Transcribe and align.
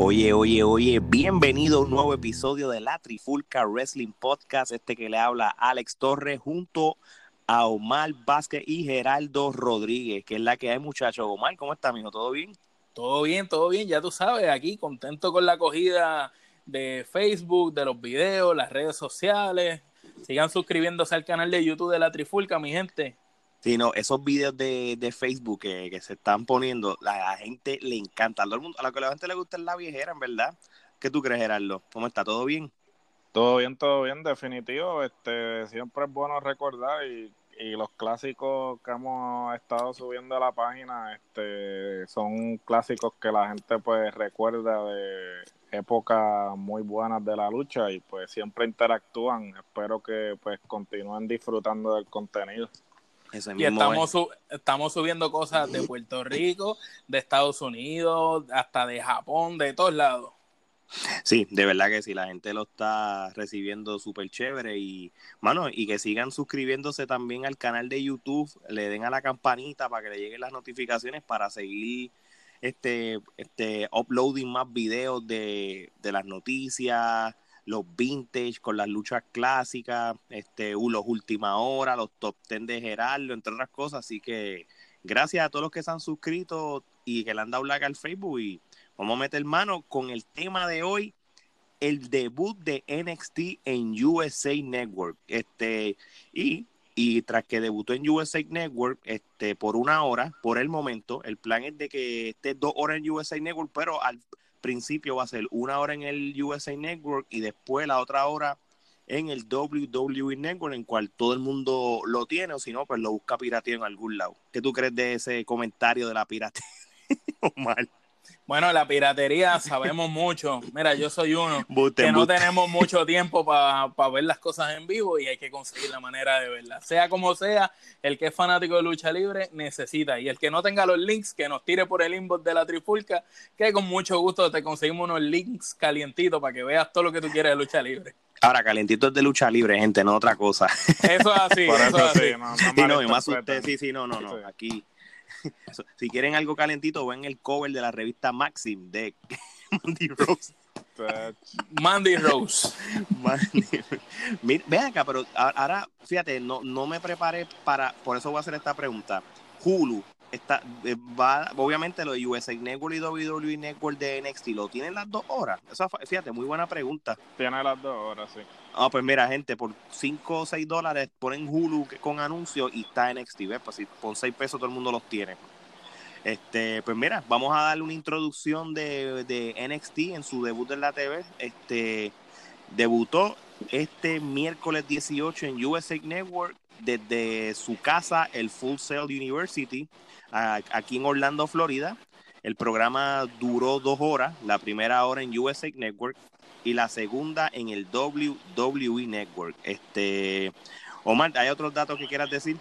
Oye, 0.00 0.32
oye, 0.32 0.62
oye, 0.62 1.00
bienvenido 1.00 1.78
a 1.78 1.82
un 1.82 1.90
nuevo 1.90 2.14
episodio 2.14 2.68
de 2.68 2.78
la 2.78 3.00
Trifulca 3.00 3.66
Wrestling 3.66 4.12
Podcast. 4.12 4.70
Este 4.70 4.94
que 4.94 5.08
le 5.08 5.18
habla 5.18 5.48
Alex 5.48 5.96
Torres 5.96 6.38
junto 6.38 6.96
a 7.48 7.66
Omar 7.66 8.12
Vázquez 8.24 8.62
y 8.64 8.84
Geraldo 8.84 9.50
Rodríguez, 9.50 10.24
que 10.24 10.36
es 10.36 10.40
la 10.40 10.56
que 10.56 10.70
hay, 10.70 10.78
muchachos. 10.78 11.26
Omar, 11.28 11.56
¿cómo 11.56 11.72
está, 11.72 11.92
mijo? 11.92 12.12
¿Todo 12.12 12.30
bien? 12.30 12.52
Todo 12.92 13.22
bien, 13.22 13.48
todo 13.48 13.70
bien, 13.70 13.88
ya 13.88 14.00
tú 14.00 14.12
sabes, 14.12 14.48
aquí 14.48 14.76
contento 14.76 15.32
con 15.32 15.44
la 15.44 15.54
acogida 15.54 16.32
de 16.64 17.04
Facebook, 17.10 17.74
de 17.74 17.84
los 17.84 18.00
videos, 18.00 18.54
las 18.54 18.70
redes 18.70 18.94
sociales. 18.94 19.82
Sigan 20.24 20.48
suscribiéndose 20.48 21.16
al 21.16 21.24
canal 21.24 21.50
de 21.50 21.64
YouTube 21.64 21.90
de 21.90 21.98
la 21.98 22.12
Trifulca, 22.12 22.60
mi 22.60 22.70
gente. 22.70 23.16
Sí, 23.60 23.76
no, 23.76 23.92
esos 23.94 24.22
videos 24.22 24.56
de, 24.56 24.96
de 24.98 25.10
Facebook 25.10 25.60
que, 25.60 25.90
que, 25.90 26.00
se 26.00 26.12
están 26.12 26.46
poniendo, 26.46 26.96
la, 27.00 27.36
gente 27.38 27.78
le 27.82 27.96
encanta. 27.96 28.44
A, 28.44 28.46
mundo, 28.46 28.78
a 28.78 28.84
lo 28.84 28.92
que 28.92 29.00
la 29.00 29.08
gente 29.08 29.26
le 29.26 29.34
gusta 29.34 29.56
es 29.56 29.64
la 29.64 29.74
viejera, 29.76 30.12
en 30.12 30.20
verdad. 30.20 30.56
¿Qué 31.00 31.10
tú 31.10 31.20
crees, 31.22 31.40
Gerardo? 31.40 31.82
¿Cómo 31.92 32.06
está? 32.06 32.22
¿Todo 32.22 32.44
bien? 32.44 32.70
Todo 33.32 33.56
bien, 33.56 33.76
todo 33.76 34.02
bien, 34.02 34.22
definitivo. 34.22 35.02
Este, 35.02 35.66
siempre 35.66 36.04
es 36.04 36.12
bueno 36.12 36.38
recordar 36.38 37.04
y, 37.06 37.32
y 37.58 37.72
los 37.72 37.90
clásicos 37.90 38.80
que 38.84 38.92
hemos 38.92 39.54
estado 39.56 39.92
subiendo 39.92 40.36
a 40.36 40.40
la 40.40 40.52
página 40.52 41.14
este, 41.14 42.06
son 42.06 42.58
clásicos 42.58 43.14
que 43.20 43.32
la 43.32 43.48
gente 43.48 43.78
pues 43.80 44.14
recuerda 44.14 44.84
de 44.84 45.42
épocas 45.72 46.56
muy 46.56 46.82
buenas 46.82 47.24
de 47.24 47.36
la 47.36 47.50
lucha 47.50 47.90
y 47.90 47.98
pues 48.00 48.30
siempre 48.30 48.64
interactúan. 48.64 49.54
Espero 49.56 50.00
que 50.00 50.38
pues 50.40 50.60
continúen 50.68 51.26
disfrutando 51.26 51.96
del 51.96 52.06
contenido 52.06 52.68
y 53.32 53.64
estamos, 53.64 54.12
estamos 54.50 54.92
subiendo 54.92 55.30
cosas 55.30 55.70
de 55.70 55.82
Puerto 55.82 56.24
Rico, 56.24 56.78
de 57.06 57.18
Estados 57.18 57.60
Unidos, 57.60 58.44
hasta 58.52 58.86
de 58.86 59.02
Japón, 59.02 59.58
de 59.58 59.72
todos 59.72 59.94
lados. 59.94 60.32
Sí, 61.22 61.46
de 61.50 61.66
verdad 61.66 61.88
que 61.88 62.02
sí, 62.02 62.14
la 62.14 62.26
gente 62.26 62.54
lo 62.54 62.62
está 62.62 63.30
recibiendo 63.34 63.98
súper 63.98 64.30
chévere 64.30 64.78
y, 64.78 65.12
mano, 65.40 65.68
y 65.70 65.86
que 65.86 65.98
sigan 65.98 66.32
suscribiéndose 66.32 67.06
también 67.06 67.44
al 67.44 67.58
canal 67.58 67.90
de 67.90 68.02
YouTube, 68.02 68.50
le 68.70 68.88
den 68.88 69.04
a 69.04 69.10
la 69.10 69.20
campanita 69.20 69.88
para 69.88 70.04
que 70.04 70.16
le 70.16 70.18
lleguen 70.18 70.40
las 70.40 70.52
notificaciones 70.52 71.22
para 71.22 71.50
seguir 71.50 72.10
este, 72.62 73.20
este 73.36 73.88
uploading 73.92 74.48
más 74.48 74.72
videos 74.72 75.26
de, 75.26 75.92
de 76.00 76.12
las 76.12 76.24
noticias, 76.24 77.34
los 77.68 77.84
vintage 77.96 78.60
con 78.62 78.78
las 78.78 78.88
luchas 78.88 79.22
clásicas, 79.30 80.16
este, 80.30 80.72
los 80.72 81.04
última 81.04 81.58
hora, 81.58 81.96
los 81.96 82.10
top 82.18 82.34
ten 82.46 82.64
de 82.64 82.80
Gerardo, 82.80 83.34
entre 83.34 83.52
otras 83.52 83.68
cosas. 83.68 84.06
Así 84.06 84.20
que 84.20 84.66
gracias 85.04 85.44
a 85.44 85.50
todos 85.50 85.64
los 85.64 85.70
que 85.70 85.82
se 85.82 85.90
han 85.90 86.00
suscrito 86.00 86.82
y 87.04 87.24
que 87.24 87.34
le 87.34 87.42
han 87.42 87.50
dado 87.50 87.64
like 87.64 87.84
al 87.84 87.94
Facebook. 87.94 88.40
Y 88.40 88.62
vamos 88.96 89.18
a 89.18 89.20
meter 89.20 89.44
mano 89.44 89.82
con 89.82 90.08
el 90.08 90.24
tema 90.24 90.66
de 90.66 90.82
hoy, 90.82 91.12
el 91.80 92.08
debut 92.08 92.58
de 92.58 92.84
NXT 92.88 93.60
en 93.66 94.02
USA 94.02 94.54
Network. 94.54 95.18
Este, 95.28 95.98
y, 96.32 96.64
y 96.94 97.20
tras 97.20 97.44
que 97.44 97.60
debutó 97.60 97.92
en 97.92 98.08
USA 98.08 98.42
Network 98.48 98.98
este, 99.04 99.54
por 99.54 99.76
una 99.76 100.02
hora, 100.04 100.32
por 100.42 100.56
el 100.56 100.70
momento, 100.70 101.22
el 101.24 101.36
plan 101.36 101.64
es 101.64 101.76
de 101.76 101.90
que 101.90 102.30
esté 102.30 102.54
dos 102.54 102.72
horas 102.76 102.96
en 102.96 103.10
USA 103.10 103.38
Network, 103.38 103.70
pero 103.74 104.02
al 104.02 104.18
principio 104.60 105.16
va 105.16 105.24
a 105.24 105.28
ser 105.28 105.46
una 105.50 105.78
hora 105.78 105.94
en 105.94 106.02
el 106.02 106.40
USA 106.42 106.76
Network 106.76 107.26
y 107.30 107.40
después 107.40 107.86
la 107.86 108.00
otra 108.00 108.26
hora 108.26 108.58
en 109.06 109.30
el 109.30 109.46
WWE 109.50 110.36
Network, 110.36 110.74
en 110.74 110.84
cual 110.84 111.10
todo 111.10 111.32
el 111.32 111.38
mundo 111.38 112.00
lo 112.04 112.26
tiene, 112.26 112.54
o 112.54 112.58
si 112.58 112.72
no, 112.72 112.86
pues 112.86 113.00
lo 113.00 113.10
busca 113.10 113.38
pirateo 113.38 113.76
en 113.76 113.84
algún 113.84 114.18
lado. 114.18 114.36
¿Qué 114.52 114.60
tú 114.60 114.72
crees 114.72 114.94
de 114.94 115.14
ese 115.14 115.44
comentario 115.44 116.06
de 116.08 116.14
la 116.14 116.26
piratería, 116.26 116.68
Omar? 117.56 117.88
Bueno, 118.48 118.72
la 118.72 118.88
piratería 118.88 119.60
sabemos 119.60 120.08
mucho. 120.08 120.62
Mira, 120.72 120.94
yo 120.94 121.10
soy 121.10 121.34
uno 121.34 121.66
que 121.94 122.10
no 122.10 122.26
tenemos 122.26 122.66
mucho 122.70 123.04
tiempo 123.04 123.44
para 123.44 124.08
ver 124.10 124.24
las 124.24 124.38
cosas 124.38 124.74
en 124.74 124.86
vivo 124.86 125.18
y 125.18 125.26
hay 125.26 125.36
que 125.36 125.50
conseguir 125.50 125.90
la 125.90 126.00
manera 126.00 126.40
de 126.40 126.48
verlas. 126.48 126.86
Sea 126.86 127.10
como 127.10 127.34
sea, 127.34 127.70
el 128.02 128.16
que 128.16 128.28
es 128.28 128.34
fanático 128.34 128.76
de 128.76 128.82
lucha 128.82 129.12
libre 129.12 129.50
necesita. 129.52 130.18
Y 130.18 130.30
el 130.30 130.38
que 130.38 130.50
no 130.50 130.62
tenga 130.62 130.86
los 130.86 130.98
links, 130.98 131.34
que 131.34 131.46
nos 131.46 131.62
tire 131.62 131.84
por 131.84 132.00
el 132.00 132.14
inbox 132.14 132.42
de 132.42 132.54
la 132.54 132.64
trifulca, 132.64 133.22
que 133.54 133.70
con 133.70 133.86
mucho 133.86 134.18
gusto 134.18 134.50
te 134.50 134.62
conseguimos 134.62 135.04
unos 135.04 135.20
links 135.20 135.74
calientitos 135.74 136.40
para 136.40 136.54
que 136.54 136.64
veas 136.64 136.90
todo 136.90 137.04
lo 137.04 137.12
que 137.12 137.20
tú 137.20 137.28
quieres 137.28 137.52
de 137.52 137.56
lucha 137.56 137.82
libre. 137.82 138.14
Ahora, 138.40 138.64
calientitos 138.64 139.12
de 139.12 139.20
lucha 139.20 139.50
libre, 139.50 139.78
gente, 139.78 140.02
no 140.02 140.16
otra 140.16 140.36
cosa. 140.36 140.68
Eso 141.02 141.34
es 141.34 141.40
así, 141.40 141.62
eso, 141.68 141.76
es 141.76 141.94
así. 141.94 142.32
No, 142.38 142.56
sí, 142.56 142.82
no, 142.88 143.02
y 143.02 143.06
más 143.08 143.28
usted, 143.28 143.62
sí, 143.62 143.76
sí, 143.76 143.92
no, 143.92 144.06
no, 144.06 144.22
no. 144.22 144.38
Aquí 144.46 144.82
si 145.96 146.08
quieren 146.08 146.34
algo 146.34 146.56
calentito, 146.56 147.06
ven 147.06 147.24
el 147.24 147.38
cover 147.38 147.72
de 147.72 147.80
la 147.80 147.90
revista 147.90 148.32
Maxim 148.32 148.90
de 148.90 149.14
Mandy 149.84 150.08
Rose. 150.08 150.54
Mandy 151.80 152.16
Rose. 152.16 152.72
Ven 154.42 154.84
acá, 154.84 155.04
pero 155.04 155.24
ahora, 155.34 155.88
fíjate, 156.04 156.40
no, 156.40 156.62
no 156.62 156.86
me 156.86 157.00
preparé 157.00 157.46
para, 157.64 157.92
por 158.04 158.16
eso 158.16 158.30
voy 158.30 158.38
a 158.38 158.40
hacer 158.40 158.54
esta 158.54 158.74
pregunta. 158.74 159.22
Hulu, 159.64 160.02
está, 160.32 160.62
eh, 160.84 160.96
va, 161.18 161.50
obviamente 161.56 162.04
lo 162.04 162.12
de 162.12 162.26
USA 162.26 162.54
Network 162.54 162.94
y 162.94 163.00
WWE 163.00 163.56
Network 163.56 163.98
de 163.98 164.22
NXT, 164.22 164.48
¿lo 164.48 164.68
tienen 164.68 164.94
las 164.94 165.10
dos 165.10 165.24
horas? 165.28 165.60
Esa, 165.70 165.88
fíjate, 165.88 166.32
muy 166.32 166.46
buena 166.46 166.66
pregunta. 166.66 167.16
Tiene 167.36 167.62
las 167.62 167.80
dos 167.80 167.96
horas, 167.96 168.30
sí. 168.34 168.40
Ah, 168.80 168.90
pues 168.90 169.02
mira, 169.02 169.26
gente, 169.26 169.56
por 169.56 169.74
5 169.90 170.38
o 170.38 170.46
6 170.46 170.68
dólares 170.68 171.10
ponen 171.18 171.48
Hulu 171.48 171.88
con 172.00 172.20
anuncios 172.20 172.70
y 172.72 172.82
está 172.82 173.12
NXT, 173.12 173.40
¿ves? 173.48 173.60
Pues 173.64 173.74
si 173.74 173.86
por 173.86 174.14
6 174.14 174.32
pesos 174.34 174.60
todo 174.60 174.68
el 174.68 174.74
mundo 174.74 174.92
los 174.92 175.02
tiene. 175.08 175.36
Este, 176.22 176.80
pues 176.82 176.96
mira, 176.96 177.24
vamos 177.28 177.56
a 177.56 177.62
darle 177.62 177.82
una 177.82 177.92
introducción 177.92 178.74
de, 178.74 179.24
de 179.24 179.68
NXT 179.68 179.98
en 180.14 180.22
su 180.22 180.44
debut 180.44 180.70
en 180.70 180.80
la 180.80 180.92
TV. 180.92 181.24
Este, 181.40 182.12
debutó 182.76 183.36
este 183.72 184.20
miércoles 184.20 184.86
18 184.86 185.46
en 185.46 185.64
USA 185.64 185.96
Network 186.00 186.56
desde 186.78 187.54
su 187.54 187.80
casa, 187.80 188.28
el 188.32 188.48
Full 188.48 188.76
Sail 188.76 189.06
University, 189.06 189.88
aquí 190.30 190.98
en 190.98 191.04
Orlando, 191.04 191.48
Florida. 191.48 191.96
El 192.44 192.54
programa 192.54 193.26
duró 193.40 193.80
dos 193.80 193.98
horas, 194.00 194.34
la 194.44 194.58
primera 194.58 195.04
hora 195.04 195.22
en 195.22 195.36
USA 195.36 195.68
Network 195.74 196.16
y 196.68 196.74
la 196.74 196.88
segunda 196.88 197.48
en 197.52 197.70
el 197.70 197.86
WWE 197.86 199.06
Network. 199.06 199.56
Este, 199.64 200.52
Omar, 201.02 201.32
¿hay 201.38 201.48
otros 201.48 201.72
datos 201.72 201.98
que 201.98 202.06
quieras 202.06 202.28
decir? 202.28 202.58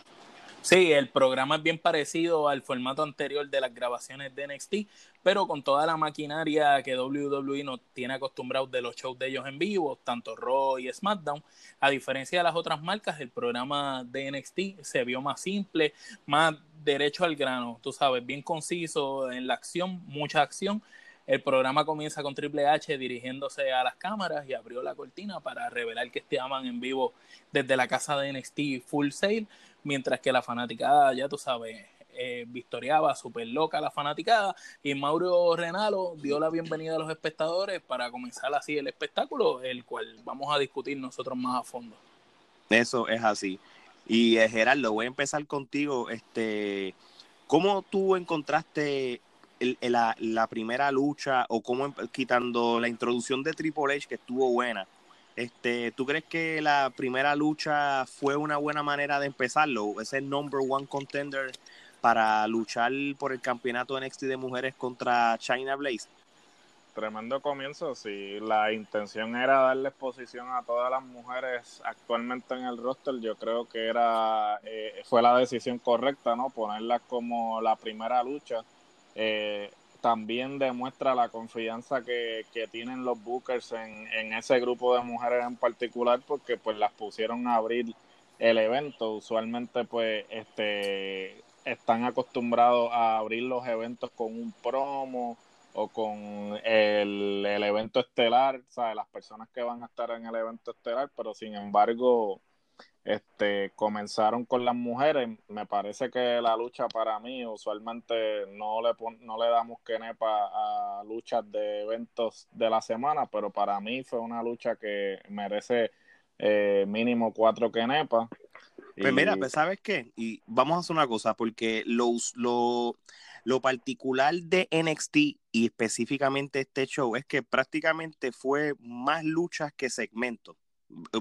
Sí, 0.61 0.93
el 0.93 1.09
programa 1.09 1.57
es 1.57 1.63
bien 1.63 1.77
parecido 1.77 2.47
al 2.47 2.61
formato 2.61 3.03
anterior 3.03 3.49
de 3.49 3.61
las 3.61 3.73
grabaciones 3.73 4.33
de 4.33 4.47
NXT, 4.47 4.75
pero 5.23 5.45
con 5.45 5.61
toda 5.61 5.85
la 5.85 5.97
maquinaria 5.97 6.81
que 6.83 6.97
WWE 6.97 7.65
nos 7.65 7.81
tiene 7.93 8.13
acostumbrados 8.13 8.71
de 8.71 8.81
los 8.81 8.95
shows 8.95 9.19
de 9.19 9.27
ellos 9.27 9.45
en 9.45 9.59
vivo, 9.59 9.99
tanto 10.03 10.35
Raw 10.35 10.79
y 10.79 10.91
SmackDown. 10.91 11.43
A 11.79 11.89
diferencia 11.89 12.39
de 12.39 12.43
las 12.43 12.55
otras 12.55 12.81
marcas, 12.81 13.19
el 13.19 13.29
programa 13.29 14.05
de 14.05 14.31
NXT 14.31 14.83
se 14.83 15.03
vio 15.03 15.21
más 15.21 15.41
simple, 15.41 15.93
más 16.25 16.55
derecho 16.83 17.25
al 17.25 17.35
grano, 17.35 17.77
tú 17.83 17.91
sabes, 17.91 18.25
bien 18.25 18.41
conciso 18.41 19.31
en 19.31 19.47
la 19.47 19.53
acción, 19.55 20.01
mucha 20.07 20.41
acción. 20.41 20.81
El 21.27 21.41
programa 21.41 21.83
comienza 21.83 22.23
con 22.23 22.33
Triple 22.33 22.65
H 22.65 22.97
dirigiéndose 22.97 23.73
a 23.73 23.83
las 23.83 23.95
cámaras 23.95 24.47
y 24.47 24.53
abrió 24.53 24.81
la 24.81 24.95
cortina 24.95 25.41
para 25.41 25.69
revelar 25.69 26.09
que 26.09 26.19
estaban 26.19 26.65
en 26.65 26.79
vivo 26.79 27.11
desde 27.51 27.75
la 27.75 27.85
casa 27.85 28.17
de 28.17 28.31
NXT 28.31 28.87
Full 28.87 29.09
Sail, 29.09 29.45
mientras 29.83 30.21
que 30.21 30.31
la 30.31 30.41
fanaticada, 30.41 31.13
ya 31.13 31.27
tú 31.27 31.37
sabes, 31.37 31.85
eh, 32.13 32.45
victoriaba 32.47 33.13
súper 33.13 33.45
loca 33.45 33.81
la 33.81 33.91
fanaticada 33.91 34.55
y 34.81 34.95
Mauro 34.95 35.53
Renalo 35.57 36.15
dio 36.15 36.39
la 36.39 36.49
bienvenida 36.49 36.95
a 36.95 36.99
los 36.99 37.11
espectadores 37.11 37.81
para 37.81 38.09
comenzar 38.09 38.55
así 38.55 38.77
el 38.77 38.87
espectáculo, 38.87 39.61
el 39.61 39.83
cual 39.83 40.21
vamos 40.23 40.55
a 40.55 40.57
discutir 40.57 40.97
nosotros 40.97 41.37
más 41.37 41.59
a 41.59 41.63
fondo. 41.63 41.97
Eso 42.69 43.09
es 43.09 43.21
así. 43.21 43.59
Y 44.07 44.37
eh, 44.37 44.47
Gerardo, 44.47 44.93
voy 44.93 45.03
a 45.03 45.09
empezar 45.09 45.45
contigo. 45.45 46.09
Este, 46.09 46.95
¿Cómo 47.47 47.81
tú 47.81 48.15
encontraste 48.15 49.19
la, 49.81 50.47
primera 50.47 50.91
lucha 50.91 51.45
o 51.49 51.61
cómo 51.61 51.93
quitando 52.11 52.79
la 52.79 52.87
introducción 52.87 53.43
de 53.43 53.53
Triple 53.53 53.95
H 53.95 54.07
que 54.07 54.15
estuvo 54.15 54.51
buena? 54.51 54.87
Este, 55.35 55.91
¿Tú 55.91 56.05
crees 56.05 56.23
que 56.23 56.61
la 56.61 56.91
primera 56.95 57.35
lucha 57.35 58.05
fue 58.05 58.35
una 58.35 58.57
buena 58.57 58.83
manera 58.83 59.19
de 59.19 59.27
empezarlo? 59.27 60.01
¿Es 60.01 60.13
el 60.13 60.29
number 60.29 60.61
one 60.67 60.87
contender 60.87 61.51
para 62.01 62.47
luchar 62.47 62.91
por 63.19 63.33
el 63.33 63.41
campeonato 63.41 63.99
NXT 63.99 64.23
de 64.23 64.37
mujeres 64.37 64.75
contra 64.75 65.37
China 65.37 65.75
Blaze? 65.75 66.07
tremendo 66.97 67.39
comienzo. 67.41 67.93
Si 67.93 68.39
la 68.39 68.73
intención 68.73 69.35
era 69.35 69.59
darle 69.59 69.89
exposición 69.89 70.47
a 70.49 70.63
todas 70.63 70.89
las 70.89 71.03
mujeres 71.03 71.79
actualmente 71.85 72.55
en 72.55 72.65
el 72.65 72.75
roster, 72.75 73.19
yo 73.19 73.35
creo 73.35 73.69
que 73.69 73.85
era 73.85 74.59
eh, 74.63 75.03
fue 75.05 75.21
la 75.21 75.37
decisión 75.37 75.77
correcta, 75.77 76.35
¿no? 76.35 76.49
Ponerlas 76.49 77.01
como 77.07 77.61
la 77.61 77.75
primera 77.75 78.23
lucha. 78.23 78.63
Eh, 79.17 79.71
también 79.99 80.59
demuestra 80.59 81.15
la 81.15 81.29
confianza 81.29 82.03
que, 82.03 82.45
que 82.53 82.67
tienen 82.67 83.03
los 83.03 83.21
Bookers 83.23 83.71
en, 83.71 84.07
en, 84.13 84.33
ese 84.33 84.59
grupo 84.59 84.95
de 84.95 85.01
mujeres 85.01 85.43
en 85.43 85.55
particular, 85.55 86.21
porque 86.25 86.55
pues 86.55 86.77
las 86.77 86.91
pusieron 86.93 87.47
a 87.47 87.55
abrir 87.55 87.93
el 88.39 88.57
evento. 88.59 89.15
Usualmente, 89.15 89.85
pues, 89.85 90.25
este 90.29 91.43
están 91.65 92.05
acostumbrados 92.05 92.89
a 92.93 93.17
abrir 93.17 93.43
los 93.43 93.67
eventos 93.67 94.09
con 94.11 94.27
un 94.27 94.53
promo 94.63 95.37
o 95.73 95.89
con 95.89 96.57
el, 96.63 97.45
el 97.45 97.63
evento 97.63 97.99
estelar, 97.99 98.61
¿sabes? 98.69 98.95
Las 98.95 99.07
personas 99.07 99.49
que 99.49 99.61
van 99.63 99.83
a 99.83 99.87
estar 99.87 100.11
en 100.11 100.25
el 100.25 100.35
evento 100.35 100.71
estelar, 100.71 101.09
pero 101.15 101.33
sin 101.33 101.55
embargo, 101.55 102.39
este, 103.03 103.71
comenzaron 103.75 104.45
con 104.45 104.65
las 104.65 104.75
mujeres. 104.75 105.29
Me 105.47 105.65
parece 105.65 106.09
que 106.09 106.41
la 106.41 106.57
lucha 106.57 106.87
para 106.87 107.19
mí, 107.19 107.45
usualmente 107.45 108.45
no 108.47 108.81
le, 108.81 108.89
no 109.21 109.41
le 109.41 109.49
damos 109.49 109.79
que 109.85 109.97
nepa 109.97 110.49
a 110.51 111.03
luchas 111.05 111.49
de 111.49 111.83
eventos 111.83 112.47
de 112.51 112.69
la 112.69 112.81
semana, 112.81 113.25
pero 113.25 113.49
para 113.49 113.79
mí 113.79 114.03
fue 114.03 114.19
una 114.19 114.43
lucha 114.43 114.75
que 114.75 115.19
merece 115.29 115.91
eh, 116.37 116.85
mínimo 116.87 117.33
cuatro 117.33 117.71
que 117.71 117.87
nepa. 117.87 118.27
Pues 118.99 119.13
mira, 119.13 119.37
pues 119.37 119.51
sabes 119.51 119.79
qué, 119.81 120.11
y 120.15 120.41
vamos 120.45 120.75
a 120.75 120.79
hacer 120.79 120.95
una 120.95 121.07
cosa, 121.07 121.35
porque 121.35 121.83
los, 121.85 122.35
lo, 122.35 122.97
lo 123.43 123.61
particular 123.61 124.33
de 124.35 124.67
NXT 124.71 125.15
y 125.51 125.65
específicamente 125.65 126.61
este 126.61 126.85
show 126.87 127.15
es 127.15 127.23
que 127.25 127.43
prácticamente 127.43 128.31
fue 128.31 128.73
más 128.79 129.23
luchas 129.23 129.71
que 129.73 129.89
segmentos, 129.89 130.57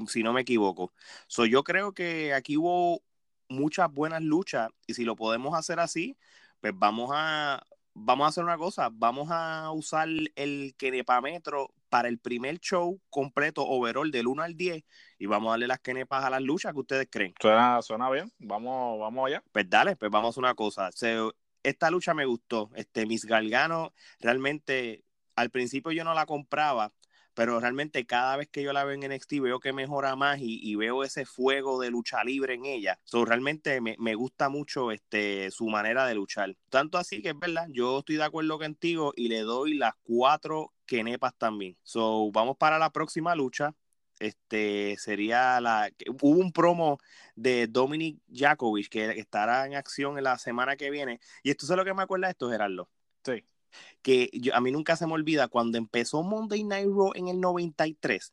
si 0.08 0.22
no 0.22 0.32
me 0.32 0.42
equivoco. 0.42 0.92
So, 1.26 1.46
yo 1.46 1.64
creo 1.64 1.92
que 1.92 2.34
aquí 2.34 2.56
hubo 2.56 3.02
muchas 3.48 3.92
buenas 3.92 4.22
luchas 4.22 4.70
y 4.86 4.94
si 4.94 5.04
lo 5.04 5.16
podemos 5.16 5.54
hacer 5.54 5.80
así, 5.80 6.16
pues 6.60 6.72
vamos 6.76 7.10
a, 7.14 7.64
vamos 7.94 8.26
a 8.26 8.28
hacer 8.28 8.44
una 8.44 8.58
cosa, 8.58 8.88
vamos 8.92 9.28
a 9.30 9.70
usar 9.72 10.08
el 10.34 10.74
Metro 11.22 11.72
para 11.88 12.08
el 12.08 12.18
primer 12.18 12.58
show 12.58 13.00
completo 13.10 13.62
overall 13.66 14.10
del 14.10 14.26
1 14.26 14.42
al 14.42 14.56
10 14.56 14.84
y 15.18 15.26
vamos 15.26 15.48
a 15.48 15.50
darle 15.52 15.66
las 15.66 15.80
kenepas 15.80 16.24
a 16.24 16.30
las 16.30 16.42
luchas 16.42 16.72
que 16.72 16.80
ustedes 16.80 17.08
creen. 17.10 17.34
Suena, 17.40 17.80
suena 17.82 18.10
bien, 18.10 18.30
vamos, 18.38 19.00
vamos 19.00 19.26
allá. 19.26 19.42
Pues 19.52 19.68
dale, 19.68 19.96
pues 19.96 20.10
vamos 20.10 20.36
a 20.36 20.40
una 20.40 20.54
cosa. 20.54 20.90
esta 21.62 21.90
lucha 21.90 22.14
me 22.14 22.26
gustó. 22.26 22.70
Este, 22.74 23.06
Miss 23.06 23.24
Galgano, 23.24 23.92
realmente, 24.20 25.04
al 25.36 25.50
principio 25.50 25.92
yo 25.92 26.04
no 26.04 26.14
la 26.14 26.26
compraba, 26.26 26.92
pero 27.36 27.60
realmente 27.60 28.06
cada 28.06 28.38
vez 28.38 28.48
que 28.48 28.62
yo 28.62 28.72
la 28.72 28.82
veo 28.84 28.94
en 28.94 29.12
NXT 29.12 29.40
veo 29.42 29.60
que 29.60 29.74
mejora 29.74 30.16
más 30.16 30.38
y, 30.40 30.74
veo 30.74 31.04
ese 31.04 31.26
fuego 31.26 31.78
de 31.78 31.90
lucha 31.90 32.24
libre 32.24 32.54
en 32.54 32.64
ella. 32.64 32.98
So, 33.04 33.26
realmente 33.26 33.82
me, 33.82 33.94
me, 33.98 34.14
gusta 34.14 34.48
mucho 34.48 34.90
este, 34.90 35.50
su 35.50 35.66
manera 35.66 36.06
de 36.06 36.14
luchar. 36.14 36.56
Tanto 36.70 36.96
así 36.96 37.20
que 37.20 37.30
es 37.30 37.38
verdad, 37.38 37.66
yo 37.68 37.98
estoy 37.98 38.16
de 38.16 38.24
acuerdo 38.24 38.58
contigo 38.58 39.12
y 39.14 39.28
le 39.28 39.40
doy 39.40 39.74
las 39.74 39.92
cuatro 40.02 40.72
kenepas 40.86 41.34
también. 41.36 41.76
So, 41.82 42.30
vamos 42.32 42.56
para 42.56 42.78
la 42.78 42.88
próxima 42.90 43.34
lucha. 43.34 43.74
Este 44.18 44.96
sería 44.98 45.60
la. 45.60 45.90
Hubo 46.22 46.40
un 46.40 46.52
promo 46.52 46.98
de 47.34 47.66
Dominic 47.66 48.18
Jakovic 48.32 48.88
que 48.88 49.10
estará 49.10 49.66
en 49.66 49.74
acción 49.74 50.16
en 50.16 50.24
la 50.24 50.38
semana 50.38 50.76
que 50.76 50.90
viene. 50.90 51.20
Y 51.42 51.50
esto 51.50 51.66
es 51.66 51.76
lo 51.76 51.84
que 51.84 51.92
me 51.92 52.02
acuerda 52.02 52.28
de 52.28 52.30
esto, 52.30 52.50
Gerardo. 52.50 52.88
Sí 53.24 53.44
que 54.02 54.30
a 54.52 54.60
mí 54.60 54.70
nunca 54.70 54.96
se 54.96 55.06
me 55.06 55.14
olvida 55.14 55.48
cuando 55.48 55.78
empezó 55.78 56.22
Monday 56.22 56.64
Night 56.64 56.88
Raw 56.88 57.12
en 57.14 57.28
el 57.28 57.40
93, 57.40 58.32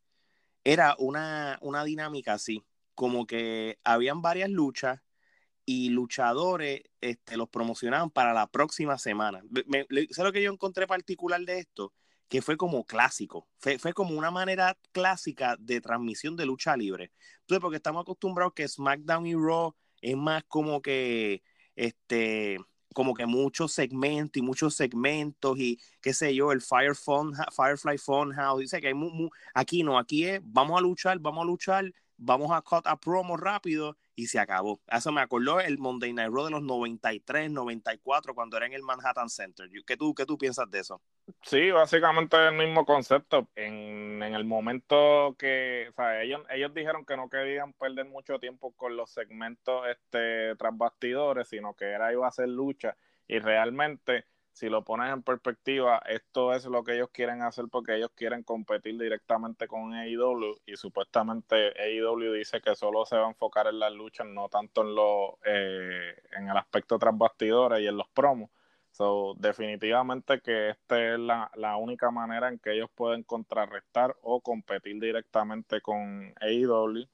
era 0.63 0.95
una, 0.99 1.57
una 1.61 1.83
dinámica 1.83 2.33
así, 2.33 2.63
como 2.95 3.25
que 3.25 3.79
habían 3.83 4.21
varias 4.21 4.49
luchas 4.49 5.01
y 5.65 5.89
luchadores 5.89 6.83
este, 7.01 7.37
los 7.37 7.49
promocionaban 7.49 8.09
para 8.09 8.33
la 8.33 8.47
próxima 8.47 8.97
semana. 8.97 9.41
Me, 9.65 9.85
lo 9.89 10.31
que 10.31 10.41
yo 10.41 10.51
encontré 10.51 10.87
particular 10.87 11.41
de 11.41 11.59
esto? 11.59 11.93
Que 12.27 12.41
fue 12.41 12.57
como 12.57 12.85
clásico, 12.85 13.47
fue, 13.59 13.77
fue, 13.77 13.93
como 13.93 14.17
una 14.17 14.31
manera 14.31 14.77
clásica 14.91 15.55
de 15.59 15.81
transmisión 15.81 16.35
de 16.35 16.45
lucha 16.45 16.75
libre. 16.75 17.11
Entonces, 17.41 17.61
porque 17.61 17.77
estamos 17.77 18.01
acostumbrados 18.01 18.53
que 18.53 18.67
SmackDown 18.67 19.27
y 19.27 19.35
Raw 19.35 19.75
es 20.01 20.17
más 20.17 20.43
como 20.47 20.81
que 20.81 21.43
este 21.75 22.59
como 22.93 23.13
que 23.13 23.25
muchos 23.25 23.73
segmentos 23.73 24.37
y 24.37 24.41
muchos 24.41 24.75
segmentos 24.75 25.57
y 25.59 25.79
qué 26.01 26.13
sé 26.13 26.33
yo, 26.35 26.51
el 26.51 26.61
Fire 26.61 26.95
Fun, 26.95 27.33
Firefly 27.55 27.97
Funhouse, 27.97 28.61
dice 28.61 28.81
que 28.81 28.87
hay 28.87 28.93
aquí 29.53 29.83
no, 29.83 29.97
aquí 29.97 30.25
es 30.25 30.41
vamos 30.43 30.77
a 30.77 30.81
luchar, 30.81 31.19
vamos 31.19 31.43
a 31.43 31.45
luchar, 31.45 31.93
vamos 32.17 32.51
a 32.51 32.61
cut 32.61 32.87
a 32.87 32.99
promo 32.99 33.37
rápido 33.37 33.97
y 34.15 34.27
se 34.27 34.39
acabó. 34.39 34.79
Eso 34.87 35.11
me 35.11 35.21
acordó 35.21 35.59
el 35.59 35.77
Monday 35.77 36.13
Night 36.13 36.31
Raw 36.31 36.45
de 36.45 36.51
los 36.51 36.63
93, 36.63 37.51
94 37.51 38.35
cuando 38.35 38.57
era 38.57 38.65
en 38.65 38.73
el 38.73 38.83
Manhattan 38.83 39.29
Center. 39.29 39.69
¿Qué 39.85 39.97
tú, 39.97 40.13
qué 40.13 40.25
tú 40.25 40.37
piensas 40.37 40.69
de 40.69 40.79
eso? 40.79 41.01
Sí, 41.41 41.71
básicamente 41.71 42.37
el 42.47 42.53
mismo 42.55 42.85
concepto. 42.85 43.49
En, 43.55 44.21
en 44.21 44.33
el 44.33 44.45
momento 44.45 45.35
que, 45.37 45.87
o 45.89 45.93
sea, 45.93 46.21
ellos, 46.21 46.41
ellos 46.49 46.73
dijeron 46.73 47.05
que 47.05 47.17
no 47.17 47.29
querían 47.29 47.73
perder 47.73 48.05
mucho 48.05 48.39
tiempo 48.39 48.73
con 48.73 48.95
los 48.95 49.11
segmentos 49.11 49.87
este, 49.87 50.55
tras 50.57 50.77
bastidores, 50.77 51.47
sino 51.47 51.73
que 51.75 51.85
era 51.85 52.11
iba 52.11 52.27
a 52.27 52.31
ser 52.31 52.49
lucha. 52.49 52.95
Y 53.27 53.39
realmente 53.39 54.25
si 54.53 54.69
lo 54.69 54.83
pones 54.83 55.11
en 55.11 55.23
perspectiva, 55.23 55.97
esto 56.07 56.53
es 56.53 56.65
lo 56.65 56.83
que 56.83 56.95
ellos 56.95 57.09
quieren 57.11 57.41
hacer 57.41 57.65
porque 57.71 57.95
ellos 57.95 58.11
quieren 58.15 58.43
competir 58.43 58.99
directamente 58.99 59.67
con 59.67 59.93
AEW 59.93 60.61
y 60.67 60.75
supuestamente 60.77 61.73
AEW 61.81 62.33
dice 62.33 62.61
que 62.61 62.75
solo 62.75 63.03
se 63.05 63.17
va 63.17 63.25
a 63.25 63.29
enfocar 63.29 63.67
en 63.67 63.79
las 63.79 63.91
luchas, 63.91 64.27
no 64.27 64.49
tanto 64.49 64.81
en 64.83 64.93
lo, 64.95 65.39
eh, 65.43 66.15
en 66.37 66.49
el 66.49 66.55
aspecto 66.57 66.99
tras 66.99 67.17
bastidores 67.17 67.81
y 67.81 67.87
en 67.87 67.97
los 67.97 68.07
promos. 68.09 68.51
So, 68.91 69.33
definitivamente 69.39 70.39
que 70.39 70.69
esta 70.69 71.13
es 71.13 71.19
la, 71.19 71.49
la, 71.55 71.77
única 71.77 72.11
manera 72.11 72.47
en 72.47 72.59
que 72.59 72.73
ellos 72.73 72.91
pueden 72.93 73.23
contrarrestar 73.23 74.15
o 74.21 74.41
competir 74.41 74.99
directamente 74.99 75.81
con 75.81 76.31
AEW, 76.39 77.07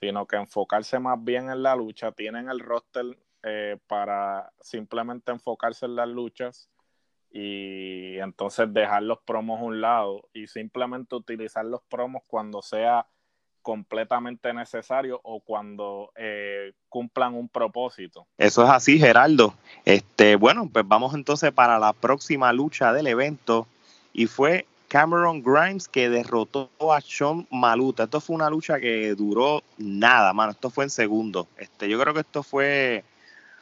sino 0.00 0.26
que 0.26 0.36
enfocarse 0.36 0.98
más 0.98 1.22
bien 1.22 1.50
en 1.50 1.62
la 1.62 1.76
lucha. 1.76 2.12
Tienen 2.12 2.48
el 2.48 2.60
roster 2.60 3.04
eh, 3.42 3.78
para 3.86 4.50
simplemente 4.62 5.30
enfocarse 5.30 5.84
en 5.84 5.96
las 5.96 6.08
luchas 6.08 6.70
y 7.30 8.18
entonces 8.18 8.72
dejar 8.72 9.02
los 9.02 9.18
promos 9.18 9.60
a 9.60 9.64
un 9.64 9.80
lado 9.80 10.28
y 10.32 10.46
simplemente 10.46 11.14
utilizar 11.14 11.64
los 11.64 11.82
promos 11.82 12.22
cuando 12.26 12.62
sea 12.62 13.06
completamente 13.66 14.54
necesario 14.54 15.20
o 15.24 15.40
cuando 15.40 16.12
eh, 16.14 16.72
cumplan 16.88 17.34
un 17.34 17.48
propósito. 17.48 18.24
Eso 18.38 18.62
es 18.62 18.70
así, 18.70 18.98
Geraldo. 18.98 19.54
Este, 19.84 20.36
bueno, 20.36 20.70
pues 20.72 20.86
vamos 20.86 21.14
entonces 21.14 21.50
para 21.50 21.78
la 21.80 21.92
próxima 21.92 22.52
lucha 22.52 22.92
del 22.92 23.08
evento 23.08 23.66
y 24.12 24.26
fue 24.26 24.66
Cameron 24.86 25.42
Grimes 25.42 25.88
que 25.88 26.08
derrotó 26.08 26.70
a 26.92 27.00
Sean 27.00 27.46
Maluta. 27.50 28.04
Esto 28.04 28.20
fue 28.20 28.36
una 28.36 28.48
lucha 28.48 28.78
que 28.78 29.14
duró 29.16 29.64
nada, 29.78 30.32
mano. 30.32 30.52
Esto 30.52 30.70
fue 30.70 30.84
en 30.84 30.90
segundo. 30.90 31.48
Este, 31.56 31.88
yo 31.88 32.00
creo 32.00 32.14
que 32.14 32.20
esto 32.20 32.44
fue 32.44 33.02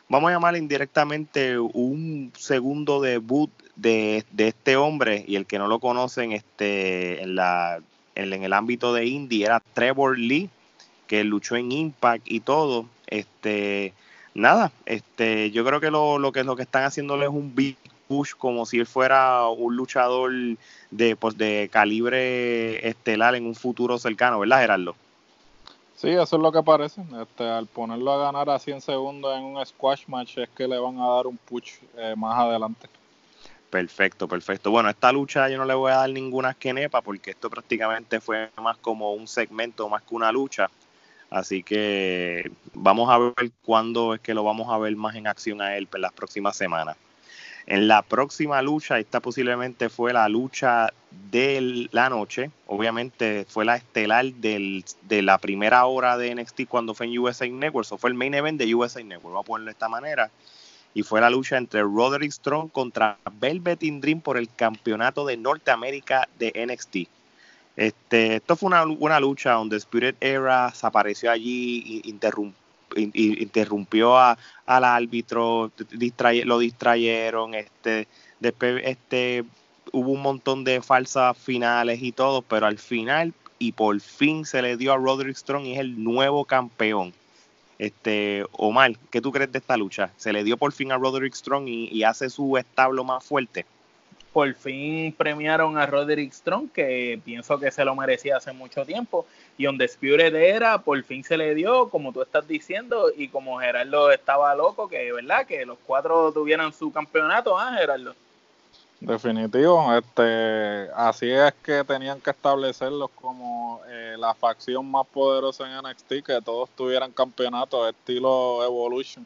vamos 0.09 0.31
a 0.31 0.35
llamar 0.35 0.57
indirectamente 0.57 1.59
un 1.59 2.33
segundo 2.37 3.01
debut 3.01 3.51
de, 3.77 4.25
este 4.37 4.77
hombre 4.77 5.25
y 5.27 5.37
el 5.37 5.47
que 5.47 5.59
no 5.59 5.67
lo 5.67 5.79
conocen 5.79 6.33
este, 6.33 7.23
en, 7.23 7.35
la, 7.35 7.81
en, 8.15 8.33
el 8.33 8.53
ámbito 8.53 8.93
de 8.93 9.07
indie 9.07 9.45
era 9.45 9.63
Trevor 9.73 10.19
Lee 10.19 10.51
que 11.07 11.25
luchó 11.25 11.57
en 11.57 11.73
Impact 11.73 12.23
y 12.27 12.41
todo. 12.41 12.87
Este 13.07 13.93
nada 14.37 14.73
este 14.85 15.53
yo 15.53 15.65
creo 15.65 15.79
que 15.79 15.91
lo, 15.91 16.19
lo 16.19 16.33
que 16.33 16.43
lo 16.43 16.57
que 16.57 16.63
están 16.63 16.83
haciéndole 16.83 17.27
es 17.27 17.31
un 17.31 17.55
big 17.55 17.77
push 18.09 18.33
como 18.37 18.67
si 18.67 18.81
él 18.81 18.87
fuera 18.87 19.47
un 19.47 19.77
luchador 19.77 20.33
de 20.91 21.15
pues, 21.15 21.39
de 21.39 21.69
calibre 21.71 22.89
estelar 22.89 23.37
en 23.37 23.47
un 23.47 23.55
futuro 23.55 23.99
cercano 23.99 24.41
verdad 24.41 24.61
Gerardo 24.61 24.97
Sí, 25.97 26.09
eso 26.09 26.37
es 26.37 26.43
lo 26.43 26.53
que 26.53 26.63
parece. 26.63 27.03
Este, 27.21 27.49
al 27.49 27.67
ponerlo 27.67 28.13
a 28.13 28.19
ganar 28.19 28.51
a 28.51 28.59
100 28.59 28.81
segundos 28.81 29.37
en 29.37 29.45
un 29.45 29.65
squash 29.65 30.05
match 30.09 30.39
es 30.39 30.49
que 30.51 30.67
le 30.67 30.79
van 30.79 30.99
a 30.99 31.09
dar 31.09 31.27
un 31.27 31.37
push 31.37 31.75
eh, 31.97 32.15
más 32.17 32.39
adelante. 32.39 32.89
Perfecto, 33.71 34.29
perfecto. 34.29 34.71
Bueno, 34.71 34.89
esta 34.89 35.11
lucha 35.11 35.49
yo 35.49 35.59
no 35.59 35.65
le 35.65 35.75
voy 35.75 35.91
a 35.91 35.97
dar 35.97 36.11
ninguna 36.11 36.51
esquenepa 36.51 37.01
porque 37.01 37.31
esto 37.31 37.51
prácticamente 37.51 38.21
fue 38.21 38.51
más 38.63 38.77
como 38.79 39.13
un 39.13 39.27
segmento 39.27 39.89
más 39.89 40.03
que 40.03 40.15
una 40.15 40.31
lucha. 40.31 40.71
Así 41.31 41.65
que 41.65 42.53
vamos 42.75 43.11
a 43.11 43.19
ver 43.19 43.51
cuándo 43.65 44.15
es 44.15 44.21
que 44.21 44.35
lo 44.35 44.45
vamos 44.45 44.69
a 44.73 44.79
ver 44.79 44.95
más 44.95 45.17
en 45.17 45.27
acción 45.27 45.61
a 45.61 45.77
él 45.77 45.89
en 45.93 46.01
las 46.01 46.13
próximas 46.13 46.57
semanas. 46.57 46.97
En 47.67 47.89
la 47.89 48.03
próxima 48.03 48.61
lucha, 48.61 48.99
esta 48.99 49.21
posiblemente 49.21 49.89
fue 49.89 50.13
la 50.13 50.29
lucha 50.29 50.93
de 51.31 51.89
la 51.93 52.11
noche. 52.11 52.51
Obviamente 52.67 53.47
fue 53.49 53.65
la 53.65 53.77
estelar 53.77 54.27
de 54.27 55.23
la 55.23 55.39
primera 55.39 55.87
hora 55.87 56.19
de 56.19 56.35
NXT 56.35 56.63
cuando 56.69 56.95
fue 56.95 57.07
en 57.07 57.19
USA 57.19 57.47
Network. 57.49 57.91
O 57.91 57.99
fue 57.99 58.11
el 58.11 58.17
main 58.17 58.35
event 58.35 58.59
de 58.59 58.75
USA 58.75 59.03
Network, 59.03 59.33
vamos 59.33 59.45
a 59.45 59.47
ponerlo 59.47 59.67
de 59.67 59.73
esta 59.73 59.89
manera. 59.89 60.31
y 60.97 61.03
fue 61.03 61.21
la 61.21 61.29
lucha 61.29 61.57
entre 61.57 61.83
Roderick 61.83 62.31
Strong 62.31 62.71
contra 62.71 63.19
Velveteen 63.41 64.01
Dream 64.01 64.21
por 64.21 64.37
el 64.37 64.49
campeonato 64.55 65.27
de 65.27 65.37
Norteamérica 65.37 66.29
de 66.39 66.53
NXT. 66.67 67.09
Este, 67.77 68.37
esto 68.37 68.55
fue 68.55 68.69
una, 68.69 68.85
una 68.85 69.19
lucha 69.19 69.53
donde 69.55 69.77
Spirit 69.79 70.17
Era 70.21 70.71
se 70.73 70.87
apareció 70.87 71.33
allí, 71.33 72.01
interrumpió 72.05 72.64
interrumpió 72.97 74.17
a, 74.17 74.39
al 74.67 74.85
árbitro, 74.85 75.71
lo 76.45 76.59
distrayeron, 76.59 77.55
este, 77.55 78.09
después 78.41 78.83
este, 78.85 79.45
hubo 79.93 80.13
un 80.13 80.23
montón 80.23 80.65
de 80.65 80.83
falsas 80.83 81.37
finales 81.37 82.03
y 82.03 82.13
todo, 82.13 82.43
pero 82.43 82.67
al 82.67 82.79
final 82.79 83.33
y 83.59 83.73
por 83.73 83.99
fin 84.01 84.45
se 84.45 84.63
le 84.63 84.77
dio 84.77 84.93
a 84.93 84.97
Roderick 84.97 85.37
Strong 85.37 85.67
y 85.67 85.73
es 85.75 85.81
el 85.81 86.03
nuevo 86.03 86.45
campeón. 86.45 87.13
Este, 87.79 88.45
Omar, 88.53 88.97
¿qué 89.11 89.21
tú 89.21 89.33
crees 89.33 89.51
de 89.51 89.59
esta 89.59 89.77
lucha? 89.77 90.11
Se 90.17 90.33
le 90.33 90.45
dio 90.45 90.57
por 90.57 90.73
fin 90.73 90.93
a 90.93 90.99
Roderick 90.99 91.35
Strong 91.35 91.69
y, 91.69 92.03
hace 92.05 92.31
su 92.31 92.57
establo 92.57 93.05
más 93.05 93.25
fuerte. 93.25 93.67
Por 94.35 94.53
fin 94.55 95.15
premiaron 95.17 95.79
a 95.79 95.87
Roderick 95.87 96.33
Strong, 96.33 96.73
que 96.73 97.21
pienso 97.25 97.57
que 97.61 97.71
se 97.71 97.85
lo 97.85 97.95
merecía 97.95 98.39
hace 98.39 98.53
mucho 98.53 98.85
tiempo. 98.85 99.27
Y 99.57 99.67
donde 99.67 99.85
Spirit 99.85 100.35
era, 100.35 100.79
por 100.79 101.01
fin 101.05 101.23
se 101.23 101.37
le 101.37 101.55
dio, 101.55 101.89
como 101.89 102.13
tú 102.13 102.21
estás 102.21 102.45
diciendo, 102.49 103.13
y 103.17 103.29
como 103.29 103.61
Gerardo 103.61 104.11
estaba 104.11 104.53
loco, 104.57 104.89
que 104.89 105.13
verdad, 105.13 105.47
que 105.47 105.65
los 105.65 105.79
cuatro 105.87 106.33
tuvieran 106.33 106.73
su 106.73 106.93
campeonato, 106.93 107.57
¿ah, 107.57 107.77
Gerardo? 107.79 108.17
Definitivo, 108.99 109.95
este, 109.95 110.89
así 110.97 111.31
es 111.31 111.55
que 111.63 111.85
tenían 111.85 112.21
que 112.21 112.31
establecerlos 112.31 113.11
como 113.15 113.83
eh, 113.87 114.17
la 114.19 114.35
facción 114.35 114.91
más 114.91 115.07
poderosa 115.07 115.65
en 115.65 115.77
NXT, 115.89 116.27
que 116.27 116.43
todos 116.45 116.71
tuvieran 116.71 117.13
campeonato 117.13 117.89
estilo 117.89 118.65
Evolution. 118.65 119.25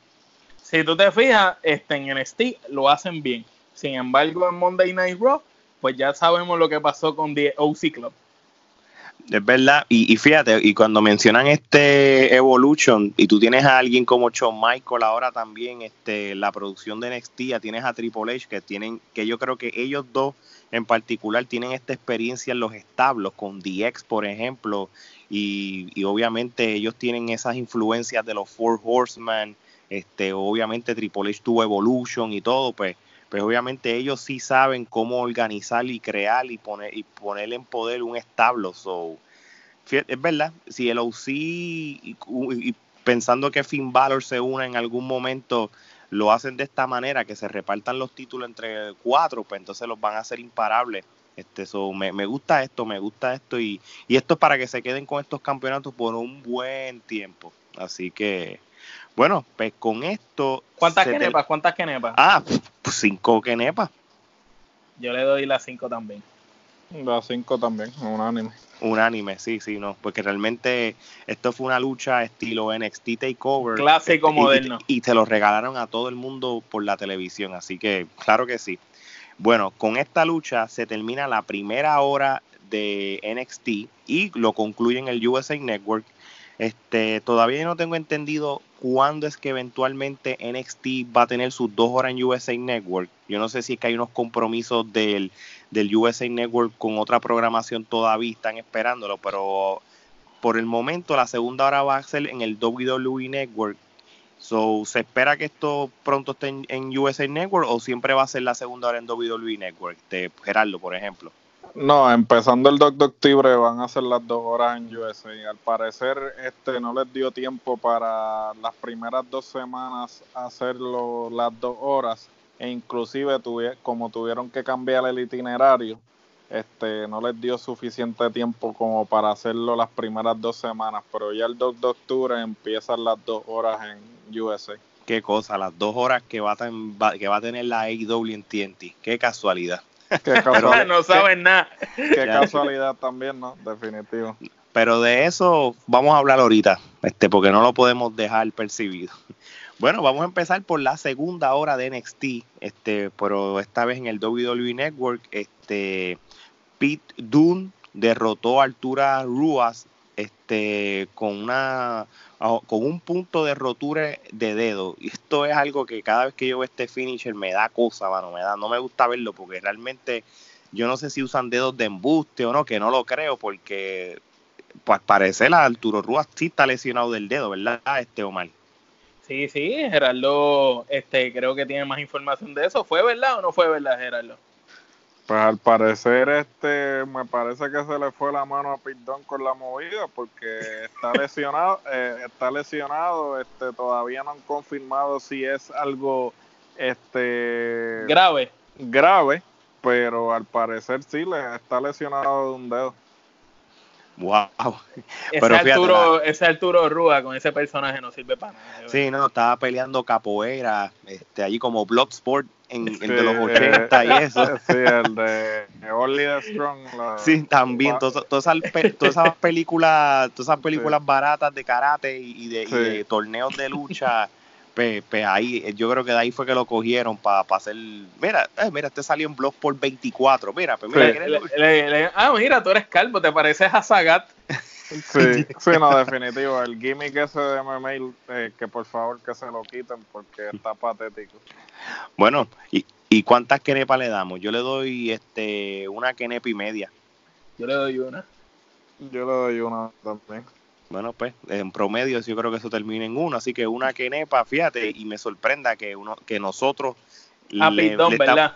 Si 0.63 0.85
tú 0.85 0.95
te 0.95 1.11
fijas, 1.11 1.57
este, 1.63 1.95
en 1.95 2.15
NXT 2.15 2.69
lo 2.69 2.91
hacen 2.91 3.23
bien. 3.23 3.47
Sin 3.79 3.95
embargo, 3.95 4.49
en 4.49 4.57
Monday 4.57 4.93
Night 4.93 5.21
Raw, 5.21 5.41
pues 5.81 5.97
ya 5.97 6.13
sabemos 6.13 6.59
lo 6.59 6.69
que 6.69 6.81
pasó 6.81 7.15
con 7.15 7.33
The 7.33 7.55
OC 7.57 7.93
Club. 7.93 8.13
Es 9.31 9.45
verdad, 9.45 9.87
y, 9.89 10.17
fíjate, 10.17 10.59
y 10.61 10.75
cuando 10.75 11.01
mencionan 11.01 11.47
este 11.47 12.35
Evolution, 12.35 13.15
y 13.17 13.29
tú 13.29 13.39
tienes 13.39 13.65
a 13.65 13.79
alguien 13.79 14.05
como 14.05 14.31
Shawn 14.31 14.59
Michael 14.61 15.05
ahora 15.05 15.31
también, 15.31 15.83
este, 15.83 16.35
la 16.35 16.51
producción 16.51 16.99
de 16.99 17.17
NXT, 17.17 17.41
ya 17.43 17.61
tienes 17.61 17.85
a 17.85 17.93
Triple 17.93 18.35
H, 18.35 18.49
que 18.49 18.61
tienen, 18.61 19.01
que 19.15 19.27
yo 19.29 19.39
creo 19.39 19.57
que 19.57 19.71
ellos 19.77 20.07
dos 20.13 20.35
en 20.73 20.85
particular 20.85 21.45
tienen 21.45 21.71
esta 21.71 21.93
experiencia 21.93 22.53
en 22.53 22.61
los 22.61 22.75
establos, 22.75 23.33
con 23.35 23.61
DX, 23.61 24.03
por 24.03 24.27
ejemplo, 24.27 24.89
y, 25.31 25.89
y 25.95 26.03
obviamente 26.03 26.73
ellos 26.73 26.97
tienen 26.97 27.29
esas 27.29 27.55
influencias 27.55 28.27
de 28.27 28.35
los 28.35 28.51
Four 28.51 28.81
Horsemen, 28.83 29.55
este, 29.89 30.33
obviamente 30.33 30.97
Triple 30.97 31.31
H 31.31 31.43
tuvo 31.45 31.63
Evolution 31.63 32.33
y 32.33 32.41
todo, 32.41 32.73
pues 32.73 32.97
pues 33.29 33.43
obviamente 33.43 33.95
ellos 33.97 34.21
sí 34.21 34.41
saben 34.41 34.85
cómo 34.85 35.21
organizar 35.21 35.85
y 35.87 36.01
crear 36.01 36.51
y 36.51 36.59
poner 36.59 36.97
y 36.97 37.03
poner 37.03 37.53
en 37.53 37.65
poder 37.65 38.03
un 38.03 38.17
establo. 38.17 38.73
So, 38.73 39.19
es 39.91 40.21
verdad, 40.21 40.53
si 40.67 40.91
el 40.91 40.99
OC 40.99 41.29
y, 41.29 42.17
pensando 43.05 43.51
que 43.51 43.65
Finn 43.65 43.93
Balor 43.93 44.23
se 44.23 44.41
una 44.41 44.67
en 44.67 44.77
algún 44.77 45.07
momento, 45.07 45.71
lo 46.11 46.33
hacen 46.33 46.57
de 46.57 46.65
esta 46.65 46.87
manera, 46.87 47.25
que 47.25 47.37
se 47.37 47.49
repartan 47.49 47.99
los 47.99 48.15
títulos 48.15 48.49
entre 48.49 48.95
cuatro, 49.03 49.45
pues 49.45 49.61
entonces 49.61 49.87
los 49.89 50.01
van 50.01 50.17
a 50.17 50.21
hacer 50.21 50.41
imparables. 50.41 51.05
Este, 51.37 51.67
so, 51.67 51.93
me, 51.93 52.27
gusta 52.27 52.65
esto, 52.65 52.85
me 52.85 52.99
gusta 52.99 53.33
esto 53.33 53.61
y, 53.61 53.81
esto 54.09 54.35
es 54.35 54.41
para 54.41 54.59
que 54.59 54.67
se 54.67 54.83
queden 54.83 55.07
con 55.07 55.21
estos 55.21 55.41
campeonatos 55.41 55.95
por 55.95 56.15
un 56.15 56.43
buen 56.43 57.01
tiempo. 57.01 57.53
Así 57.77 58.11
que, 58.11 58.59
bueno, 59.19 59.45
pues 59.57 59.73
con 59.81 60.05
esto. 60.05 60.63
¿Cuántas 60.77 61.05
quenepas? 61.05 61.45
¿Cuántas 61.45 61.75
quenepas? 61.75 62.15
Ah, 62.17 62.41
pues 62.83 62.95
cinco 62.95 63.43
quenepas. 63.43 63.91
Yo 65.01 65.13
le 65.13 65.23
doy 65.23 65.45
las 65.45 65.65
cinco 65.65 65.89
también. 65.89 66.23
Las 67.05 67.27
cinco 67.27 67.59
también, 67.59 67.91
unánime. 68.01 68.51
Unánime, 68.81 69.37
sí, 69.41 69.59
sí, 69.59 69.81
no. 69.81 69.97
Porque 70.01 70.23
realmente 70.23 70.95
esto 71.27 71.51
fue 71.51 71.67
una 71.67 71.81
lucha 71.81 72.23
estilo 72.23 72.73
NXT 72.73 73.19
Takeover. 73.19 73.75
Clásico 73.75 74.33
moderno. 74.33 74.79
Y, 74.87 75.01
te 75.01 75.15
lo 75.15 75.25
regalaron 75.25 75.77
a 75.77 75.89
todo 75.89 76.09
el 76.09 76.15
mundo 76.15 76.63
por 76.71 76.85
la 76.85 76.97
televisión. 76.97 77.55
Así 77.55 77.77
que, 77.77 78.07
claro 78.25 78.47
que 78.47 78.61
sí. 78.61 78.79
Bueno, 79.37 79.73
con 79.73 79.97
esta 79.97 80.25
lucha 80.25 80.69
se 80.69 80.87
termina 80.87 81.27
la 81.27 81.43
primera 81.43 82.01
hora 82.03 82.41
de 82.71 83.21
NXT 83.25 83.69
y 84.07 84.31
lo 84.39 84.53
concluye 84.53 85.01
en 85.01 85.09
el 85.09 85.27
USA 85.27 85.57
Network. 85.57 86.05
Este, 86.59 87.21
todavía 87.21 87.65
no 87.65 87.77
tengo 87.77 87.95
entendido 87.95 88.63
cuándo 88.81 89.27
es 89.27 89.37
que 89.37 89.51
eventualmente 89.51 90.37
NXT 90.41 91.17
va 91.17 91.23
a 91.23 91.27
tener 91.27 91.53
sus 91.53 91.75
dos 91.75 91.91
horas 91.93 92.11
en 92.11 92.23
USA 92.23 92.57
Network. 92.57 93.09
Yo 93.29 93.39
no 93.39 93.49
sé 93.49 93.63
si 93.63 93.75
es 93.75 93.81
que 93.81 93.87
hay 93.87 93.95
unos 93.95 94.11
compromisos 94.11 94.93
del, 94.93 95.31
del 95.71 95.95
USA 95.95 96.29
Network 96.29 96.73
con 96.77 96.99
otra 96.99 97.21
programación 97.21 97.85
todavía, 97.85 98.33
están 98.33 98.59
esperándolo, 98.59 99.19
pero 99.19 99.83
por 100.41 100.57
el 100.57 100.67
momento 100.67 101.17
la 101.17 101.27
segunda 101.27 101.67
hora 101.67 101.83
va 101.83 101.97
a 101.97 102.03
ser 102.03 102.29
en 102.29 102.43
el 102.43 102.57
WWE 102.61 103.29
Network. 103.29 103.77
So, 104.39 104.85
¿Se 104.85 105.01
espera 105.01 105.37
que 105.37 105.47
esto 105.47 105.91
pronto 106.05 106.33
esté 106.33 106.49
en, 106.69 106.97
USA 106.97 107.27
Network 107.27 107.69
o 107.69 107.81
siempre 107.81 108.15
va 108.15 108.23
a 108.23 108.29
ser 108.29 108.43
la 108.43 108.55
segunda 108.55 108.89
hora 108.89 108.99
en 108.99 109.09
WWE 109.09 109.59
Network? 109.59 109.99
De 110.11 110.31
Gerardo, 110.45 110.79
por 110.79 110.95
ejemplo. 110.95 111.33
No, 111.75 112.11
empezando 112.11 112.69
el 112.69 112.79
2 112.79 112.99
de 112.99 113.05
octubre 113.05 113.57
van 113.57 113.81
a 113.81 113.89
ser 113.89 114.03
las 114.03 114.27
dos 114.27 114.43
horas 114.45 114.77
en 114.77 114.97
USA. 114.97 115.31
Al 115.49 115.57
parecer 115.57 116.19
este 116.45 116.81
no 116.81 116.93
les 116.93 117.13
dio 117.13 117.31
tiempo 117.31 117.77
para 117.77 118.53
las 118.55 118.75
primeras 118.75 119.29
dos 119.31 119.45
semanas 119.45 120.23
hacerlo 120.35 121.31
las 121.31 121.53
dos 121.61 121.77
horas 121.81 122.29
e 122.59 122.69
inclusive 122.69 123.41
como 123.83 124.11
tuvieron 124.11 124.51
que 124.51 124.65
cambiar 124.65 125.07
el 125.07 125.19
itinerario, 125.21 125.99
este 126.51 127.07
no 127.07 127.21
les 127.21 127.41
dio 127.41 127.59
suficiente 127.59 128.29
tiempo 128.31 128.73
como 128.73 129.05
para 129.05 129.31
hacerlo 129.31 129.77
las 129.77 129.89
primeras 129.91 130.41
dos 130.41 130.57
semanas, 130.57 131.05
pero 131.13 131.33
ya 131.33 131.47
el 131.47 131.57
2 131.57 131.81
de 131.81 131.87
octubre 131.87 132.41
empiezan 132.41 133.05
las 133.05 133.23
dos 133.25 133.43
horas 133.47 133.79
en 133.85 134.41
USA. 134.41 134.75
Qué 135.05 135.23
cosa, 135.23 135.57
las 135.57 135.79
dos 135.79 135.95
horas 135.97 136.23
que 136.23 136.41
va 136.41 136.53
a, 136.53 137.41
tener 137.41 137.65
la 137.65 137.83
AEW 137.83 138.43
TNT. 138.43 138.95
Qué 139.01 139.19
casualidad. 139.19 139.83
no 140.87 141.03
saben 141.03 141.43
nada. 141.43 141.69
Qué 141.97 142.27
casualidad 142.27 142.95
también, 142.95 143.41
¿no? 143.41 143.57
Definitivo. 143.65 144.37
Pero 144.73 145.01
de 145.01 145.27
eso 145.27 145.75
vamos 145.87 146.15
a 146.15 146.19
hablar 146.19 146.41
ahorita, 146.41 146.79
este, 147.03 147.29
porque 147.29 147.51
no 147.51 147.63
lo 147.63 147.73
podemos 147.75 148.15
dejar 148.15 148.51
percibido. 148.53 149.13
Bueno, 149.81 150.03
vamos 150.03 150.23
a 150.23 150.25
empezar 150.25 150.61
por 150.63 150.81
la 150.81 150.97
segunda 150.97 151.55
hora 151.55 151.77
de 151.77 151.89
NXT, 151.91 152.25
este, 152.59 153.11
pero 153.11 153.61
esta 153.61 153.85
vez 153.85 153.99
en 153.99 154.09
el 154.09 154.19
WWE 154.19 154.75
Network, 154.75 155.23
este, 155.31 156.19
Pete 156.81 157.15
Dunne 157.17 157.71
derrotó 157.93 158.61
a 158.61 158.65
Artura 158.65 159.23
Ruas, 159.23 159.87
este, 160.19 161.09
con 161.15 161.37
una 161.45 162.07
con 162.67 162.85
un 162.85 163.01
punto 163.01 163.45
de 163.45 163.55
rotura 163.55 164.19
de 164.33 164.55
dedo. 164.55 164.97
Y 165.01 165.09
esto 165.09 165.47
es 165.47 165.57
algo 165.57 165.87
que 165.87 166.03
cada 166.03 166.27
vez 166.27 166.35
que 166.35 166.49
yo 166.49 166.59
veo 166.59 166.65
este 166.65 166.89
finisher 166.89 167.35
me 167.35 167.53
da 167.53 167.69
cosa, 167.69 168.11
mano, 168.11 168.33
me 168.33 168.41
da, 168.41 168.57
no 168.57 168.69
me 168.69 168.79
gusta 168.79 169.07
verlo 169.07 169.33
porque 169.33 169.61
realmente 169.61 170.25
yo 170.73 170.87
no 170.87 170.97
sé 170.97 171.11
si 171.11 171.23
usan 171.23 171.51
dedos 171.51 171.77
de 171.77 171.87
embuste 171.87 172.47
o 172.47 172.53
no, 172.53 172.65
que 172.65 172.81
no 172.81 172.91
lo 172.91 173.05
creo 173.05 173.37
porque 173.37 174.19
pues 174.85 175.01
parece 175.05 175.49
la 175.49 175.65
Arturo 175.65 176.03
Rúas 176.03 176.29
sí 176.35 176.47
está 176.47 176.67
lesionado 176.67 177.11
del 177.13 177.29
dedo, 177.29 177.51
¿verdad, 177.51 177.81
este 178.01 178.23
Omar? 178.25 178.49
Sí, 179.23 179.49
sí, 179.49 179.71
Gerardo, 179.91 180.85
este, 180.89 181.33
creo 181.33 181.55
que 181.55 181.67
tiene 181.67 181.85
más 181.85 181.99
información 181.99 182.55
de 182.55 182.67
eso. 182.67 182.83
¿Fue 182.83 183.05
verdad 183.05 183.39
o 183.39 183.43
no 183.43 183.53
fue 183.53 183.69
verdad, 183.69 183.99
Gerardo? 183.99 184.37
Pues 185.29 185.41
al 185.41 185.59
parecer, 185.59 186.27
este, 186.31 187.05
me 187.05 187.27
parece 187.27 187.71
que 187.71 187.85
se 187.85 187.99
le 187.99 188.11
fue 188.13 188.33
la 188.33 188.47
mano 188.47 188.73
a 188.73 188.79
Perdón 188.79 189.23
con 189.25 189.45
la 189.45 189.53
movida 189.53 190.07
porque 190.15 190.85
está 190.87 191.13
lesionado, 191.13 191.83
eh, 191.93 192.23
está 192.25 192.51
lesionado, 192.51 193.39
este, 193.39 193.75
todavía 193.75 194.23
no 194.23 194.31
han 194.31 194.41
confirmado 194.47 195.21
si 195.21 195.45
es 195.45 195.71
algo, 195.71 196.33
este, 196.79 198.07
grave, 198.09 198.51
grave, 198.79 199.43
pero 199.83 200.33
al 200.33 200.47
parecer 200.47 201.03
sí 201.03 201.27
le 201.27 201.57
está 201.57 201.79
lesionado 201.79 202.49
de 202.49 202.57
un 202.57 202.71
dedo. 202.71 202.95
Wow. 204.17 204.49
Ese, 205.31 205.41
Pero 205.41 205.55
Arturo, 205.55 206.23
ese 206.23 206.47
Arturo 206.47 206.89
Rúa 206.89 207.23
con 207.23 207.37
ese 207.37 207.53
personaje 207.53 208.01
no 208.01 208.11
sirve 208.11 208.39
para 208.39 208.55
nada. 208.55 208.89
Sí, 208.89 209.11
no, 209.11 209.27
estaba 209.27 209.59
peleando 209.59 210.03
capoeira, 210.05 210.91
este, 211.07 211.43
allí 211.43 211.59
como 211.59 211.85
Bloodsport 211.85 212.47
en, 212.69 212.89
en 212.89 212.99
de 212.99 213.23
los 213.23 213.37
80 213.37 214.05
y 214.05 214.11
eso. 214.25 214.47
Sí, 214.67 214.73
el 214.73 215.15
de 215.15 215.67
Only 215.91 216.25
the 216.25 216.43
Strong. 216.43 216.79
sí, 217.19 217.43
también, 217.45 217.99
todas, 217.99 218.25
esas, 218.31 219.37
películas, 219.41 220.31
todas 220.33 220.49
esas 220.49 220.61
películas 220.61 221.05
baratas 221.05 221.55
de 221.55 221.65
karate 221.65 222.19
y 222.19 222.49
de, 222.49 223.05
torneos 223.09 223.57
de 223.57 223.69
lucha 223.69 224.29
pues, 224.79 225.03
pues, 225.11 225.25
ahí, 225.27 225.75
yo 225.75 225.91
creo 225.91 226.05
que 226.05 226.13
de 226.13 226.19
ahí 226.19 226.31
fue 226.31 226.47
que 226.47 226.55
lo 226.55 226.65
cogieron 226.65 227.17
para 227.17 227.41
hacer. 227.41 227.75
Mira, 227.75 228.49
eh, 228.57 228.71
mira, 228.71 228.87
este 228.87 229.03
salió 229.03 229.27
en 229.27 229.35
blog 229.35 229.53
por 229.57 229.77
24. 229.77 230.53
Mira, 230.53 230.77
pues 230.77 230.93
mira. 230.93 232.13
ah, 232.15 232.33
mira, 232.39 232.63
tú 232.63 232.71
eres 232.71 232.87
calvo, 232.87 233.21
te 233.21 233.33
pareces 233.33 233.75
a 233.75 233.83
Sagat. 233.83 234.31
Sí, 234.89 235.45
sí, 235.59 235.71
no, 235.79 235.99
definitivo. 235.99 236.63
El 236.63 236.79
gimmick 236.81 237.15
ese 237.15 237.39
de 237.39 237.61
MMA, 237.61 237.95
eh, 238.29 238.53
que 238.57 238.69
por 238.69 238.87
favor 238.87 239.21
que 239.23 239.35
se 239.35 239.45
lo 239.47 239.61
quiten 239.63 239.99
porque 240.11 240.49
está 240.51 240.75
patético. 240.75 241.39
Bueno, 242.17 242.49
¿y, 242.71 242.87
y 243.11 243.23
cuántas 243.23 243.61
kenepas 243.61 243.99
le 243.99 244.09
damos? 244.09 244.41
Yo 244.41 244.51
le 244.51 244.61
doy 244.61 245.11
este 245.11 245.89
una 245.91 246.15
kenepa 246.15 246.49
y 246.49 246.55
media. 246.55 246.91
Yo 247.59 247.67
le 247.67 247.75
doy 247.75 247.99
una. 247.99 248.25
Yo 248.99 249.27
le 249.27 249.33
doy 249.33 249.61
una 249.61 249.91
también. 250.03 250.47
Bueno, 250.91 251.13
pues 251.13 251.35
en 251.49 251.71
promedio 251.71 252.21
yo 252.21 252.37
creo 252.37 252.51
que 252.51 252.57
eso 252.57 252.71
termina 252.71 253.05
en 253.05 253.17
uno, 253.17 253.37
así 253.37 253.53
que 253.53 253.67
una 253.67 253.93
kenepa, 253.93 254.45
fíjate, 254.45 254.91
y 254.95 255.05
me 255.05 255.19
sorprenda 255.19 255.77
que 255.77 255.95
uno 255.95 256.17
que 256.27 256.41
nosotros 256.41 256.97
le, 257.51 257.97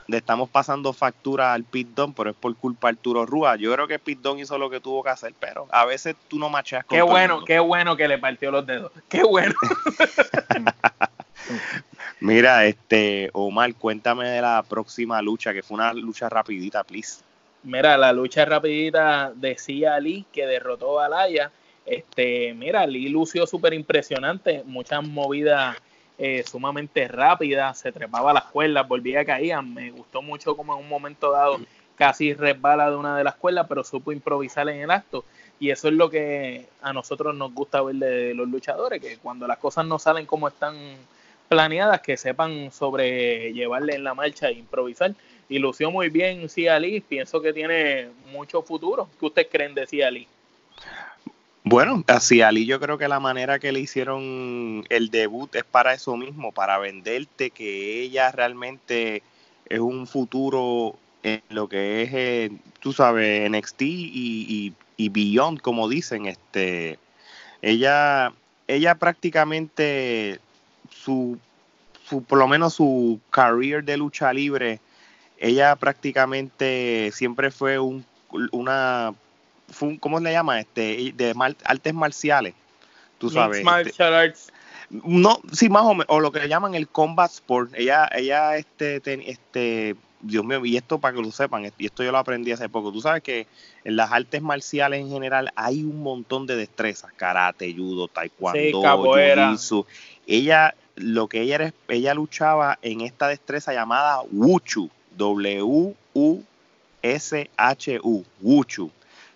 estamos 0.09 0.51
pasando 0.51 0.93
factura 0.93 1.53
al 1.53 1.65
Pit 1.65 1.89
pero 2.17 2.31
es 2.31 2.37
por 2.37 2.55
culpa 2.57 2.89
de 2.89 2.93
Arturo 2.93 3.27
Rúa. 3.27 3.57
Yo 3.57 3.73
creo 3.73 3.89
que 3.89 3.99
Pit 3.99 4.25
hizo 4.39 4.59
lo 4.59 4.71
que 4.71 4.81
tuvo 4.81 5.03
que 5.03 5.11
hacer, 5.11 5.35
pero 5.39 5.67
a 5.71 5.85
veces 5.85 6.17
tú 6.29 6.39
no 6.39 6.49
macheas 6.49 6.85
con 6.85 6.97
Qué 6.97 7.03
bueno, 7.03 7.45
qué 7.45 7.59
bueno 7.59 7.97
que 7.97 8.09
le 8.09 8.19
partió 8.19 8.51
los 8.51 8.67
dedos. 8.67 8.93
Qué 9.09 9.23
bueno. 9.23 9.55
Mira, 12.21 12.65
este 12.67 13.31
Omar, 13.33 13.75
cuéntame 13.75 14.29
de 14.29 14.41
la 14.41 14.63
próxima 14.63 15.21
lucha, 15.23 15.53
que 15.53 15.63
fue 15.63 15.75
una 15.75 15.93
lucha 15.93 16.29
rapidita, 16.29 16.85
please. 16.85 17.23
Mira, 17.65 17.97
la 17.97 18.13
lucha 18.13 18.45
rapidita 18.45 19.33
decía 19.35 19.99
Lee 19.99 20.25
que 20.33 20.47
derrotó 20.47 21.01
a 21.01 21.09
Laya. 21.09 21.51
Este, 21.85 22.55
mira, 22.55 22.87
Lee 22.87 23.09
lució 23.09 23.47
súper 23.47 23.75
impresionante, 23.75 24.63
muchas 24.65 25.07
movidas 25.07 25.77
eh, 26.19 26.45
sumamente 26.45 27.09
rápidas, 27.09 27.79
se 27.79 27.91
trepaba 27.91 28.33
las 28.33 28.45
cuerdas, 28.45 28.87
volvía 28.87 29.21
a 29.21 29.25
caer. 29.25 29.63
Me 29.63 29.91
gustó 29.91 30.23
mucho 30.23 30.57
como 30.57 30.75
en 30.75 30.85
un 30.85 30.89
momento 30.89 31.33
dado 31.33 31.59
casi 31.97 32.35
resbala 32.35 32.91
de 32.91 32.97
una 32.97 33.17
de 33.17 33.25
las 33.25 33.35
cuerdas, 33.35 33.67
pero 33.69 33.85
supo 33.85 34.13
improvisar 34.13 34.69
en 34.69 34.81
el 34.81 34.91
acto. 34.91 35.25
Y 35.59 35.71
eso 35.71 35.89
es 35.89 35.95
lo 35.95 36.11
que 36.11 36.67
a 36.81 36.93
nosotros 36.93 37.35
nos 37.35 37.55
gusta 37.55 37.83
ver 37.83 37.97
de 37.97 38.35
los 38.35 38.49
luchadores, 38.49 39.01
que 39.01 39.19
cuando 39.19 39.47
las 39.47 39.59
cosas 39.59 39.87
no 39.87 39.99
salen 39.99 40.27
como 40.27 40.49
están 40.49 40.77
planeadas, 41.49 42.01
que 42.01 42.17
sepan 42.17 42.73
sobre 42.73 43.53
llevarle 43.53 43.95
en 43.95 44.05
la 44.05 44.15
marcha 44.15 44.49
e 44.49 44.55
improvisar. 44.55 45.15
Y 45.49 45.59
lució 45.59 45.91
muy 45.91 46.09
bien 46.09 46.49
Cia 46.49 46.79
Lee, 46.79 47.01
pienso 47.01 47.41
que 47.43 47.53
tiene 47.53 48.09
mucho 48.33 48.63
futuro. 48.63 49.09
¿Qué 49.21 49.27
ustedes 49.27 49.49
creen 49.51 49.75
de 49.75 49.87
Cia 49.87 50.11
Lee? 50.11 50.27
Bueno, 51.73 52.05
así 52.07 52.43
Ali 52.43 52.67
yo 52.67 52.79
creo 52.79 52.99
que 52.99 53.09
la 53.09 53.19
manera 53.19 53.59
que 53.59 53.73
le 53.73 53.81
hicieron 53.81 54.85
el 54.91 55.09
debut 55.11 55.55
es 55.55 55.65
para 55.65 55.95
eso 55.95 56.19
mismo, 56.19 56.53
para 56.53 56.77
venderte 56.77 57.49
que 57.49 58.03
ella 58.03 58.31
realmente 58.31 59.23
es 59.71 59.81
un 59.81 60.07
futuro 60.07 60.99
en 61.23 61.41
lo 61.49 61.71
que 61.71 62.03
es, 62.03 62.11
eh, 62.13 62.51
tú 62.81 62.93
sabes, 62.93 63.49
NXT 63.51 63.81
y, 63.81 64.75
y, 64.99 65.09
Beyond, 65.09 65.63
como 65.63 65.89
dicen, 65.89 66.27
este, 66.27 66.99
ella, 67.63 68.35
ella 68.69 68.97
prácticamente 68.97 70.41
su, 70.91 71.39
por 72.29 72.39
lo 72.39 72.49
menos 72.49 72.75
su 72.75 73.19
career 73.31 73.83
de 73.83 73.97
lucha 73.97 74.31
libre, 74.35 74.79
ella 75.39 75.75
prácticamente 75.77 77.11
siempre 77.15 77.51
fue 77.51 77.79
un, 77.79 78.05
una, 78.51 79.15
¿cómo 80.01 80.21
le 80.21 80.33
llama? 80.33 80.61
Este, 80.61 81.13
de 81.15 81.55
artes 81.65 81.95
marciales, 81.95 82.55
tú 83.19 83.31
sabes. 83.31 83.65
Este, 83.87 84.03
arts. 84.03 84.53
No, 84.91 85.41
sí, 85.53 85.71
más 85.71 85.85
o 85.85 85.95
menos, 85.95 86.07
o 86.09 86.21
lo 86.21 86.31
que 86.33 86.41
le 86.41 86.49
llaman 86.49 86.75
el 86.75 86.87
combat 86.87 87.31
sport. 87.31 87.73
Ella, 87.75 88.11
ella, 88.15 88.57
este, 88.59 89.01
este, 89.31 89.97
Dios 90.21 90.45
mío, 90.45 90.65
y 90.67 90.77
esto 90.77 90.99
para 90.99 91.17
que 91.17 91.23
lo 91.23 91.33
sepan, 91.33 91.73
y 91.79 91.87
esto 91.87 92.05
yo 92.05 92.13
lo 92.13 92.19
aprendí 92.19 92.53
hace 92.53 92.69
poco. 92.69 92.93
Tú 92.93 93.01
sabes 93.01 93.23
que 93.23 93.47
en 93.85 93.97
las 93.97 94.13
artes 94.13 94.43
marciales 94.43 95.01
en 95.01 95.09
general 95.09 95.51
hay 95.57 95.83
un 95.83 96.03
montón 96.03 96.47
de 96.47 96.57
destrezas, 96.57 97.11
karate, 97.15 97.75
judo, 97.75 98.09
taekwondo, 98.09 99.57
sí, 99.57 99.85
Ella 100.27 100.75
lo 100.95 101.27
que 101.27 101.41
ella 101.41 101.55
era, 101.55 101.75
ella 101.89 102.13
luchaba 102.13 102.79
en 102.83 103.01
esta 103.01 103.29
destreza 103.29 103.73
llamada 103.73 104.21
Wuchu, 104.31 104.91
W 105.17 105.95
U 106.13 106.43
S 107.01 107.51
H 107.57 107.99
U, 108.03 108.25
Wuchu. 108.43 108.91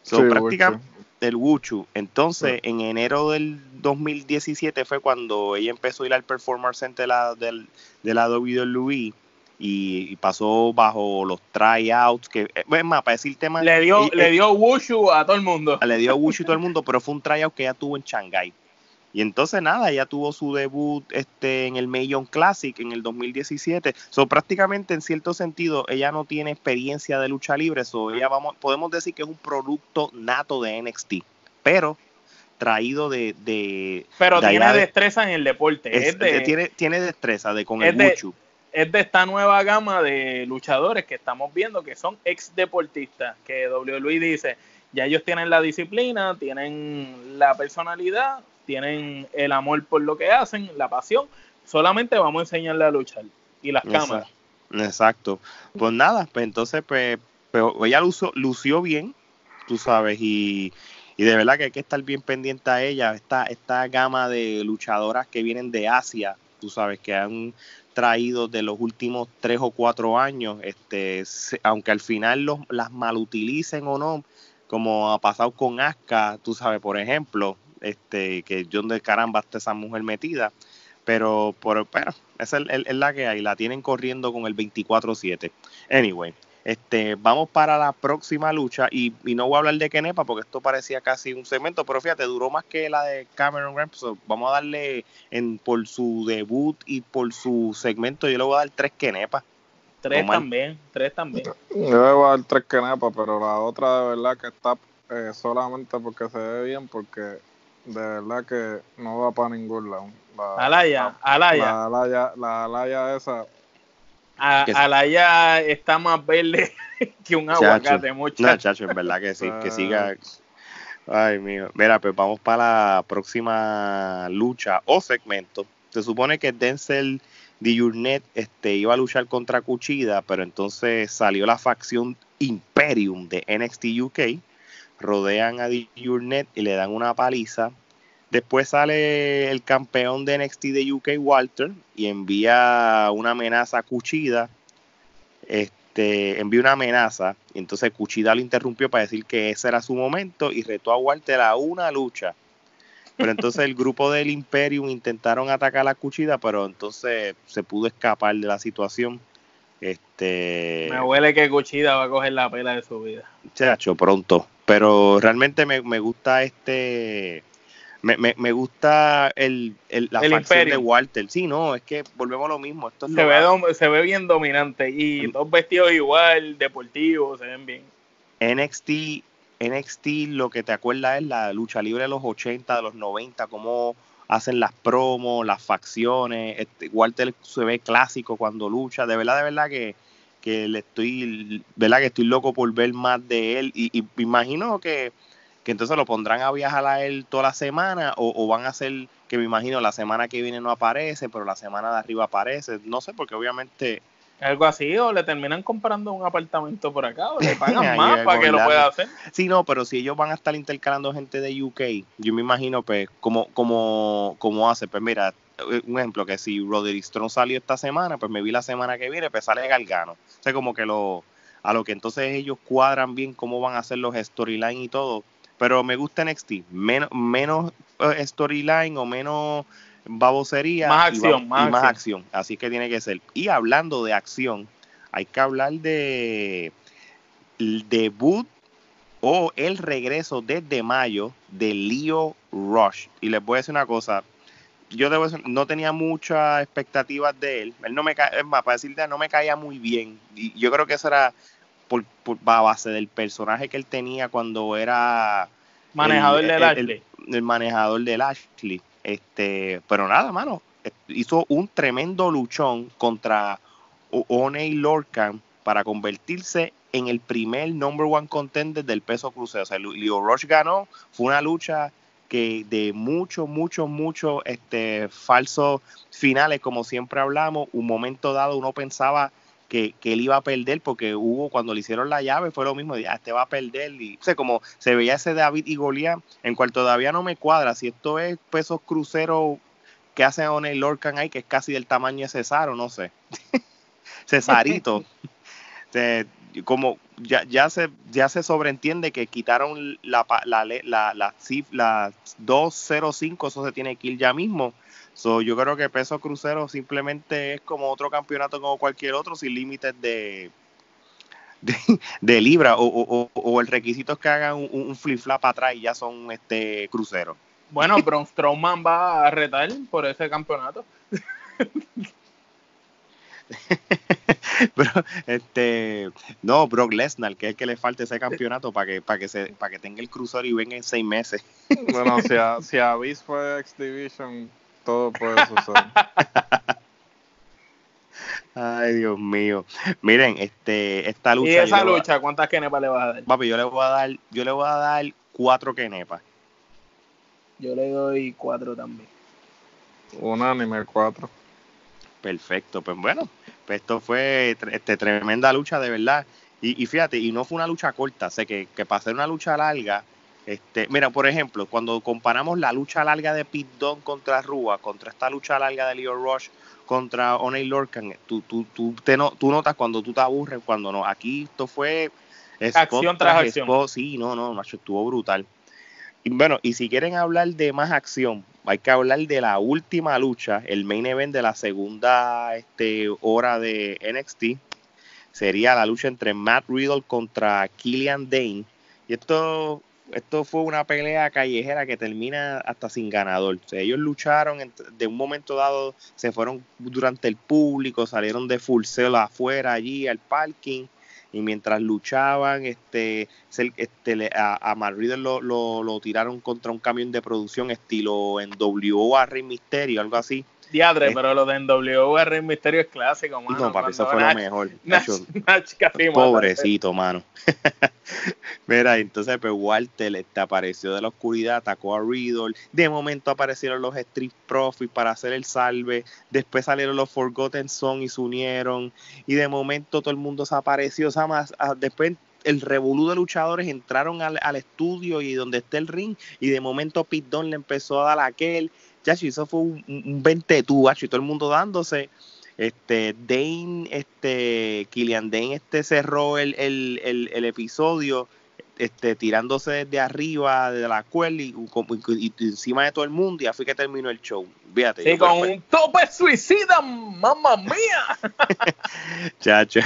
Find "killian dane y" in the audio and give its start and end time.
387.69-389.13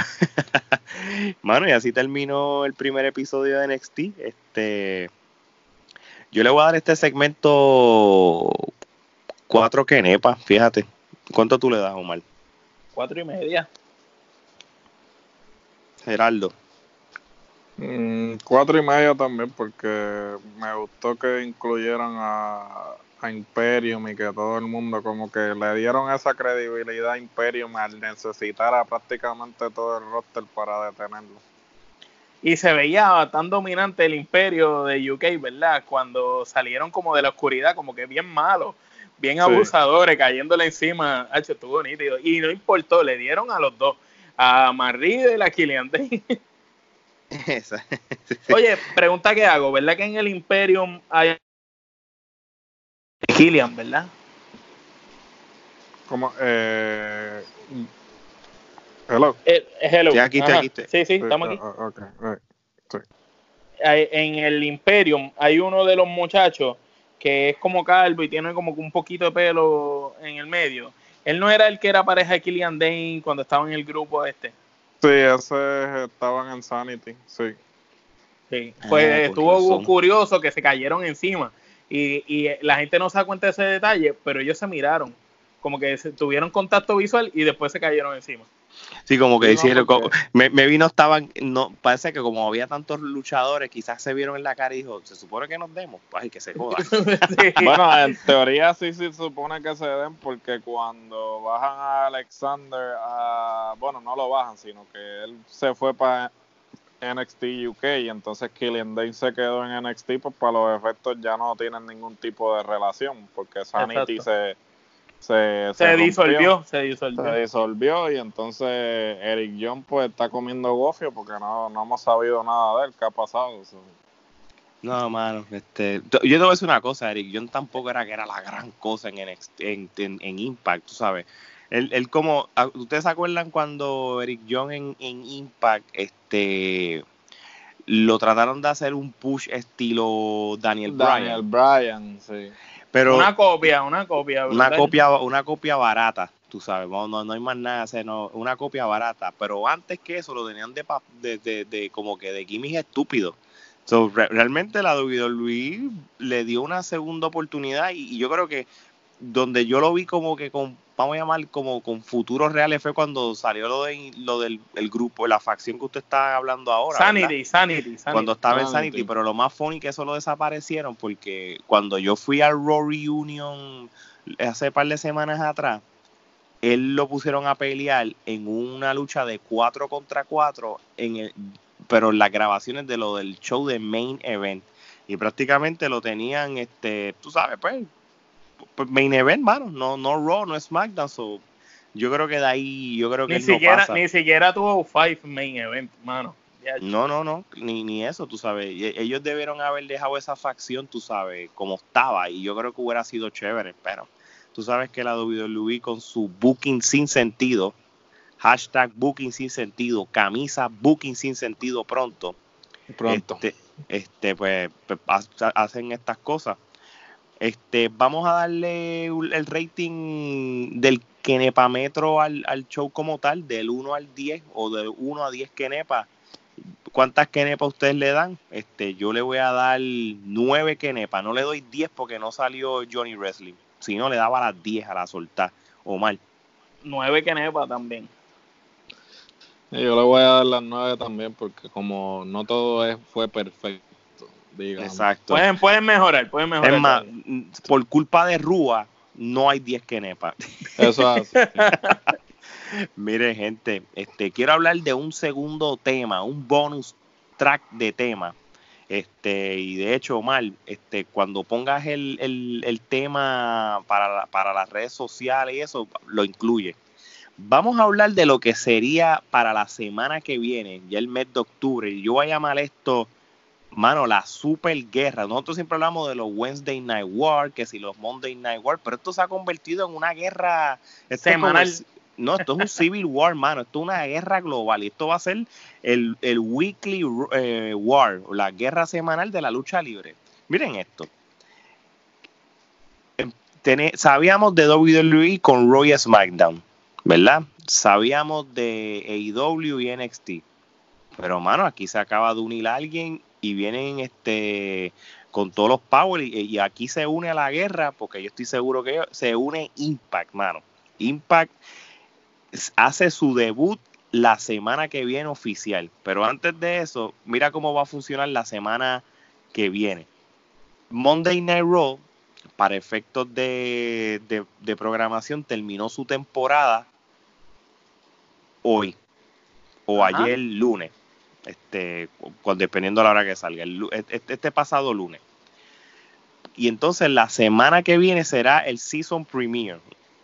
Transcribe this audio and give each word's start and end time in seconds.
Mano, 1.41 1.67
y 1.67 1.71
así 1.73 1.91
terminó 1.91 2.63
el 2.65 2.73
primer 2.73 3.05
episodio 3.05 3.59
de 3.59 3.67
NXT. 3.67 3.99
Este, 4.17 5.09
yo 6.31 6.41
le 6.43 6.49
voy 6.49 6.61
a 6.61 6.65
dar 6.67 6.75
este 6.77 6.95
segmento 6.95 8.49
cuatro 9.51 9.85
kenepas, 9.85 10.41
fíjate. 10.43 10.85
¿Cuánto 11.33 11.59
tú 11.59 11.69
le 11.69 11.77
das, 11.77 11.93
Omar? 11.93 12.21
Cuatro 12.93 13.19
y 13.19 13.25
media. 13.25 13.67
Geraldo. 16.05 16.51
Mm, 17.77 18.35
cuatro 18.43 18.77
y 18.77 18.81
medio 18.81 19.13
también, 19.15 19.49
porque 19.51 20.35
me 20.57 20.73
gustó 20.75 21.15
que 21.15 21.43
incluyeran 21.43 22.13
a, 22.17 22.95
Imperium 23.23 24.07
y 24.07 24.15
que 24.15 24.33
todo 24.33 24.57
el 24.57 24.65
mundo 24.65 25.03
como 25.03 25.31
que 25.31 25.53
le 25.53 25.75
dieron 25.75 26.11
esa 26.11 26.33
credibilidad 26.33 27.11
a 27.11 27.17
Imperium 27.19 27.75
al 27.75 27.99
necesitar 27.99 28.73
a 28.73 28.83
prácticamente 28.83 29.69
todo 29.69 29.99
el 29.99 30.05
roster 30.05 30.43
para 30.55 30.87
detenerlo. 30.87 31.39
Y 32.41 32.57
se 32.57 32.73
veía 32.73 33.29
tan 33.31 33.51
dominante 33.51 34.05
el 34.05 34.15
imperio 34.15 34.85
de 34.85 35.11
UK, 35.11 35.39
¿verdad? 35.39 35.83
Cuando 35.85 36.47
salieron 36.47 36.89
como 36.89 37.15
de 37.15 37.21
la 37.21 37.29
oscuridad, 37.29 37.75
como 37.75 37.93
que 37.93 38.07
bien 38.07 38.25
malos, 38.25 38.73
bien 39.21 39.39
abusadores, 39.39 40.17
cayéndole 40.17 40.65
encima. 40.65 41.29
H, 41.31 41.53
estuvo 41.53 41.81
nítido. 41.83 42.17
Y 42.19 42.39
no 42.39 42.49
importó, 42.49 43.03
le 43.03 43.17
dieron 43.17 43.51
a 43.51 43.59
los 43.59 43.77
dos, 43.77 43.95
a 44.35 44.73
Marie 44.73 45.35
y 45.35 45.37
la 45.37 45.49
Killian 45.51 45.91
Oye, 48.53 48.77
pregunta 48.93 49.33
que 49.33 49.45
hago, 49.45 49.71
¿verdad 49.71 49.95
que 49.95 50.03
en 50.03 50.17
el 50.17 50.27
Imperium 50.27 50.99
hay 51.09 51.37
Killian, 53.37 53.73
verdad? 53.73 54.07
Como, 56.09 56.33
eh, 56.41 57.41
hello. 59.07 59.37
Eh, 59.45 59.65
hello. 59.79 60.21
aquí 60.21 60.39
está, 60.39 60.57
aquí 60.57 60.69
Sí, 60.89 61.05
sí, 61.05 61.13
estamos 61.13 61.47
aquí. 61.47 61.57
Ah, 63.83 63.95
en 63.95 64.35
el 64.35 64.61
Imperium 64.63 65.31
hay 65.37 65.59
uno 65.59 65.85
de 65.85 65.95
los 65.95 66.07
muchachos 66.07 66.75
que 67.21 67.49
es 67.51 67.57
como 67.57 67.83
calvo 67.83 68.23
y 68.23 68.29
tiene 68.29 68.51
como 68.51 68.71
un 68.71 68.91
poquito 68.91 69.25
de 69.25 69.31
pelo 69.31 70.15
en 70.21 70.37
el 70.37 70.47
medio. 70.47 70.91
Él 71.23 71.39
no 71.39 71.51
era 71.51 71.67
el 71.67 71.79
que 71.79 71.87
era 71.87 72.03
pareja 72.03 72.33
de 72.33 72.41
Killian 72.41 72.79
Dane 72.79 73.21
cuando 73.23 73.43
estaba 73.43 73.67
en 73.67 73.73
el 73.73 73.85
grupo 73.85 74.25
este. 74.25 74.49
Sí, 75.01 75.09
ese 75.09 76.05
estaban 76.05 76.51
en 76.55 76.63
Sanity, 76.63 77.15
sí. 77.27 77.51
Sí, 78.49 78.73
pues 78.89 79.29
estuvo 79.29 79.83
curioso 79.83 80.41
que 80.41 80.51
se 80.51 80.61
cayeron 80.61 81.05
encima 81.05 81.51
y, 81.89 82.23
y, 82.27 82.49
la 82.61 82.77
gente 82.77 82.99
no 82.99 83.09
se 83.09 83.17
da 83.17 83.23
cuenta 83.23 83.47
de 83.47 83.51
ese 83.51 83.63
detalle, 83.63 84.13
pero 84.25 84.41
ellos 84.41 84.57
se 84.57 84.67
miraron, 84.67 85.13
como 85.61 85.79
que 85.79 85.95
tuvieron 86.17 86.49
contacto 86.49 86.97
visual 86.97 87.31
y 87.33 87.43
después 87.43 87.71
se 87.71 87.79
cayeron 87.79 88.15
encima. 88.15 88.43
Sí, 89.03 89.17
como 89.17 89.39
que 89.39 89.51
hicieron, 89.51 89.85
me, 90.33 90.49
me, 90.49 90.67
vino, 90.67 90.85
estaban, 90.85 91.31
no, 91.41 91.73
parece 91.81 92.13
que 92.13 92.21
como 92.21 92.47
había 92.47 92.67
tantos 92.67 92.99
luchadores, 93.01 93.69
quizás 93.69 94.01
se 94.01 94.13
vieron 94.13 94.35
en 94.37 94.43
la 94.43 94.55
cara 94.55 94.73
y 94.73 94.77
dijo, 94.77 95.01
se 95.03 95.15
supone 95.15 95.47
que 95.47 95.57
nos 95.57 95.73
demos, 95.73 95.99
pues, 96.09 96.23
ay, 96.23 96.29
que 96.29 96.39
se 96.39 96.53
joda. 96.53 96.77
Bueno, 97.63 97.97
en 97.99 98.17
teoría 98.25 98.73
sí, 98.73 98.93
sí 98.93 99.07
se 99.07 99.13
supone 99.13 99.61
que 99.61 99.75
se 99.75 99.87
den, 99.87 100.15
porque 100.15 100.59
cuando 100.61 101.41
bajan 101.41 101.79
a 101.79 102.05
Alexander, 102.07 102.95
a, 102.99 103.75
bueno, 103.79 104.01
no 104.01 104.15
lo 104.15 104.29
bajan, 104.29 104.57
sino 104.57 104.85
que 104.91 105.23
él 105.23 105.37
se 105.47 105.73
fue 105.75 105.93
para 105.93 106.31
NXT 107.01 107.43
UK 107.67 107.83
y 108.01 108.09
entonces 108.09 108.51
Killian 108.51 108.93
Dane 108.93 109.13
se 109.13 109.33
quedó 109.33 109.65
en 109.65 109.83
NXT, 109.83 110.19
pues 110.21 110.35
para 110.35 110.51
los 110.53 110.79
efectos 110.79 111.17
ya 111.19 111.35
no 111.35 111.55
tienen 111.55 111.85
ningún 111.85 112.15
tipo 112.15 112.55
de 112.55 112.63
relación, 112.63 113.27
porque 113.33 113.65
Sanity 113.65 114.19
se 114.19 114.55
se, 115.21 115.71
se, 115.75 115.97
disolvió, 115.97 116.63
se 116.65 116.81
disolvió. 116.81 117.23
Se 117.23 117.39
disolvió 117.41 118.11
y 118.11 118.17
entonces 118.17 118.67
Eric 118.67 119.53
John 119.59 119.83
pues 119.83 120.09
está 120.09 120.29
comiendo 120.29 120.73
gofio 120.73 121.11
porque 121.11 121.33
no, 121.33 121.69
no 121.69 121.83
hemos 121.83 122.01
sabido 122.01 122.43
nada 122.43 122.81
de 122.81 122.87
él, 122.87 122.93
qué 122.97 123.05
ha 123.05 123.11
pasado. 123.11 123.61
No, 124.81 125.09
mano, 125.11 125.45
este, 125.51 126.01
yo 126.11 126.19
te 126.19 126.37
voy 126.37 126.47
a 126.47 126.49
decir 126.49 126.67
una 126.67 126.81
cosa, 126.81 127.11
Eric 127.11 127.29
John 127.31 127.49
tampoco 127.49 127.91
era 127.91 128.03
que 128.03 128.13
era 128.13 128.25
la 128.25 128.41
gran 128.41 128.71
cosa 128.71 129.09
en, 129.09 129.19
en, 129.59 129.89
en, 129.97 130.39
Impact, 130.39 130.87
tú 130.87 130.93
sabes. 130.95 131.27
Él, 131.69 131.89
él, 131.93 132.09
como, 132.09 132.49
ah, 132.55 132.69
¿ustedes 132.73 133.03
se 133.03 133.09
acuerdan 133.09 133.51
cuando 133.51 134.23
Eric 134.23 134.41
John 134.49 134.71
en, 134.71 134.95
en 134.97 135.23
Impact, 135.23 135.85
este, 135.93 137.05
lo 137.85 138.17
trataron 138.17 138.63
de 138.63 138.69
hacer 138.69 138.95
un 138.95 139.11
push 139.11 139.49
estilo 139.51 140.57
Daniel 140.59 140.93
Bryan? 140.93 141.09
Daniel 141.09 141.41
Bryan, 141.43 142.19
sí 142.19 142.51
una 142.93 143.35
copia, 143.35 143.83
una 143.83 144.07
copia. 144.07 144.47
Una 144.47 144.75
copia, 144.75 145.09
una 145.19 145.43
copia 145.43 145.75
barata, 145.77 146.31
tú 146.49 146.59
sabes, 146.59 146.89
no, 146.89 147.07
no 147.07 147.33
hay 147.33 147.39
más 147.39 147.55
nada 147.57 147.83
hacer, 147.83 148.05
no, 148.05 148.27
una 148.33 148.55
copia 148.57 148.85
barata. 148.85 149.33
Pero 149.37 149.67
antes 149.67 149.99
que 149.99 150.17
eso 150.17 150.33
lo 150.33 150.47
tenían 150.47 150.73
de, 150.73 150.83
de, 151.21 151.65
de, 151.65 151.89
como 151.89 152.17
que 152.17 152.31
de 152.31 152.45
gimmicks 152.45 152.79
estúpidos. 152.79 153.35
realmente 154.13 154.83
la 154.83 154.95
WWE 155.01 155.89
le 156.19 156.45
dio 156.45 156.61
una 156.61 156.83
segunda 156.83 157.27
oportunidad 157.27 157.91
y, 157.93 158.17
yo 158.17 158.29
creo 158.29 158.47
que 158.47 158.67
donde 159.19 159.65
yo 159.65 159.79
lo 159.79 159.93
vi 159.93 160.05
como 160.05 160.35
que 160.35 160.51
con, 160.51 160.75
vamos 160.97 161.15
a 161.15 161.19
llamar 161.19 161.47
como 161.47 161.81
con 161.81 162.03
futuros 162.03 162.51
reales 162.51 162.81
fue 162.81 162.93
cuando 162.93 163.33
salió 163.35 163.67
lo, 163.67 163.83
de, 163.83 164.11
lo 164.17 164.39
del 164.39 164.59
grupo, 164.89 165.27
la 165.27 165.39
facción 165.39 165.79
que 165.79 165.85
usted 165.85 166.01
está 166.01 166.35
hablando 166.35 166.71
ahora. 166.71 166.97
Sanity, 166.97 167.45
Sanity, 167.45 167.97
Cuando 168.11 168.33
estaba 168.33 168.61
en 168.61 168.67
Sanity, 168.67 169.03
pero 169.03 169.23
lo 169.23 169.33
más 169.33 169.53
funny 169.53 169.79
que 169.79 169.89
eso 169.89 170.05
lo 170.05 170.13
desaparecieron 170.13 170.95
porque 170.95 171.59
cuando 171.67 171.97
yo 171.97 172.15
fui 172.15 172.41
al 172.41 172.53
Raw 172.53 172.89
Reunion 172.89 173.89
hace 174.39 174.67
un 174.67 174.73
par 174.73 174.87
de 174.87 174.97
semanas 174.97 175.39
atrás, 175.39 175.81
él 176.61 176.95
lo 176.95 177.07
pusieron 177.07 177.47
a 177.47 177.55
pelear 177.55 178.07
en 178.25 178.47
una 178.47 178.93
lucha 178.93 179.25
de 179.25 179.39
4 179.39 179.87
contra 179.87 180.23
4 180.23 180.79
en 180.97 181.15
el, 181.17 181.33
pero 181.87 182.11
en 182.11 182.19
las 182.19 182.31
grabaciones 182.31 182.85
de 182.85 182.97
lo 182.97 183.15
del 183.15 183.39
show 183.39 183.65
de 183.65 183.79
Main 183.79 184.19
Event. 184.21 184.63
Y 185.07 185.17
prácticamente 185.17 185.89
lo 185.89 185.99
tenían 185.99 186.57
este 186.57 187.15
tú 187.21 187.31
sabes 187.31 187.57
pues, 187.59 187.83
main 188.89 189.13
event, 189.13 189.41
mano. 189.43 189.69
No, 189.69 189.97
no 189.97 190.25
Raw, 190.25 190.45
no 190.45 190.59
SmackDown. 190.59 191.09
So, 191.09 191.39
yo 191.93 192.11
creo 192.11 192.27
que 192.27 192.37
de 192.37 192.45
ahí, 192.45 192.97
yo 192.97 193.11
creo 193.11 193.27
que 193.27 193.35
ni 193.35 193.41
siquiera, 193.41 193.87
Ni 193.93 194.07
siquiera 194.07 194.53
tuvo 194.53 194.83
five 194.83 195.19
main 195.23 195.57
event, 195.57 195.91
mano. 196.03 196.35
No, 196.79 197.07
no, 197.07 197.23
no, 197.23 197.43
ni, 197.55 197.83
ni 197.83 198.05
eso, 198.05 198.27
tú 198.27 198.37
sabes. 198.37 198.67
Ellos 198.69 199.23
debieron 199.23 199.61
haber 199.61 199.87
dejado 199.87 200.17
esa 200.17 200.35
facción, 200.35 200.85
tú 200.85 201.01
sabes, 201.01 201.49
como 201.55 201.75
estaba. 201.75 202.29
Y 202.29 202.43
yo 202.43 202.55
creo 202.55 202.71
que 202.71 202.81
hubiera 202.81 203.03
sido 203.03 203.29
chévere, 203.29 203.73
pero 203.83 204.07
tú 204.53 204.61
sabes 204.61 204.89
que 204.89 205.03
la 205.03 205.17
WWE 205.17 205.81
con 205.81 206.01
su 206.01 206.29
booking 206.39 206.81
sin 206.83 207.07
sentido, 207.07 207.73
hashtag 208.37 208.91
booking 208.93 209.31
sin 209.31 209.49
sentido, 209.49 210.05
camisa 210.05 210.67
booking 210.69 211.15
sin 211.15 211.35
sentido 211.35 211.83
pronto. 211.83 212.35
Pronto. 212.95 213.35
Este, 213.35 213.55
este 213.89 214.35
pues, 214.35 214.69
pues 214.85 214.99
hacen 215.55 215.91
estas 215.91 216.17
cosas. 216.19 216.57
Este, 217.41 217.89
vamos 217.91 218.27
a 218.27 218.33
darle 218.33 219.07
el 219.07 219.45
rating 219.47 220.79
del 220.79 221.01
Kenepametro 221.23 222.21
al, 222.21 222.43
al 222.45 222.67
show 222.67 222.91
como 222.91 223.17
tal, 223.17 223.47
del 223.47 223.71
1 223.71 223.95
al 223.95 224.13
10 224.13 224.43
o 224.53 224.69
del 224.69 224.93
1 224.95 225.25
a 225.25 225.31
10 225.31 225.49
Kenepa. 225.49 226.07
¿Cuántas 226.91 227.29
Kenepa 227.29 227.65
ustedes 227.65 227.95
le 227.95 228.11
dan? 228.11 228.37
Este, 228.51 228.93
yo 228.93 229.11
le 229.11 229.21
voy 229.21 229.39
a 229.39 229.51
dar 229.51 229.81
9 229.81 230.75
Kenepa. 230.75 231.23
No 231.23 231.33
le 231.33 231.41
doy 231.41 231.61
10 231.61 231.89
porque 231.95 232.19
no 232.19 232.31
salió 232.31 232.83
Johnny 232.89 233.15
Wrestling. 233.15 233.55
Si 233.79 233.95
no, 233.95 234.07
le 234.07 234.17
daba 234.17 234.39
las 234.39 234.61
10 234.61 234.87
a 234.87 234.93
la 234.93 235.07
soltar. 235.07 235.51
O 235.83 235.97
mal. 235.97 236.19
9 236.83 237.23
Kenepa 237.23 237.65
también. 237.65 238.07
Yo 239.71 239.95
le 239.95 240.03
voy 240.03 240.21
a 240.21 240.25
dar 240.25 240.45
las 240.45 240.61
9 240.61 240.97
también 240.97 241.33
porque 241.33 241.69
como 241.69 242.21
no 242.23 242.43
todo 242.43 242.85
es, 242.85 242.99
fue 243.11 243.27
perfecto 243.27 243.90
Exacto. 244.59 245.33
Pueden, 245.33 245.57
pueden 245.57 245.85
mejorar, 245.85 246.29
pueden 246.29 246.49
mejorar. 246.49 246.73
Es 246.73 246.79
más, 246.79 247.03
por 247.67 247.85
culpa 247.85 248.25
de 248.25 248.37
Rúa, 248.37 248.87
no 249.15 249.49
hay 249.49 249.59
10 249.59 249.83
Kenepa. 249.83 250.35
Eso 250.77 251.15
es. 251.15 251.31
Mire, 252.95 253.35
gente, 253.35 253.83
este, 253.95 254.31
quiero 254.31 254.53
hablar 254.53 254.77
de 254.77 254.93
un 254.93 255.11
segundo 255.11 255.77
tema, 255.77 256.23
un 256.23 256.47
bonus 256.47 256.95
track 257.37 257.61
de 257.71 257.91
tema. 257.91 258.35
Este, 258.87 259.57
y 259.57 259.75
de 259.75 259.95
hecho, 259.95 260.17
Omar, 260.17 260.43
este, 260.65 261.05
cuando 261.05 261.43
pongas 261.43 261.85
el, 261.85 262.17
el, 262.19 262.81
tema 262.81 263.81
para, 263.87 264.25
para 264.25 264.53
las 264.53 264.69
redes 264.69 264.91
sociales 264.91 265.55
y 265.55 265.61
eso, 265.61 265.87
lo 266.07 266.25
incluye. 266.25 266.75
Vamos 267.37 267.79
a 267.79 267.83
hablar 267.83 268.11
de 268.11 268.25
lo 268.25 268.39
que 268.39 268.53
sería 268.53 269.23
para 269.31 269.53
la 269.53 269.67
semana 269.67 270.19
que 270.19 270.37
viene, 270.37 270.81
ya 270.89 270.99
el 270.99 271.07
mes 271.07 271.27
de 271.33 271.39
octubre. 271.39 272.01
Yo 272.01 272.13
voy 272.13 272.27
a 272.27 272.29
llamar 272.29 272.59
esto 272.59 273.07
mano, 273.75 274.05
la 274.07 274.25
super 274.25 274.77
guerra. 274.89 275.27
Nosotros 275.27 275.55
siempre 275.55 275.75
hablamos 275.75 276.09
de 276.09 276.15
los 276.15 276.29
Wednesday 276.31 276.81
Night 276.81 277.07
War, 277.09 277.51
que 277.51 277.65
si 277.65 277.79
los 277.79 277.97
Monday 277.97 278.35
Night 278.35 278.61
War, 278.63 278.79
pero 278.79 278.97
esto 278.97 279.13
se 279.13 279.21
ha 279.21 279.27
convertido 279.27 279.87
en 279.87 279.95
una 279.95 280.13
guerra 280.13 280.79
semanal. 281.09 281.69
no, 282.17 282.35
esto 282.35 282.53
es 282.53 282.59
un 282.59 282.67
civil 282.67 283.05
war, 283.05 283.35
mano. 283.35 283.61
Esto 283.61 283.79
es 283.79 283.83
una 283.83 284.05
guerra 284.05 284.41
global. 284.41 284.83
Y 284.83 284.87
esto 284.87 285.07
va 285.07 285.15
a 285.15 285.19
ser 285.19 285.45
el, 285.83 286.17
el 286.21 286.39
weekly 286.39 287.03
eh, 287.31 287.73
war, 287.75 288.21
la 288.31 288.51
guerra 288.51 288.85
semanal 288.85 289.31
de 289.31 289.41
la 289.41 289.51
lucha 289.51 289.81
libre. 289.81 290.15
Miren 290.47 290.75
esto. 290.75 291.07
Em, 293.17 293.31
sabíamos 293.93 294.53
de 294.55 294.67
WWE 294.67 295.39
con 295.39 295.71
Roy 295.71 295.97
SmackDown, 295.97 296.61
¿verdad? 297.05 297.43
Sabíamos 297.67 298.53
de 298.53 299.05
AEW 299.07 299.79
y 299.79 299.95
NXT. 299.95 300.29
Pero, 301.17 301.39
mano, 301.39 301.65
aquí 301.65 301.87
se 301.87 301.99
acaba 301.99 302.33
de 302.33 302.41
unir 302.41 302.67
a 302.67 302.75
alguien 302.75 303.21
y 303.41 303.55
vienen 303.55 303.99
este 303.99 304.93
con 305.31 305.51
todos 305.51 305.69
los 305.69 305.81
power 305.81 306.21
y, 306.21 306.59
aquí 306.59 306.87
se 306.87 307.07
une 307.07 307.29
a 307.29 307.33
la 307.33 307.51
guerra 307.51 307.91
porque 307.91 308.21
yo 308.21 308.27
estoy 308.27 308.45
seguro 308.45 308.83
que 308.83 309.01
se 309.11 309.35
une 309.35 309.71
Impact, 309.75 310.33
mano. 310.33 310.61
Impact 310.99 311.51
hace 312.75 313.09
su 313.09 313.33
debut 313.33 313.79
la 314.11 314.37
semana 314.37 314.89
que 314.89 315.05
viene 315.05 315.27
oficial, 315.27 315.89
pero 316.03 316.25
antes 316.25 316.59
de 316.59 316.79
eso, 316.79 317.13
mira 317.25 317.51
cómo 317.51 317.73
va 317.73 317.83
a 317.83 317.85
funcionar 317.85 318.27
la 318.27 318.45
semana 318.45 319.03
que 319.53 319.69
viene. 319.69 320.05
Monday 320.89 321.39
Night 321.39 321.63
Raw, 321.63 321.97
para 322.57 322.75
efectos 322.75 323.33
de, 323.33 324.45
programación, 324.77 325.45
terminó 325.45 325.87
su 325.87 326.03
temporada 326.03 326.85
hoy 328.63 328.95
o 329.85 330.03
ayer 330.03 330.37
lunes 330.37 330.91
este, 331.45 332.09
dependiendo 332.55 333.01
de 333.01 333.05
la 333.05 333.11
hora 333.11 333.25
que 333.25 333.35
salga, 333.35 333.63
este, 333.91 334.33
este, 334.33 334.51
pasado 334.51 334.93
lunes. 334.93 335.21
Y 336.55 336.67
entonces 336.67 337.09
la 337.09 337.29
semana 337.29 337.81
que 337.83 337.97
viene 337.97 338.23
será 338.25 338.59
el 338.59 338.77
Season 338.77 339.25
Premiere. 339.25 339.79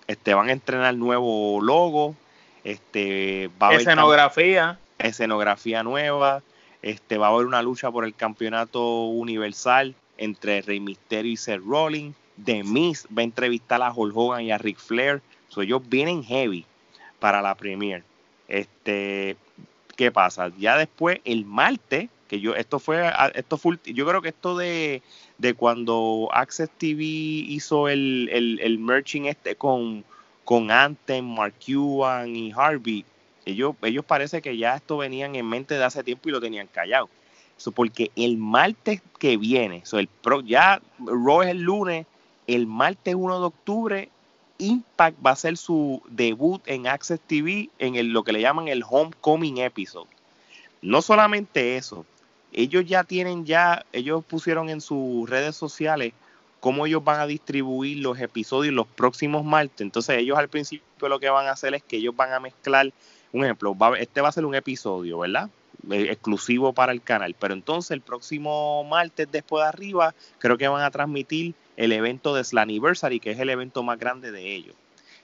Este, 0.07 0.33
van 0.33 0.49
a 0.49 0.51
entrenar 0.51 0.95
nuevo 0.95 1.59
logo, 1.61 2.15
este, 2.63 3.49
va 3.61 3.69
a 3.69 3.75
escenografía. 3.75 4.79
escenografía 4.99 5.83
nueva, 5.83 6.43
este, 6.81 7.17
va 7.17 7.27
a 7.27 7.29
haber 7.31 7.45
una 7.45 7.61
lucha 7.61 7.91
por 7.91 8.05
el 8.05 8.13
campeonato 8.13 9.05
universal 9.05 9.95
entre 10.17 10.61
Rey 10.61 10.79
Mysterio 10.79 11.31
y 11.31 11.37
Seth 11.37 11.61
Rollins. 11.65 12.15
The 12.43 12.63
Miz 12.63 13.07
va 13.15 13.21
a 13.21 13.25
entrevistar 13.25 13.81
a 13.81 13.91
Hulk 13.91 14.15
Hogan 14.15 14.43
y 14.43 14.51
a 14.51 14.57
Ric 14.57 14.77
Flair. 14.77 15.21
So, 15.49 15.61
ellos 15.61 15.81
vienen 15.87 16.23
heavy 16.23 16.65
para 17.19 17.41
la 17.41 17.55
premiere. 17.55 18.03
Este, 18.47 19.35
¿Qué 19.97 20.11
pasa? 20.11 20.51
Ya 20.59 20.77
después, 20.77 21.19
el 21.25 21.43
martes, 21.43 22.09
que 22.27 22.39
yo, 22.39 22.53
esto 22.55 22.77
fue, 22.77 23.11
esto 23.33 23.57
fue, 23.57 23.79
yo 23.83 24.05
creo 24.05 24.21
que 24.21 24.29
esto 24.29 24.55
de, 24.55 25.01
de 25.39 25.55
cuando 25.55 26.29
Access 26.31 26.69
TV 26.77 27.03
hizo 27.03 27.89
el, 27.89 28.29
el, 28.31 28.59
el 28.61 28.77
merching 28.77 29.25
este 29.25 29.55
con, 29.55 30.05
con 30.45 30.69
Anthem, 30.69 31.25
Mark 31.25 31.55
Cuban 31.65 32.35
y 32.35 32.51
Harvey, 32.55 33.05
ellos, 33.45 33.73
ellos 33.81 34.05
parece 34.05 34.39
que 34.41 34.55
ya 34.55 34.75
esto 34.75 34.97
venían 34.97 35.35
en 35.35 35.47
mente 35.47 35.75
de 35.75 35.83
hace 35.83 36.03
tiempo 36.03 36.29
y 36.29 36.31
lo 36.31 36.39
tenían 36.41 36.67
callado. 36.67 37.09
Eso 37.57 37.71
porque 37.71 38.11
el 38.15 38.37
martes 38.37 39.01
que 39.17 39.37
viene, 39.37 39.81
so 39.83 39.97
el 39.97 40.07
pro, 40.07 40.41
ya 40.41 40.79
Raw 40.99 41.41
es 41.41 41.49
el 41.49 41.61
lunes, 41.63 42.05
el 42.45 42.67
martes 42.67 43.15
1 43.15 43.39
de 43.39 43.45
octubre 43.45 44.09
Impact 44.57 45.17
va 45.25 45.31
a 45.31 45.33
hacer 45.33 45.57
su 45.57 46.01
debut 46.09 46.61
en 46.65 46.87
Access 46.87 47.19
TV 47.19 47.69
en 47.79 48.13
lo 48.13 48.23
que 48.23 48.31
le 48.31 48.41
llaman 48.41 48.67
el 48.67 48.83
Homecoming 48.87 49.59
Episode. 49.59 50.09
No 50.81 51.01
solamente 51.01 51.77
eso, 51.77 52.05
ellos 52.53 52.85
ya 52.85 53.03
tienen 53.03 53.45
ya, 53.45 53.85
ellos 53.91 54.23
pusieron 54.25 54.69
en 54.69 54.81
sus 54.81 55.29
redes 55.29 55.55
sociales 55.55 56.13
cómo 56.59 56.85
ellos 56.85 57.03
van 57.03 57.19
a 57.19 57.27
distribuir 57.27 57.99
los 57.99 58.19
episodios 58.19 58.73
los 58.73 58.87
próximos 58.87 59.43
martes. 59.43 59.81
Entonces 59.81 60.17
ellos 60.17 60.37
al 60.37 60.49
principio 60.49 61.07
lo 61.07 61.19
que 61.19 61.29
van 61.29 61.47
a 61.47 61.51
hacer 61.51 61.73
es 61.75 61.83
que 61.83 61.97
ellos 61.97 62.15
van 62.15 62.33
a 62.33 62.39
mezclar, 62.39 62.91
un 63.31 63.43
ejemplo, 63.43 63.75
este 63.97 64.21
va 64.21 64.29
a 64.29 64.31
ser 64.31 64.45
un 64.45 64.55
episodio, 64.55 65.19
¿verdad? 65.19 65.49
Eh, 65.91 66.07
exclusivo 66.09 66.73
para 66.73 66.91
el 66.91 67.01
canal. 67.01 67.35
Pero 67.39 67.53
entonces 67.53 67.91
el 67.91 68.01
próximo 68.01 68.83
martes 68.83 69.27
después 69.31 69.63
de 69.63 69.69
arriba 69.69 70.15
creo 70.39 70.57
que 70.57 70.67
van 70.67 70.83
a 70.83 70.91
transmitir 70.91 71.53
el 71.77 71.91
evento 71.93 72.35
de 72.35 72.43
Slammiversary, 72.43 73.19
que 73.19 73.31
es 73.31 73.39
el 73.39 73.49
evento 73.49 73.83
más 73.83 73.97
grande 73.97 74.31
de 74.31 74.53
ellos. 74.53 74.75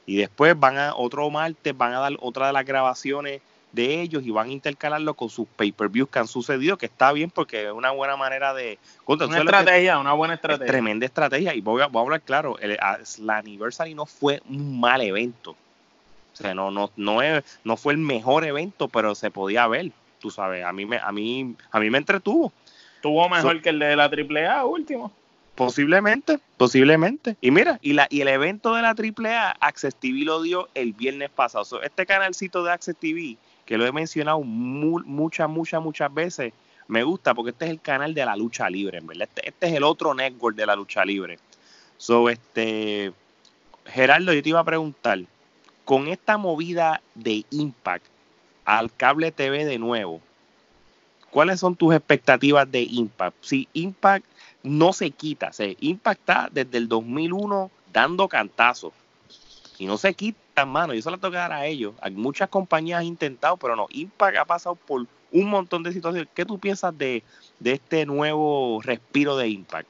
Y 0.06 0.16
después 0.16 0.58
van 0.58 0.78
a 0.78 0.96
otro 0.96 1.30
martes, 1.30 1.76
van 1.76 1.94
a 1.94 2.00
dar 2.00 2.14
otra 2.20 2.48
de 2.48 2.54
las 2.54 2.66
grabaciones 2.66 3.42
de 3.72 4.02
ellos 4.02 4.24
y 4.24 4.30
van 4.30 4.50
a 4.50 4.52
intercalarlo 4.52 5.16
con 5.16 5.30
sus 5.30 5.48
pay-per-views 5.48 6.08
que 6.10 6.20
han 6.20 6.28
sucedido, 6.28 6.78
que 6.78 6.86
está 6.86 7.12
bien 7.12 7.32
porque 7.32 7.66
es 7.66 7.72
una 7.72 7.92
buena 7.92 8.16
manera 8.16 8.54
de... 8.54 8.78
una 9.08 9.40
estrategia, 9.40 9.98
una 9.98 10.14
buena 10.14 10.36
estrategia. 10.36 10.68
Tremenda 10.68 11.06
estrategia. 11.06 11.56
Y 11.56 11.62
voy 11.62 11.82
a, 11.82 11.86
hablar 11.86 12.22
claro, 12.22 12.58
el 12.60 12.78
Slammiversary 13.04 13.96
no 13.96 14.06
fue 14.06 14.42
un 14.48 14.80
mal 14.80 15.02
evento. 15.02 15.52
O 15.52 16.36
sea, 16.36 16.54
no, 16.54 16.70
no, 16.70 16.92
no, 16.96 17.22
es, 17.22 17.44
no 17.64 17.78
fue 17.78 17.94
el 17.94 18.00
mejor 18.00 18.44
evento, 18.44 18.88
pero 18.88 19.16
se 19.16 19.32
podía 19.32 19.68
ver, 19.68 19.92
tú 20.20 20.30
sabes. 20.30 20.64
A 20.64 20.72
mí 20.72 20.86
me, 20.86 20.98
a 20.98 21.12
mí, 21.12 21.56
a 21.72 21.80
mí 21.80 21.90
me 21.90 21.98
entretuvo. 21.98 22.52
Tuvo 23.02 23.28
mejor 23.28 23.62
que 23.62 23.70
el 23.70 23.80
de 23.80 23.96
la 23.96 24.06
AAA 24.06 24.66
último. 24.66 25.12
Posiblemente, 25.56 26.40
posiblemente. 26.58 27.38
Y 27.40 27.52
mira, 27.52 27.78
y, 27.82 27.94
la, 27.94 28.08
y 28.10 28.22
el 28.22 28.28
evento 28.28 28.74
de 28.74 28.82
la 28.82 28.90
AAA, 28.90 29.52
Access 29.60 29.96
TV 29.96 30.26
lo 30.26 30.42
dio 30.42 30.68
el 30.74 30.94
viernes 30.94 31.30
pasado. 31.30 31.82
este 31.84 32.06
canalcito 32.06 32.64
de 32.64 32.72
Access 32.72 32.96
TV, 32.98 33.38
que 33.66 33.78
lo 33.78 33.86
he 33.86 33.92
mencionado 33.92 34.42
muchas, 34.42 35.48
muchas, 35.48 35.82
muchas 35.82 36.14
veces, 36.14 36.54
me 36.88 37.04
gusta 37.04 37.34
porque 37.34 37.52
este 37.52 37.66
es 37.66 37.72
el 37.72 37.82
canal 37.82 38.14
de 38.14 38.26
la 38.26 38.36
lucha 38.36 38.70
libre, 38.70 39.00
verdad. 39.02 39.28
Este, 39.30 39.50
este, 39.50 39.68
es 39.68 39.74
el 39.74 39.84
otro 39.84 40.14
network 40.14 40.56
de 40.56 40.66
la 40.66 40.76
lucha 40.76 41.06
libre. 41.06 41.38
So, 41.98 42.30
este, 42.30 43.14
Gerardo, 43.86 44.34
yo 44.34 44.42
te 44.42 44.50
iba 44.50 44.60
a 44.60 44.66
preguntar, 44.66 45.20
con 45.86 46.08
esta 46.08 46.38
movida 46.38 47.02
de 47.14 47.46
Impact 47.52 48.06
al 48.66 48.94
cable 48.94 49.32
TV 49.32 49.66
de 49.66 49.78
nuevo, 49.78 50.22
¿cuáles 51.30 51.60
son 51.60 51.76
tus 51.76 51.94
expectativas 51.94 52.70
de 52.72 52.82
Impact? 52.82 53.36
Si 53.42 53.68
Impact 53.74 54.26
no 54.64 54.94
se 54.94 55.12
quita. 55.12 55.54
Se 55.54 55.78
impacta 55.82 56.50
desde 56.52 56.78
el 56.78 56.88
2001 56.88 57.70
dando 57.92 58.28
cantazos. 58.28 58.94
Y 59.78 59.86
no 59.86 59.98
se 59.98 60.14
quita, 60.14 60.66
mano. 60.66 60.94
Y 60.94 61.00
eso 61.00 61.12
le 61.12 61.18
toca 61.18 61.38
dar 61.38 61.54
a 61.54 61.66
ellos. 61.66 61.94
Hay 62.02 62.12
muchas 62.12 62.50
compañías 62.50 63.02
han 63.02 63.06
intentado, 63.06 63.58
pero 63.58 63.76
no. 63.76 63.88
Impact 63.92 64.38
ha 64.38 64.46
pasado 64.46 64.76
por 64.76 65.06
un 65.32 65.50
montón 65.50 65.84
de 65.84 65.92
situaciones. 65.92 66.30
¿Qué 66.34 66.46
tú 66.46 66.58
piensas 66.60 66.98
de, 66.98 67.24
este 67.64 68.06
nuevo 68.06 68.82
respiro 68.84 69.36
de 69.36 69.50
Impact? 69.50 69.88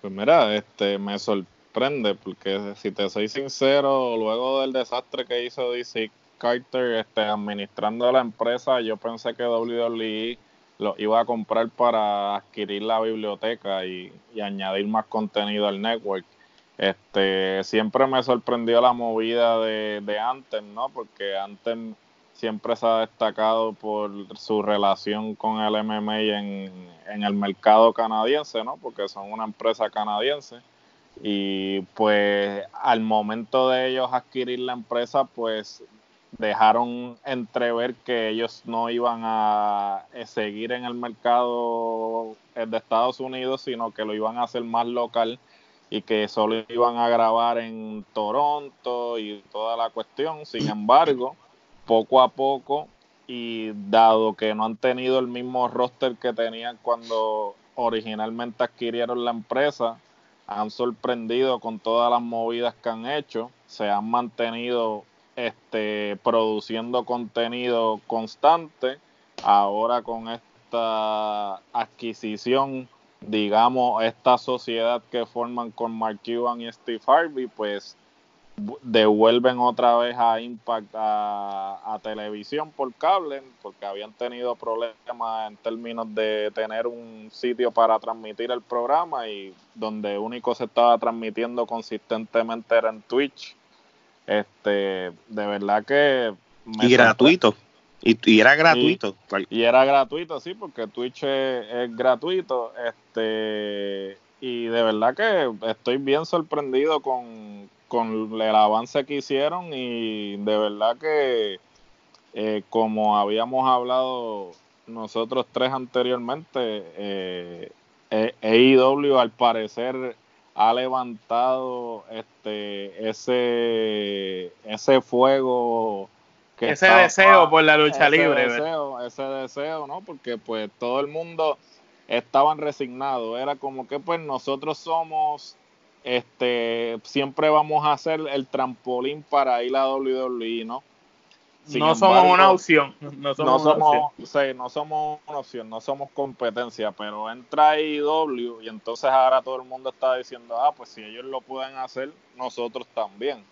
Pues 0.00 0.12
mira, 0.12 0.54
este 0.54 0.98
me 0.98 1.18
sorprende 1.18 2.14
porque 2.14 2.74
si 2.76 2.90
te 2.90 3.08
soy 3.08 3.28
sincero, 3.28 4.16
luego 4.18 4.60
del 4.60 4.72
desastre 4.72 5.24
que 5.24 5.44
hizo 5.44 5.72
DC 5.72 6.10
Carter 6.36 6.96
este, 6.96 7.22
administrando 7.22 8.10
la 8.12 8.20
empresa, 8.20 8.80
yo 8.80 8.96
pensé 8.98 9.34
que 9.34 9.44
WWE 9.44 10.36
lo 10.78 10.94
iba 10.98 11.20
a 11.20 11.24
comprar 11.24 11.68
para 11.70 12.36
adquirir 12.36 12.82
la 12.82 13.00
biblioteca 13.00 13.84
y, 13.84 14.12
añadir 14.42 14.86
más 14.86 15.06
contenido 15.06 15.66
al 15.66 15.80
network. 15.80 16.24
Este, 16.76 17.62
siempre 17.62 18.06
me 18.06 18.22
sorprendió 18.22 18.80
la 18.80 18.92
movida 18.92 19.60
de, 19.60 20.00
de 20.04 20.18
Anthem, 20.18 20.74
¿no? 20.74 20.88
Porque 20.88 21.36
Anthem 21.36 21.94
siempre 22.32 22.74
se 22.74 22.86
ha 22.86 22.98
destacado 22.98 23.72
por 23.74 24.10
su 24.36 24.60
relación 24.60 25.36
con 25.36 25.60
el 25.60 25.84
MMA 25.84 26.20
en, 26.20 26.88
en 27.06 27.22
el 27.22 27.34
mercado 27.34 27.92
canadiense, 27.92 28.64
¿no? 28.64 28.76
Porque 28.76 29.08
son 29.08 29.30
una 29.32 29.44
empresa 29.44 29.88
canadiense. 29.88 30.56
Y 31.22 31.82
pues 31.94 32.64
al 32.72 33.00
momento 33.00 33.68
de 33.68 33.88
ellos 33.88 34.08
adquirir 34.12 34.58
la 34.58 34.72
empresa, 34.72 35.24
pues 35.24 35.82
dejaron 36.38 37.16
entrever 37.24 37.94
que 37.94 38.30
ellos 38.30 38.62
no 38.64 38.90
iban 38.90 39.20
a 39.24 40.04
eh, 40.12 40.26
seguir 40.26 40.72
en 40.72 40.84
el 40.84 40.94
mercado 40.94 42.36
eh, 42.54 42.66
de 42.66 42.76
Estados 42.76 43.20
Unidos, 43.20 43.62
sino 43.62 43.92
que 43.92 44.04
lo 44.04 44.14
iban 44.14 44.38
a 44.38 44.44
hacer 44.44 44.64
más 44.64 44.86
local 44.86 45.38
y 45.90 46.02
que 46.02 46.26
solo 46.28 46.64
iban 46.68 46.96
a 46.96 47.08
grabar 47.08 47.58
en 47.58 48.04
Toronto 48.12 49.18
y 49.18 49.42
toda 49.52 49.76
la 49.76 49.90
cuestión. 49.90 50.44
Sin 50.46 50.68
embargo, 50.68 51.36
poco 51.86 52.20
a 52.20 52.28
poco 52.28 52.88
y 53.26 53.70
dado 53.90 54.34
que 54.34 54.54
no 54.54 54.64
han 54.64 54.76
tenido 54.76 55.18
el 55.18 55.28
mismo 55.28 55.68
roster 55.68 56.16
que 56.16 56.32
tenían 56.32 56.78
cuando 56.82 57.54
originalmente 57.74 58.64
adquirieron 58.64 59.24
la 59.24 59.30
empresa, 59.30 59.98
han 60.46 60.70
sorprendido 60.70 61.58
con 61.58 61.78
todas 61.78 62.10
las 62.10 62.20
movidas 62.20 62.74
que 62.74 62.88
han 62.88 63.06
hecho, 63.06 63.50
se 63.66 63.88
han 63.88 64.10
mantenido 64.10 65.04
este, 65.36 66.18
produciendo 66.22 67.04
contenido 67.04 68.00
constante. 68.06 68.98
Ahora 69.42 70.02
con 70.02 70.28
esta 70.28 71.56
adquisición, 71.72 72.88
digamos, 73.20 74.02
esta 74.04 74.38
sociedad 74.38 75.02
que 75.10 75.26
forman 75.26 75.70
con 75.70 75.92
Mark 75.92 76.20
Cuban 76.24 76.60
y 76.60 76.72
Steve 76.72 77.00
Harvey, 77.06 77.46
pues 77.46 77.96
devuelven 78.82 79.58
otra 79.58 79.96
vez 79.96 80.16
a 80.16 80.40
Impact 80.40 80.94
a, 80.94 81.98
televisión 82.02 82.70
por 82.70 82.92
cable, 82.94 83.42
porque 83.62 83.86
habían 83.86 84.12
tenido 84.12 84.54
problemas 84.54 85.50
en 85.50 85.56
términos 85.56 86.12
de 86.14 86.52
tener 86.54 86.86
un 86.86 87.28
sitio 87.32 87.70
para 87.70 87.98
transmitir 87.98 88.50
el 88.50 88.60
programa 88.60 89.26
y 89.28 89.54
donde 89.74 90.18
único 90.18 90.54
se 90.54 90.64
estaba 90.64 90.98
transmitiendo 90.98 91.66
consistentemente 91.66 92.76
era 92.76 92.90
en 92.90 93.00
Twitch 93.02 93.56
Este, 94.26 95.12
de 95.28 95.46
verdad 95.46 95.84
que... 95.84 96.34
y 96.66 96.88
gratuito. 96.90 97.54
Y, 98.02 98.40
era 98.40 98.54
gratuito. 98.54 99.16
Y, 99.48 99.62
era 99.62 99.84
gratuito, 99.86 100.38
sí, 100.38 100.54
porque 100.54 100.86
Twitch 100.86 101.24
es, 101.24 101.96
gratuito. 101.96 102.72
Este, 102.86 104.18
y 104.40 104.66
de 104.66 104.82
verdad 104.82 105.14
que 105.14 105.68
estoy 105.70 105.96
bien 105.96 106.26
sorprendido 106.26 107.00
con, 107.00 107.70
con 107.88 108.40
el 108.40 108.54
avance 108.54 109.06
que 109.06 109.16
hicieron 109.16 109.72
y 109.72 110.36
de 110.36 110.58
verdad 110.58 110.98
que 110.98 111.60
eh, 112.34 112.62
como 112.68 113.16
habíamos 113.16 113.66
hablado 113.66 114.50
nosotros 114.86 115.46
tres 115.50 115.72
anteriormente, 115.72 116.52
eh, 116.60 117.70
AEW 118.10 119.18
al 119.18 119.30
parecer 119.30 120.16
ha 120.54 120.72
levantado 120.72 122.04
este 122.10 123.08
ese 123.08 124.52
ese 124.64 125.00
fuego 125.00 126.08
que 126.56 126.70
ese 126.70 126.88
deseo 126.88 127.50
por 127.50 127.64
la 127.64 127.76
lucha 127.76 128.08
libre 128.08 128.44
deseo, 128.48 129.04
ese 129.04 129.22
deseo 129.22 129.86
no 129.86 130.00
porque 130.02 130.38
pues 130.38 130.70
todo 130.78 131.00
el 131.00 131.08
mundo 131.08 131.58
estaban 132.08 132.58
resignados. 132.58 133.40
Era 133.40 133.56
como 133.56 133.88
que 133.88 133.98
pues 133.98 134.20
nosotros 134.20 134.78
somos 134.78 135.56
este 136.04 137.00
siempre 137.02 137.48
vamos 137.48 137.84
a 137.84 137.92
hacer 137.92 138.20
el 138.30 138.46
trampolín 138.46 139.22
para 139.22 139.62
ir 139.62 139.74
a 139.74 139.88
WWE 139.88 140.64
no 140.66 140.82
no 141.68 141.94
somos 141.94 142.32
una 142.32 142.50
opción. 142.50 142.94
No 143.00 143.34
somos, 143.34 143.64
no 143.64 143.74
somos, 143.74 144.12
no 144.54 144.68
somos 144.68 145.20
una 145.26 145.38
opción, 145.38 145.70
no 145.70 145.80
somos 145.80 146.10
competencia, 146.12 146.92
pero 146.92 147.30
entra 147.30 147.80
IW 147.80 148.60
y 148.62 148.68
entonces 148.68 149.10
ahora 149.10 149.42
todo 149.42 149.56
el 149.56 149.68
mundo 149.68 149.90
está 149.90 150.16
diciendo, 150.16 150.60
ah, 150.60 150.72
pues 150.72 150.90
si 150.90 151.02
ellos 151.02 151.24
lo 151.24 151.40
pueden 151.40 151.76
hacer, 151.76 152.12
nosotros 152.36 152.86
también. 152.94 153.44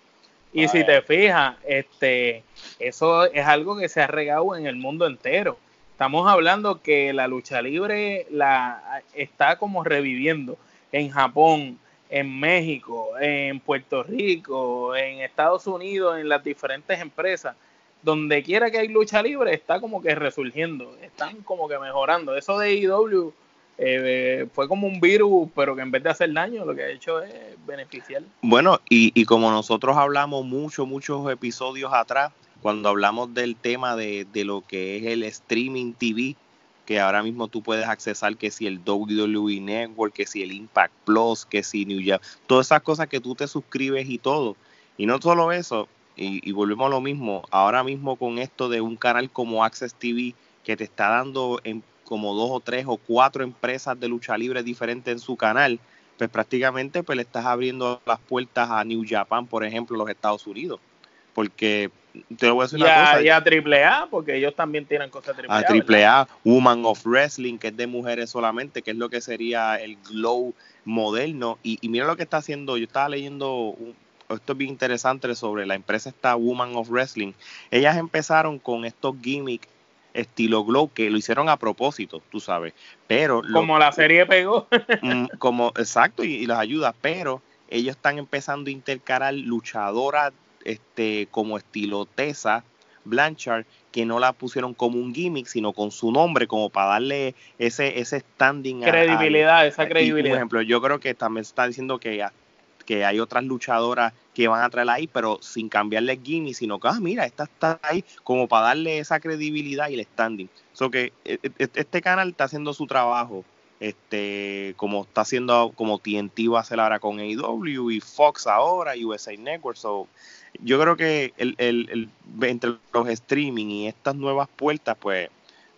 Y 0.52 0.68
si 0.68 0.84
te 0.84 1.00
fijas, 1.00 1.56
este, 1.66 2.44
eso 2.78 3.24
es 3.24 3.46
algo 3.46 3.76
que 3.76 3.88
se 3.88 4.02
ha 4.02 4.06
regado 4.06 4.54
en 4.54 4.66
el 4.66 4.76
mundo 4.76 5.06
entero. 5.06 5.56
Estamos 5.92 6.28
hablando 6.28 6.82
que 6.82 7.12
la 7.14 7.26
lucha 7.26 7.62
libre 7.62 8.26
la 8.30 9.02
está 9.14 9.56
como 9.56 9.82
reviviendo 9.82 10.58
en 10.90 11.10
Japón, 11.10 11.78
en 12.10 12.38
México, 12.38 13.18
en 13.18 13.60
Puerto 13.60 14.02
Rico, 14.02 14.94
en 14.94 15.20
Estados 15.20 15.66
Unidos, 15.66 16.18
en 16.18 16.28
las 16.28 16.44
diferentes 16.44 17.00
empresas 17.00 17.56
donde 18.02 18.42
quiera 18.42 18.70
que 18.70 18.78
hay 18.78 18.88
lucha 18.88 19.22
libre 19.22 19.54
está 19.54 19.80
como 19.80 20.02
que 20.02 20.14
resurgiendo, 20.14 20.96
están 21.02 21.42
como 21.42 21.68
que 21.68 21.78
mejorando. 21.78 22.36
Eso 22.36 22.58
de 22.58 22.74
IW 22.74 23.32
eh, 23.78 24.46
fue 24.52 24.68
como 24.68 24.86
un 24.86 25.00
virus, 25.00 25.48
pero 25.54 25.74
que 25.74 25.82
en 25.82 25.90
vez 25.90 26.02
de 26.02 26.10
hacer 26.10 26.32
daño, 26.32 26.64
lo 26.64 26.74
que 26.74 26.82
ha 26.82 26.88
hecho 26.88 27.22
es 27.22 27.32
beneficiar. 27.66 28.22
Bueno, 28.42 28.80
y, 28.88 29.12
y 29.18 29.24
como 29.24 29.50
nosotros 29.50 29.96
hablamos 29.96 30.44
muchos, 30.44 30.86
muchos 30.86 31.30
episodios 31.30 31.92
atrás, 31.92 32.32
cuando 32.60 32.88
hablamos 32.88 33.34
del 33.34 33.56
tema 33.56 33.96
de, 33.96 34.26
de 34.32 34.44
lo 34.44 34.62
que 34.66 34.98
es 34.98 35.04
el 35.06 35.22
streaming 35.24 35.94
TV, 35.94 36.36
que 36.86 37.00
ahora 37.00 37.22
mismo 37.22 37.48
tú 37.48 37.62
puedes 37.62 37.86
accesar 37.86 38.36
que 38.36 38.50
si 38.50 38.66
el 38.66 38.80
WWE 38.84 39.60
Network, 39.60 40.12
que 40.12 40.26
si 40.26 40.42
el 40.42 40.52
Impact 40.52 40.92
Plus, 41.04 41.44
que 41.44 41.62
si 41.62 41.84
New 41.84 42.00
York, 42.00 42.22
todas 42.46 42.66
esas 42.66 42.82
cosas 42.82 43.08
que 43.08 43.20
tú 43.20 43.34
te 43.34 43.46
suscribes 43.46 44.08
y 44.08 44.18
todo. 44.18 44.56
Y 44.96 45.06
no 45.06 45.20
solo 45.20 45.52
eso, 45.52 45.88
y, 46.16 46.52
volvemos 46.52 46.86
a 46.86 46.90
lo 46.90 47.00
mismo, 47.00 47.42
ahora 47.50 47.82
mismo 47.82 48.16
con 48.16 48.38
esto 48.38 48.68
de 48.68 48.80
un 48.80 48.96
canal 48.96 49.30
como 49.30 49.64
Access 49.64 49.94
TV 49.94 50.34
que 50.64 50.76
te 50.76 50.84
está 50.84 51.08
dando 51.08 51.60
en 51.64 51.82
como 52.04 52.34
dos 52.34 52.50
o 52.50 52.60
tres 52.60 52.84
o 52.86 52.98
cuatro 52.98 53.42
empresas 53.42 53.98
de 53.98 54.08
lucha 54.08 54.36
libre 54.36 54.62
diferentes 54.62 55.10
en 55.12 55.18
su 55.18 55.36
canal, 55.36 55.80
pues 56.18 56.28
prácticamente 56.28 57.02
pues 57.02 57.16
le 57.16 57.22
estás 57.22 57.46
abriendo 57.46 58.00
las 58.04 58.20
puertas 58.20 58.70
a 58.70 58.84
New 58.84 59.02
Japan, 59.08 59.46
por 59.46 59.64
ejemplo, 59.64 59.96
los 59.96 60.10
Estados 60.10 60.46
Unidos. 60.46 60.78
Porque 61.32 61.90
te 62.36 62.46
lo 62.46 62.56
voy 62.56 62.62
a 62.62 62.66
decir 62.66 62.78
una 62.78 62.94
cosa. 62.94 63.22
Y 63.22 63.28
a 63.30 63.36
AAA, 63.36 64.08
porque 64.10 64.36
ellos 64.36 64.54
también 64.54 64.84
tienen 64.84 65.08
cosas 65.08 65.34
AAA. 65.38 65.58
A 65.58 66.20
AAA, 66.20 66.28
Woman 66.44 66.84
of 66.84 67.06
Wrestling, 67.06 67.56
que 67.56 67.68
es 67.68 67.76
de 67.76 67.86
mujeres 67.86 68.28
solamente, 68.28 68.82
que 68.82 68.90
es 68.90 68.96
lo 68.98 69.08
que 69.08 69.22
sería 69.22 69.76
el 69.76 69.96
glow 69.96 70.52
moderno. 70.84 71.58
Y, 71.62 71.78
y 71.80 71.88
mira 71.88 72.06
lo 72.06 72.16
que 72.16 72.24
está 72.24 72.36
haciendo, 72.36 72.76
yo 72.76 72.84
estaba 72.84 73.08
leyendo 73.08 73.54
un, 73.54 73.94
esto 74.34 74.52
es 74.52 74.58
bien 74.58 74.70
interesante 74.70 75.34
sobre 75.34 75.66
la 75.66 75.74
empresa 75.74 76.10
esta 76.10 76.34
Woman 76.34 76.76
of 76.76 76.88
Wrestling. 76.88 77.32
Ellas 77.70 77.96
empezaron 77.96 78.58
con 78.58 78.84
estos 78.84 79.14
gimmicks 79.22 79.68
estilo 80.14 80.64
glow 80.64 80.90
que 80.92 81.10
lo 81.10 81.16
hicieron 81.16 81.48
a 81.48 81.56
propósito, 81.56 82.22
tú 82.30 82.40
sabes. 82.40 82.74
Pero 83.06 83.42
como 83.52 83.78
la 83.78 83.92
serie 83.92 84.26
pegó. 84.26 84.66
Mm, 85.02 85.26
como 85.38 85.68
exacto 85.76 86.22
y, 86.22 86.46
las 86.46 86.58
ayuda, 86.58 86.94
pero 87.00 87.42
ellos 87.68 87.96
están 87.96 88.18
empezando 88.18 88.68
a 88.68 88.72
intercalar 88.72 89.34
luchadoras 89.34 90.32
este 90.64 91.26
como 91.30 91.56
estilo 91.56 92.06
Tessa 92.06 92.62
Blanchard 93.04 93.64
que 93.90 94.06
no 94.06 94.20
la 94.20 94.32
pusieron 94.32 94.74
como 94.74 94.98
un 94.98 95.14
gimmick, 95.14 95.46
sino 95.46 95.72
con 95.72 95.90
su 95.90 96.12
nombre, 96.12 96.46
como 96.46 96.70
para 96.70 96.90
darle 96.90 97.34
ese, 97.58 97.98
ese 97.98 98.20
standing. 98.20 98.82
Credibilidad, 98.82 99.66
esa 99.66 99.88
credibilidad. 99.88 100.30
por 100.30 100.36
ejemplo, 100.36 100.62
yo 100.62 100.80
creo 100.80 101.00
que 101.00 101.14
también 101.14 101.42
está 101.42 101.66
diciendo 101.66 101.98
que 101.98 102.24
que 102.84 103.04
hay 103.04 103.20
otras 103.20 103.44
luchadoras 103.44 104.12
que 104.34 104.48
van 104.48 104.62
a 104.62 104.70
traer 104.70 104.88
ahí, 104.88 105.06
pero 105.06 105.38
sin 105.40 105.68
cambiarle 105.68 106.14
el 106.14 106.22
gimmick, 106.22 106.54
sino 106.54 106.80
que, 106.80 106.88
ah, 106.88 106.98
mira, 107.00 107.26
esta 107.26 107.44
está 107.44 107.78
ahí 107.82 108.04
como 108.24 108.48
para 108.48 108.68
darle 108.68 108.98
esa 108.98 109.20
credibilidad 109.20 109.88
y 109.88 109.94
el 109.94 110.04
standing. 110.04 110.48
So 110.72 110.90
que 110.90 111.12
e, 111.24 111.38
e, 111.42 111.50
e, 111.58 111.68
este 111.74 112.00
canal 112.00 112.30
está 112.30 112.44
haciendo 112.44 112.72
su 112.72 112.86
trabajo, 112.86 113.44
este, 113.80 114.74
como 114.76 115.02
está 115.02 115.22
haciendo, 115.22 115.72
como 115.74 115.98
TNT 115.98 116.48
va 116.52 116.58
a 116.58 116.62
hacer 116.62 116.80
ahora 116.80 116.98
con 116.98 117.18
AEW 117.18 117.90
y 117.90 118.00
Fox 118.00 118.46
ahora, 118.46 118.92
USA 118.96 119.36
Network. 119.36 119.76
So, 119.76 120.06
yo 120.60 120.80
creo 120.80 120.96
que 120.96 121.34
el, 121.36 121.54
el, 121.58 122.08
entre 122.42 122.76
los 122.92 123.08
streaming 123.08 123.66
y 123.66 123.88
estas 123.88 124.14
nuevas 124.14 124.48
puertas, 124.54 124.96
pues 124.98 125.28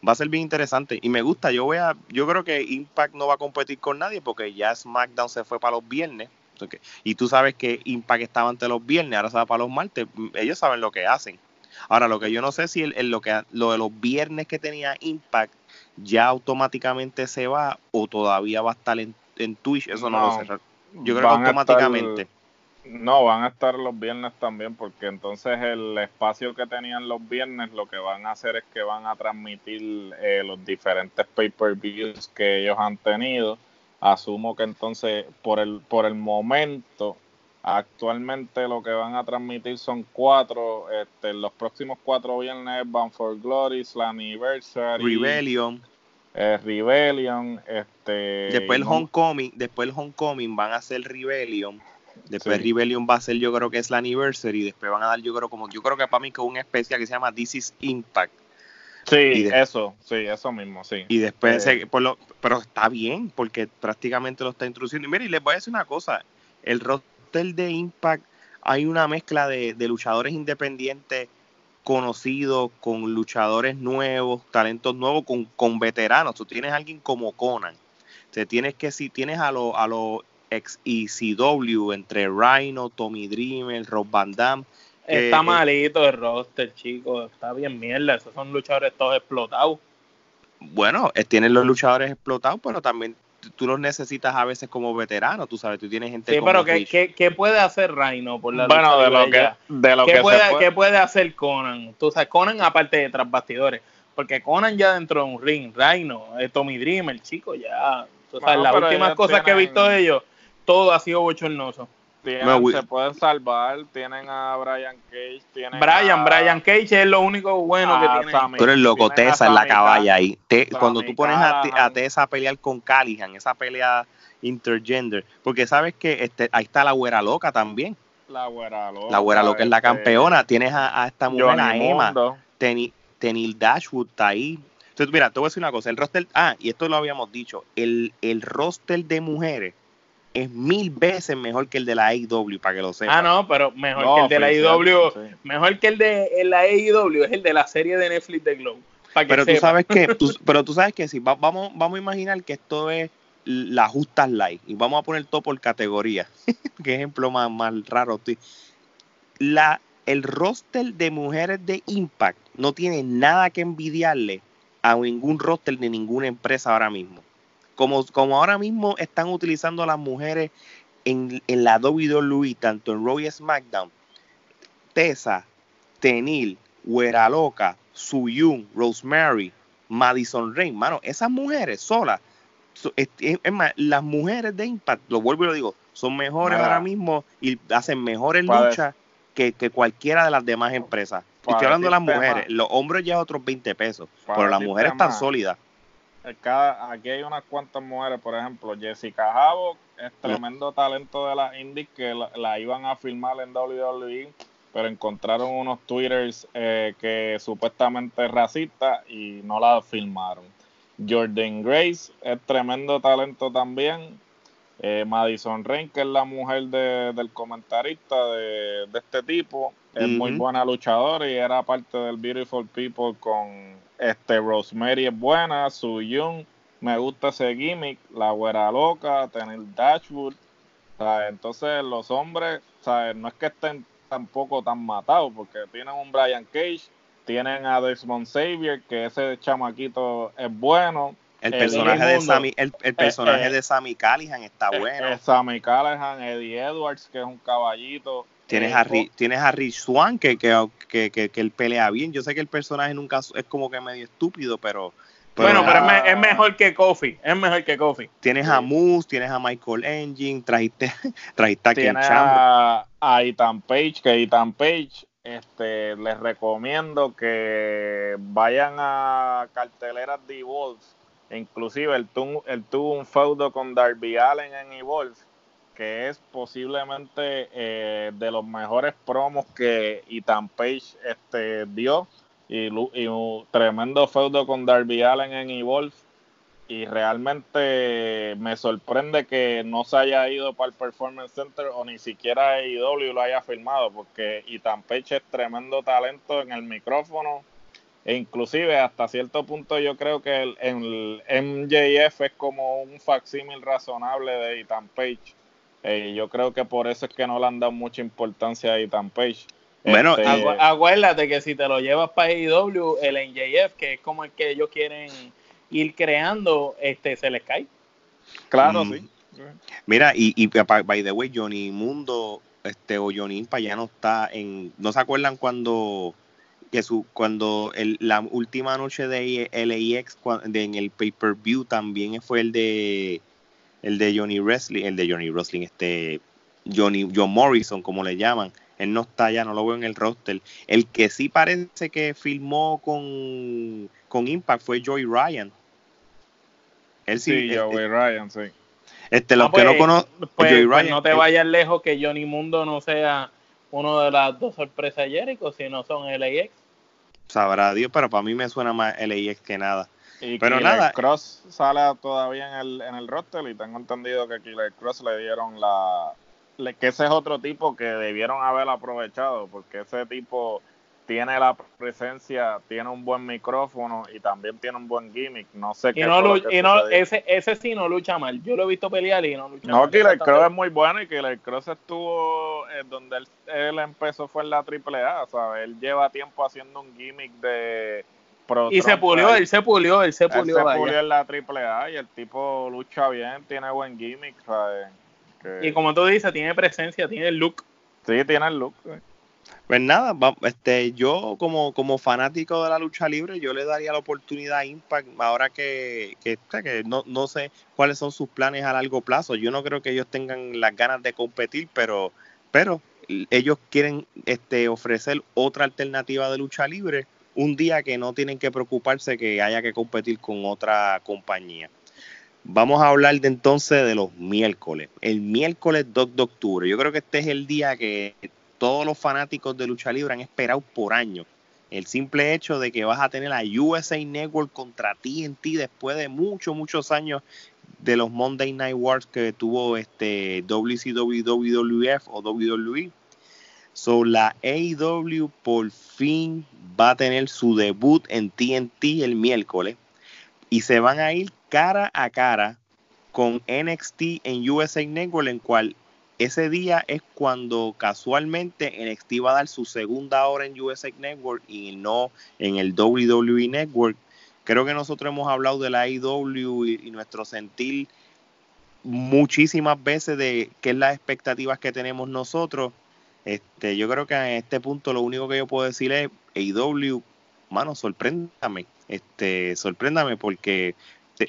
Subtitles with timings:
[0.06, 1.50] va a ser bien interesante y me gusta.
[1.50, 4.74] Yo voy a, yo creo que Impact no va a competir con nadie porque ya
[4.74, 6.28] SmackDown se fue para los viernes
[7.02, 10.06] y tú sabes que Impact estaba ante los viernes, ahora se va para los martes.
[10.34, 11.38] Ellos saben lo que hacen.
[11.88, 14.58] Ahora, lo que yo no sé si el, lo, que, lo de los viernes que
[14.58, 15.52] tenía Impact
[15.96, 19.88] ya automáticamente se va o todavía va a estar en, en Twitch.
[19.88, 20.62] Eso no, lo sé.
[21.02, 22.28] Yo creo que automáticamente.
[22.84, 27.72] no, van a estar los viernes también, porque entonces el espacio que tenían los viernes
[27.72, 32.62] lo que van a hacer es que van a transmitir eh, los diferentes pay-per-views que
[32.62, 33.58] ellos han tenido
[34.04, 37.16] asumo que entonces por el por el momento
[37.62, 43.40] actualmente lo que van a transmitir son cuatro este, los próximos cuatro viernes van for
[43.40, 45.82] Glory Slammiversary Rebellion.
[46.34, 51.80] eh, Rebellion este después el Homecoming después el Homecoming van a hacer Rebellion.
[52.28, 55.20] Después Rebellion va a ser yo creo que es la Anniversary después van a dar
[55.22, 57.54] yo creo como yo creo que para mí que un especial que se llama This
[57.54, 58.43] is Impact
[59.06, 61.04] Sí, eso, sí, eso mismo, sí.
[61.08, 65.08] Y después, eh, por lo, pero está bien, porque prácticamente lo está introduciendo.
[65.08, 66.24] Y mire, y les voy a decir una cosa,
[66.62, 68.24] el roster de Impact,
[68.62, 71.28] hay una mezcla de, luchadores independientes
[71.82, 76.34] conocidos, con luchadores nuevos, talentos nuevos, con, con veteranos.
[76.34, 77.74] Tú tienes a alguien como Conan.
[78.30, 83.84] Te tienes que, si tienes a los a los ex ECW, entre Rhino, Tommy Dreamer,
[83.86, 84.64] Rob Van Damme,
[85.06, 87.24] Está eh, malito el roster, chico.
[87.24, 88.14] Está bien mierda.
[88.14, 89.78] Esos son luchadores todos explotados.
[90.60, 93.14] Bueno, tienen los luchadores explotados, pero también
[93.50, 97.12] tú los necesitas a veces como veterano, tú sabes, tú tienes gente Sí, pero ¿qué,
[97.14, 100.40] ¿qué, puede hacer Rhino por la Bueno, de lo, que, de lo ¿Qué que puede,
[100.58, 101.94] ¿Qué puede hacer Conan?
[101.98, 103.82] Tú sabes, Conan aparte de tras bastidores,
[104.14, 108.60] porque Conan ya dentro de un ring, Rhino, eh, Tommy Dreamer, chico, ya, tú sabes,
[108.60, 110.22] las últimas cosas que he visto de ellos,
[110.64, 111.88] todo ha sido bochornoso.
[112.24, 118.00] Se pueden salvar, tienen a Brian Cage, tienen Brian, Brian Cage es lo único bueno
[118.00, 118.58] que tiene.
[118.58, 120.38] tú eres loco, Tessa es la caballa ahí.
[120.78, 124.06] cuando tú pones a, a, Tessa a pelear con Callihan, esa pelea
[124.42, 127.96] intergender, porque sabes que este, ahí está la güera loca también.
[128.28, 129.10] La güera loca.
[129.10, 130.44] La güera loca es la este, campeona.
[130.44, 132.14] Tienes a, esta mujer, a Emma.
[132.58, 134.58] Tenil, Dashwood está ahí.
[134.90, 135.90] Entonces, mira, te voy a decir una cosa.
[135.90, 137.64] El roster, ah, y esto lo habíamos dicho.
[137.76, 139.74] El, el roster de mujeres
[140.34, 143.16] es mil veces mejor que el de la AEW, para que lo sepas.
[143.16, 145.12] Ah, no, pero mejor que el de la AEW,
[145.44, 148.78] mejor que el de la AEW es el de la serie de Netflix de Glow.
[149.28, 152.90] pero tú sabes que, pero tú sabes que si vamos, vamos a imaginar que esto
[152.90, 153.10] es
[153.44, 156.28] la justas light y vamos a poner todo por categoría.
[156.82, 158.20] Qué ejemplo más, más raro.
[159.38, 164.42] La, el roster de mujeres de Impact no tiene nada que envidiarle
[164.82, 167.22] a ningún roster de ninguna empresa ahora mismo
[167.74, 170.50] como, como ahora mismo están utilizando a las mujeres
[171.04, 173.90] en, en la WWE, tanto en Raw y SmackDown,
[174.92, 175.44] Tessa,
[176.00, 179.52] Tenil, Huera Loca, Suyun, Rosemary,
[179.88, 182.20] Madison Rain, mano, esas mujeres solas,
[182.96, 183.08] es,
[183.52, 187.58] más, las mujeres de Impact, lo vuelvo y lo digo, son mejores ahora mismo y
[187.70, 188.94] hacen mejores luchas
[189.34, 191.24] que, que, cualquiera de las demás empresas.
[191.46, 195.12] Estoy hablando de las mujeres, los hombres ya otros 20 pesos, pero las mujeres están
[195.12, 195.58] sólidas
[196.24, 201.88] aquí hay unas cuantas mujeres, por ejemplo, Jessica Havoc es tremendo talento de las indies
[201.94, 204.32] que la, iban a filmar en WWE,
[204.72, 210.44] pero encontraron unos twitters eh, que supuestamente es racista y no la filmaron.
[211.08, 214.18] Jordan Grace es tremendo talento también.
[214.86, 220.62] Eh, Madison Rain, que es la mujer del comentarista de, este tipo, es muy buena
[220.62, 226.44] luchadora y era parte del Beautiful People con este, Rosemary es buena, Su Young,
[226.82, 230.34] me gusta ese gimmick, la güera loca, tener Dashwood.
[231.30, 232.60] Entonces los hombres,
[233.14, 236.82] no es que estén tampoco tan matados, porque tienen un Brian Cage,
[237.24, 241.16] tienen a Desmond Xavier, que ese chamaquito es bueno.
[241.44, 245.08] El personaje, de, Sammy, el, personaje eh, de Sammy Callihan está eh, bueno.
[245.08, 248.26] Eh, Sammy Callihan, Eddie Edwards, que es un caballito.
[248.46, 252.14] Tienes, a, tienes a Rich Swan, que, que, que, él pelea bien.
[252.14, 254.94] Yo sé que el personaje nunca es como que medio estúpido, pero...
[255.36, 257.18] bueno, pero es, mejor que Kofi.
[257.22, 258.08] Es mejor que Kofi.
[258.20, 260.94] Tienes a Moose, tienes a Michael Engine, trajiste,
[261.34, 268.76] trajiste a Tienes a, a Ethan Page, que Ethan Page este, les recomiendo que vayan
[268.78, 270.80] a carteleras de Evolve.
[271.30, 275.16] Inclusive él, tuvo un feudo con Darby Allen en Evolve
[275.74, 282.06] que es posiblemente eh, de los mejores promos que Ethan Page este, dio.
[282.46, 285.92] Y, un tremendo feudo con Darby Allen en Evolve.
[286.66, 291.98] Y realmente me sorprende que no se haya ido para el Performance Center o ni
[291.98, 297.44] siquiera AEW lo haya filmado porque Ethan Page es tremendo talento en el micrófono
[298.04, 303.62] e inclusive hasta cierto punto yo creo que el, el MJF es como un facsímil
[303.62, 305.34] razonable de Ethan Page
[305.84, 308.78] eh, yo creo que por eso es que no le han dado mucha importancia a
[308.78, 309.44] Ethan Page.
[309.84, 314.24] Bueno, este, acuérdate que si te lo llevas para AEW, el NJF, que es como
[314.24, 315.10] el que ellos quieren
[315.70, 317.66] ir creando, este se les cae.
[318.48, 318.92] Claro, mm.
[318.94, 319.08] sí.
[319.84, 324.30] Mira, y, y by the way, Johnny Mundo este o Johnny Impa ya no está
[324.32, 324.72] en.
[324.78, 326.14] ¿No se acuerdan cuando
[326.74, 332.50] que su cuando el, la última noche de LAX en el pay-per-view también fue el
[332.50, 333.20] de
[333.84, 336.20] el de Johnny Wrestling, el de Johnny Wrestling, este
[336.66, 338.52] Johnny John Morrison, como le llaman.
[338.76, 340.40] Él no está ya, no lo veo en el roster.
[340.66, 345.52] El que sí parece que filmó con, con Impact fue Joey Ryan.
[347.06, 348.40] Él sí, eh, Joey eh, Ryan, sí.
[349.10, 352.64] Este, los que no pues, conocen, pues, pues no te vayas lejos que Johnny Mundo
[352.64, 353.30] no sea
[353.70, 356.63] uno de las dos sorpresas Jericho, si no son LAX.
[357.28, 359.88] Sabrá Dios, pero para mí me suena más LAX que nada.
[360.20, 360.92] Y pero nada.
[360.92, 365.18] Cross sale todavía en el, en el roster y tengo entendido que Killer Cross le
[365.18, 366.12] dieron la.
[366.78, 370.62] que ese es otro tipo que debieron haber aprovechado, porque ese tipo
[371.06, 375.46] tiene la presencia, tiene un buen micrófono y también tiene un buen gimmick.
[375.52, 376.00] No sé qué.
[376.00, 378.42] Y no, y no ese, ese sí no lucha mal.
[378.42, 379.82] Yo lo he visto pelear y no lucha mal.
[379.82, 384.28] No, Killer Cross es muy bueno y Killer Cross estuvo eh, donde él, él, empezó
[384.28, 385.64] fue en la AAA, ¿sabes?
[385.64, 388.04] Él lleva tiempo haciendo un gimmick de
[388.70, 390.58] y se pulió, él se pulió, él se pulió.
[390.58, 394.36] Él se pulió en la AAA y el tipo lucha bien, tiene buen gimmick,
[395.62, 397.64] Y como tú dices, tiene presencia, tiene el look.
[398.06, 398.74] Sí, tiene el look.
[399.66, 403.98] Pues nada, este, yo como, como fanático de la lucha libre, yo le daría la
[403.98, 408.74] oportunidad a Impact ahora que, que, que no, no, sé cuáles son sus planes a
[408.74, 409.36] largo plazo.
[409.36, 412.12] Yo no creo que ellos tengan las ganas de competir, pero,
[412.50, 412.82] pero
[413.30, 418.50] ellos quieren este, ofrecer otra alternativa de lucha libre un día que no tienen que
[418.50, 421.70] preocuparse que haya que competir con otra compañía.
[422.44, 424.90] Vamos a hablar de entonces de los miércoles.
[425.00, 426.68] El miércoles 2 de octubre.
[426.68, 428.14] Yo creo que este es el día que
[428.64, 431.26] todos los fanáticos de lucha libre han esperado por años.
[431.70, 436.08] El simple hecho de que vas a tener a USA Network contra TNT después de
[436.08, 437.20] muchos, muchos años
[437.80, 442.90] de los Monday Night Wars que tuvo este WCW, WWF o WWE.
[443.74, 446.46] So, la AEW por fin
[446.80, 449.76] va a tener su debut en TNT el miércoles
[450.48, 452.58] y se van a ir cara a cara
[453.12, 455.76] con NXT en USA Network, en cual
[456.18, 461.42] ese día es cuando casualmente NXT va a dar su segunda hora en USA Network
[461.48, 463.96] y no en el WWE Network.
[464.44, 467.88] Creo que nosotros hemos hablado de la IW y, nuestro sentir
[468.82, 472.72] muchísimas veces de qué es las expectativas que tenemos nosotros.
[473.24, 477.02] Este, yo creo que en este punto lo único que yo puedo decir es AEW,
[477.48, 480.74] mano, sorpréndame, este, sorpréndame porque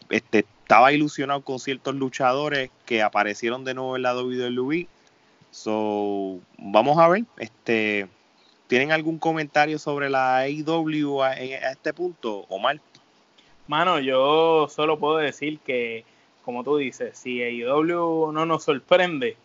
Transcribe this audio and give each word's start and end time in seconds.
este, 0.09 0.45
estaba 0.65 0.91
ilusionado 0.91 1.41
con 1.41 1.59
ciertos 1.59 1.93
luchadores 1.93 2.71
que 2.87 3.03
aparecieron 3.03 3.63
de 3.63 3.75
nuevo 3.75 3.95
en 3.95 4.01
la 4.01 4.15
WWE. 4.15 4.87
So, 5.51 6.39
vamos 6.57 6.97
a 6.97 7.07
ver, 7.07 7.23
este, 7.37 8.07
¿tienen 8.65 8.91
algún 8.91 9.19
comentario 9.19 9.77
sobre 9.77 10.09
la 10.09 10.37
AEW 10.37 11.21
a, 11.21 11.33
este 11.33 11.93
punto, 11.93 12.47
Omar? 12.49 12.79
Mano, 13.67 13.99
yo 13.99 14.67
solo 14.67 14.97
puedo 14.97 15.17
decir 15.17 15.59
que, 15.59 16.03
como 16.43 16.63
tú 16.63 16.77
dices, 16.77 17.15
si 17.15 17.43
AEW 17.43 18.31
no 18.31 18.47
nos 18.47 18.63
sorprende, 18.63 19.37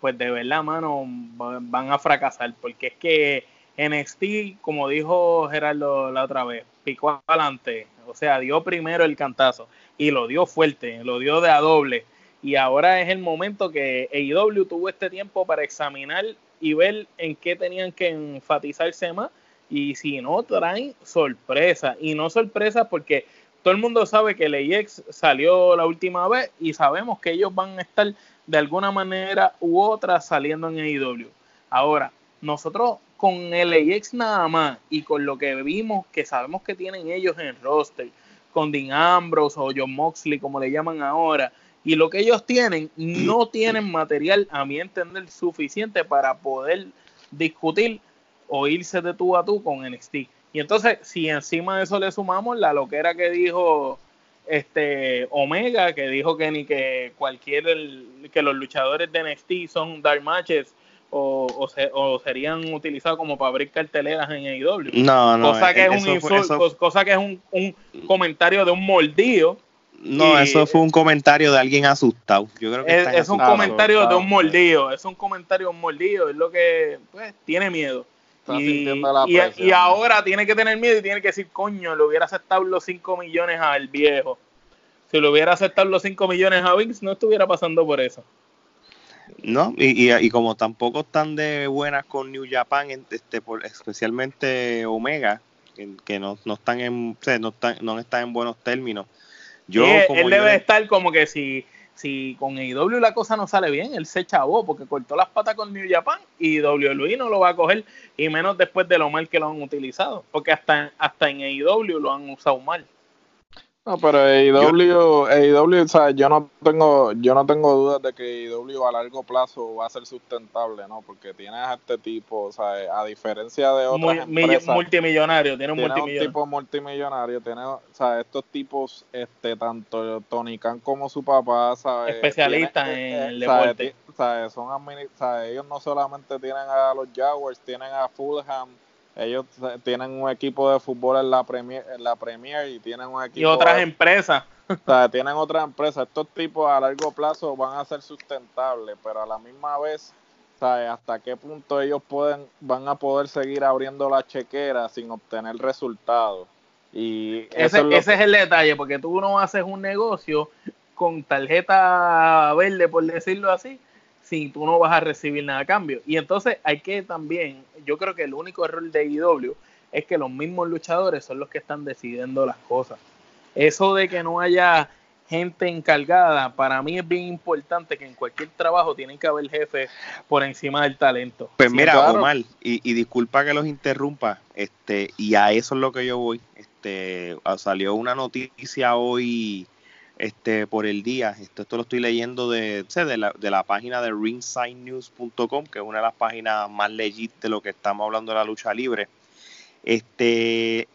pues 0.00 0.18
de 0.18 0.32
verdad, 0.32 0.64
mano, 0.64 1.04
van 1.06 1.92
a 1.92 1.98
fracasar, 2.00 2.54
porque 2.60 2.88
es 2.88 2.94
que 2.94 3.46
NXT, 3.78 4.60
como 4.60 4.88
dijo 4.88 5.48
Gerardo 5.48 6.10
la 6.10 6.24
otra 6.24 6.42
vez, 6.42 6.64
picó 6.82 7.22
adelante, 7.28 7.86
o 8.08 8.16
sea, 8.16 8.40
dio 8.40 8.64
primero 8.64 9.04
el 9.04 9.14
cantazo 9.14 9.68
y 10.00 10.10
lo 10.10 10.26
dio 10.26 10.46
fuerte, 10.46 11.04
lo 11.04 11.18
dio 11.18 11.42
de 11.42 11.50
a 11.50 11.60
doble. 11.60 12.06
Y 12.42 12.56
ahora 12.56 13.02
es 13.02 13.10
el 13.10 13.18
momento 13.18 13.70
que 13.70 14.08
AEW 14.10 14.64
tuvo 14.64 14.88
este 14.88 15.10
tiempo 15.10 15.44
para 15.44 15.62
examinar 15.62 16.24
y 16.58 16.72
ver 16.72 17.06
en 17.18 17.36
qué 17.36 17.54
tenían 17.54 17.92
que 17.92 18.08
enfatizarse 18.08 19.12
más. 19.12 19.30
Y 19.68 19.94
si 19.96 20.22
no, 20.22 20.42
traen 20.42 20.94
sorpresa. 21.04 21.96
Y 22.00 22.14
no 22.14 22.30
sorpresa 22.30 22.88
porque 22.88 23.26
todo 23.62 23.72
el 23.72 23.78
mundo 23.78 24.06
sabe 24.06 24.36
que 24.36 24.46
el 24.46 24.74
AX 24.74 25.02
salió 25.10 25.76
la 25.76 25.84
última 25.84 26.26
vez 26.28 26.50
y 26.58 26.72
sabemos 26.72 27.20
que 27.20 27.32
ellos 27.32 27.54
van 27.54 27.78
a 27.78 27.82
estar 27.82 28.14
de 28.46 28.58
alguna 28.58 28.90
manera 28.90 29.54
u 29.60 29.82
otra 29.82 30.18
saliendo 30.22 30.70
en 30.70 30.78
AEW. 30.78 31.28
Ahora, 31.68 32.10
nosotros 32.40 33.00
con 33.18 33.34
el 33.34 33.74
AX 33.74 34.14
nada 34.14 34.48
más 34.48 34.78
y 34.88 35.02
con 35.02 35.26
lo 35.26 35.36
que 35.36 35.56
vimos 35.56 36.06
que 36.06 36.24
sabemos 36.24 36.62
que 36.62 36.74
tienen 36.74 37.10
ellos 37.10 37.38
en 37.38 37.54
roster, 37.60 38.08
con 38.52 38.72
Dean 38.72 38.92
Ambrose 38.92 39.58
o 39.58 39.70
John 39.74 39.94
Moxley, 39.94 40.38
como 40.38 40.60
le 40.60 40.70
llaman 40.70 41.02
ahora. 41.02 41.52
Y 41.84 41.94
lo 41.94 42.10
que 42.10 42.18
ellos 42.18 42.44
tienen, 42.44 42.90
no 42.96 43.46
tienen 43.52 43.90
material, 43.90 44.48
a 44.50 44.64
mi 44.64 44.80
entender, 44.80 45.28
suficiente 45.30 46.04
para 46.04 46.38
poder 46.38 46.88
discutir 47.30 48.00
o 48.48 48.66
irse 48.66 49.00
de 49.00 49.14
tú 49.14 49.36
a 49.36 49.44
tú 49.44 49.62
con 49.62 49.88
NXT. 49.88 50.14
Y 50.52 50.60
entonces, 50.60 50.98
si 51.02 51.28
encima 51.28 51.78
de 51.78 51.84
eso 51.84 51.98
le 51.98 52.10
sumamos 52.10 52.58
la 52.58 52.72
loquera 52.72 53.14
que 53.14 53.30
dijo 53.30 53.98
este 54.46 55.28
Omega, 55.30 55.92
que 55.92 56.08
dijo 56.08 56.36
que 56.36 56.50
ni 56.50 56.64
que 56.64 57.12
cualquier 57.16 57.64
que 58.32 58.42
los 58.42 58.56
luchadores 58.56 59.10
de 59.12 59.22
NXT 59.22 59.72
son 59.72 60.02
dark 60.02 60.22
matches 60.22 60.74
o, 61.10 61.68
o, 61.92 62.18
serían 62.20 62.72
utilizados 62.72 63.18
como 63.18 63.36
para 63.36 63.48
abrir 63.48 63.70
carteleras 63.70 64.30
en 64.30 64.46
AEW. 64.46 64.90
No, 64.94 65.36
no. 65.36 65.52
Cosa 65.52 65.74
que 65.74 65.84
es 65.84 66.02
un 66.02 66.08
insulto, 66.08 66.76
cosa 66.76 67.04
que 67.04 67.12
es 67.12 67.18
un, 67.18 67.42
un, 67.50 67.74
comentario 68.06 68.64
de 68.64 68.70
un 68.70 68.84
mordido. 68.84 69.58
No, 70.02 70.38
eso 70.38 70.66
fue 70.66 70.80
un 70.80 70.90
comentario 70.90 71.52
de 71.52 71.58
alguien 71.58 71.84
asustado. 71.84 72.48
Yo 72.58 72.72
creo 72.72 72.84
que 72.86 73.18
es, 73.18 73.28
un 73.28 73.38
comentario 73.38 74.06
de 74.06 74.14
un 74.14 74.28
mordido, 74.28 74.92
es 74.92 75.04
un 75.04 75.14
comentario 75.14 75.66
de 75.68 75.74
un 75.74 75.80
mordido, 75.80 76.30
es 76.30 76.36
lo 76.36 76.50
que 76.50 76.98
pues, 77.12 77.34
tiene 77.44 77.68
miedo. 77.68 78.06
Y, 78.48 78.88
y, 79.58 79.70
ahora 79.70 80.24
tiene 80.24 80.46
que 80.46 80.56
tener 80.56 80.76
miedo 80.78 80.98
y 80.98 81.02
tiene 81.02 81.20
que 81.20 81.28
decir, 81.28 81.48
coño, 81.52 81.94
le 81.94 82.02
hubiera 82.02 82.24
aceptado 82.24 82.64
los 82.64 82.84
5 82.84 83.16
millones 83.18 83.60
al 83.60 83.86
viejo. 83.88 84.38
Si 85.10 85.20
le 85.20 85.28
hubiera 85.28 85.52
aceptado 85.52 85.88
los 85.88 86.02
5 86.02 86.26
millones 86.26 86.64
a 86.64 86.74
Vince, 86.74 87.04
no 87.04 87.12
estuviera 87.12 87.46
pasando 87.46 87.84
por 87.86 88.00
eso. 88.00 88.24
No, 89.42 89.74
y, 89.76 90.12
y, 90.12 90.30
como 90.30 90.54
tampoco 90.54 91.00
están 91.00 91.36
de 91.36 91.66
buenas 91.66 92.04
con 92.04 92.32
New 92.32 92.44
Japan, 92.50 92.88
este, 93.10 93.40
por, 93.40 93.64
especialmente 93.64 94.86
Omega, 94.86 95.40
que, 96.04 96.18
no, 96.18 96.38
no, 96.44 96.54
están 96.54 96.80
en, 96.80 97.16
no, 97.40 97.48
están, 97.48 97.76
no 97.80 97.98
están 97.98 98.22
en 98.24 98.32
buenos 98.32 98.56
términos. 98.58 99.06
Yo, 99.66 99.84
él 99.86 100.30
debe 100.30 100.56
estar 100.56 100.86
como 100.88 101.12
que 101.12 101.26
si, 101.26 101.64
si 101.94 102.36
con 102.38 102.58
IW 102.58 102.98
la 102.98 103.14
cosa 103.14 103.36
no 103.36 103.46
sale 103.46 103.70
bien, 103.70 103.94
él 103.94 104.06
se 104.06 104.24
chavó 104.24 104.64
porque 104.64 104.86
cortó 104.86 105.16
las 105.16 105.28
patas 105.28 105.54
con 105.54 105.72
New 105.72 105.86
Japan 105.88 106.18
y 106.38 106.60
WWE 106.60 107.16
no 107.16 107.28
lo 107.28 107.40
va 107.40 107.50
a 107.50 107.56
coger, 107.56 107.84
y 108.16 108.28
menos 108.28 108.58
después 108.58 108.88
de 108.88 108.98
lo 108.98 109.10
mal 109.10 109.28
que 109.28 109.38
lo 109.38 109.48
han 109.48 109.62
utilizado, 109.62 110.24
porque 110.32 110.52
hasta, 110.52 110.92
hasta 110.98 111.30
en 111.30 111.42
AEW 111.42 111.98
lo 112.00 112.12
han 112.12 112.28
usado 112.30 112.58
mal. 112.58 112.84
No, 113.86 113.96
pero 113.96 114.18
AEW, 114.18 115.26
AEW, 115.26 115.82
o 115.84 115.88
sea, 115.88 116.10
yo 116.10 116.28
no 116.28 116.50
tengo, 116.62 117.12
yo 117.12 117.34
no 117.34 117.46
tengo 117.46 117.74
dudas 117.74 118.02
de 118.02 118.12
que 118.12 118.46
AEW 118.46 118.86
a 118.86 118.92
largo 118.92 119.22
plazo 119.22 119.76
va 119.76 119.86
a 119.86 119.90
ser 119.90 120.04
sustentable, 120.04 120.86
¿no? 120.86 121.00
Porque 121.00 121.32
tienes 121.32 121.60
a 121.60 121.74
este 121.74 121.96
tipo, 121.96 122.42
o 122.42 122.52
sea, 122.52 123.00
a 123.00 123.06
diferencia 123.06 123.72
de 123.72 123.86
otras 123.86 124.28
empresas, 124.28 124.66
multimillonario, 124.66 125.56
tiene 125.56 125.72
un 125.72 125.78
tiene 125.78 126.02
un 126.02 126.26
tipo 126.26 126.44
multimillonario, 126.44 127.40
tiene, 127.40 127.64
o 127.64 127.80
sea, 127.92 128.20
estos 128.20 128.44
tipos, 128.44 129.06
este, 129.12 129.56
tanto 129.56 130.20
Tony 130.28 130.58
Khan 130.58 130.80
como 130.80 131.08
su 131.08 131.22
papá, 131.22 131.74
¿sabes? 131.74 132.16
Especialistas 132.16 132.86
en 132.86 133.14
el 133.14 133.40
deporte. 133.40 133.94
O 134.08 134.12
sea, 134.12 134.50
son 134.50 134.68
o 134.68 135.46
ellos 135.46 135.64
no 135.64 135.80
solamente 135.80 136.38
tienen 136.38 136.68
a 136.68 136.92
los 136.92 137.08
Jaguars, 137.16 137.58
tienen 137.60 137.88
a 137.94 138.08
Fulham, 138.08 138.68
ellos 139.20 139.44
tienen 139.84 140.10
un 140.10 140.30
equipo 140.30 140.72
de 140.72 140.80
fútbol 140.80 141.18
en 141.18 141.30
la 141.30 141.44
Premier, 141.44 141.84
en 141.94 142.02
la 142.02 142.16
Premier 142.16 142.68
y 142.68 142.78
tienen 142.78 143.08
un 143.08 143.22
equipo. 143.22 143.40
Y 143.40 143.44
otras 143.44 143.80
empresas. 143.80 144.44
O 144.66 144.76
sea, 144.86 145.08
tienen 145.10 145.34
otras 145.34 145.62
empresas. 145.62 146.08
Estos 146.08 146.26
tipos 146.28 146.70
a 146.70 146.80
largo 146.80 147.12
plazo 147.12 147.54
van 147.54 147.78
a 147.78 147.84
ser 147.84 148.00
sustentables, 148.00 148.96
pero 149.04 149.22
a 149.22 149.26
la 149.26 149.38
misma 149.38 149.78
vez, 149.78 150.14
¿sabes? 150.58 150.88
¿Hasta 150.88 151.18
qué 151.18 151.36
punto 151.36 151.82
ellos 151.82 152.00
pueden, 152.08 152.46
van 152.60 152.88
a 152.88 152.94
poder 152.94 153.28
seguir 153.28 153.62
abriendo 153.62 154.08
la 154.08 154.26
chequera 154.26 154.88
sin 154.88 155.10
obtener 155.10 155.56
resultados? 155.56 156.48
Y 156.92 157.46
ese, 157.52 157.80
es, 157.80 157.84
ese 157.90 158.14
es 158.14 158.20
el 158.20 158.32
detalle, 158.32 158.74
porque 158.74 158.98
tú 158.98 159.20
no 159.20 159.38
haces 159.38 159.62
un 159.62 159.82
negocio 159.82 160.50
con 160.94 161.22
tarjeta 161.22 162.54
verde, 162.54 162.88
por 162.88 163.04
decirlo 163.04 163.52
así, 163.52 163.78
si 164.22 164.48
tú 164.48 164.66
no 164.66 164.78
vas 164.78 164.92
a 164.92 165.00
recibir 165.00 165.44
nada 165.44 165.60
a 165.60 165.64
cambio. 165.64 166.00
Y 166.06 166.16
entonces 166.16 166.58
hay 166.62 166.80
que 166.80 167.02
también, 167.02 167.64
yo 167.84 167.98
creo 167.98 168.14
que 168.14 168.24
el 168.24 168.34
único 168.34 168.64
error 168.64 168.90
de 168.90 169.04
IW 169.04 169.54
es 169.92 170.04
que 170.04 170.18
los 170.18 170.30
mismos 170.30 170.68
luchadores 170.68 171.24
son 171.24 171.38
los 171.38 171.48
que 171.48 171.58
están 171.58 171.84
decidiendo 171.84 172.46
las 172.46 172.56
cosas. 172.68 172.98
Eso 173.54 173.94
de 173.94 174.08
que 174.08 174.22
no 174.22 174.40
haya 174.40 174.88
gente 175.28 175.68
encargada, 175.68 176.54
para 176.54 176.82
mí 176.82 176.98
es 176.98 177.06
bien 177.06 177.22
importante 177.22 177.96
que 177.96 178.04
en 178.04 178.14
cualquier 178.14 178.48
trabajo 178.48 178.96
tienen 178.96 179.16
que 179.16 179.28
haber 179.28 179.48
jefe 179.48 179.88
por 180.28 180.42
encima 180.42 180.82
del 180.82 180.96
talento. 180.96 181.50
Pues 181.56 181.70
mira, 181.70 182.10
Omar, 182.10 182.36
y, 182.36 182.44
y, 182.62 182.94
disculpa 182.94 183.44
que 183.44 183.54
los 183.54 183.64
interrumpa, 183.64 184.40
este, 184.56 185.10
y 185.16 185.36
a 185.36 185.52
eso 185.52 185.76
es 185.76 185.80
lo 185.80 185.92
que 185.92 186.04
yo 186.04 186.18
voy. 186.18 186.40
Este, 186.56 187.36
salió 187.58 187.94
una 187.94 188.16
noticia 188.16 188.96
hoy 188.96 189.68
este, 190.20 190.66
por 190.66 190.84
el 190.84 191.02
día. 191.02 191.34
Esto, 191.40 191.62
esto 191.62 191.76
lo 191.76 191.82
estoy 191.82 191.98
leyendo 191.98 192.50
de, 192.50 192.82
de, 192.82 193.16
la, 193.16 193.32
de 193.38 193.50
la 193.50 193.62
página 193.62 194.02
de 194.02 194.12
ringsidenews.com, 194.12 195.64
que 195.64 195.78
es 195.78 195.84
una 195.84 195.98
de 195.98 196.04
las 196.04 196.14
páginas 196.14 196.70
más 196.70 196.90
legit 196.90 197.32
de 197.40 197.48
lo 197.48 197.62
que 197.62 197.70
estamos 197.70 198.04
hablando 198.04 198.32
de 198.32 198.38
la 198.38 198.44
lucha 198.44 198.74
libre. 198.74 199.08
Este, 199.82 200.88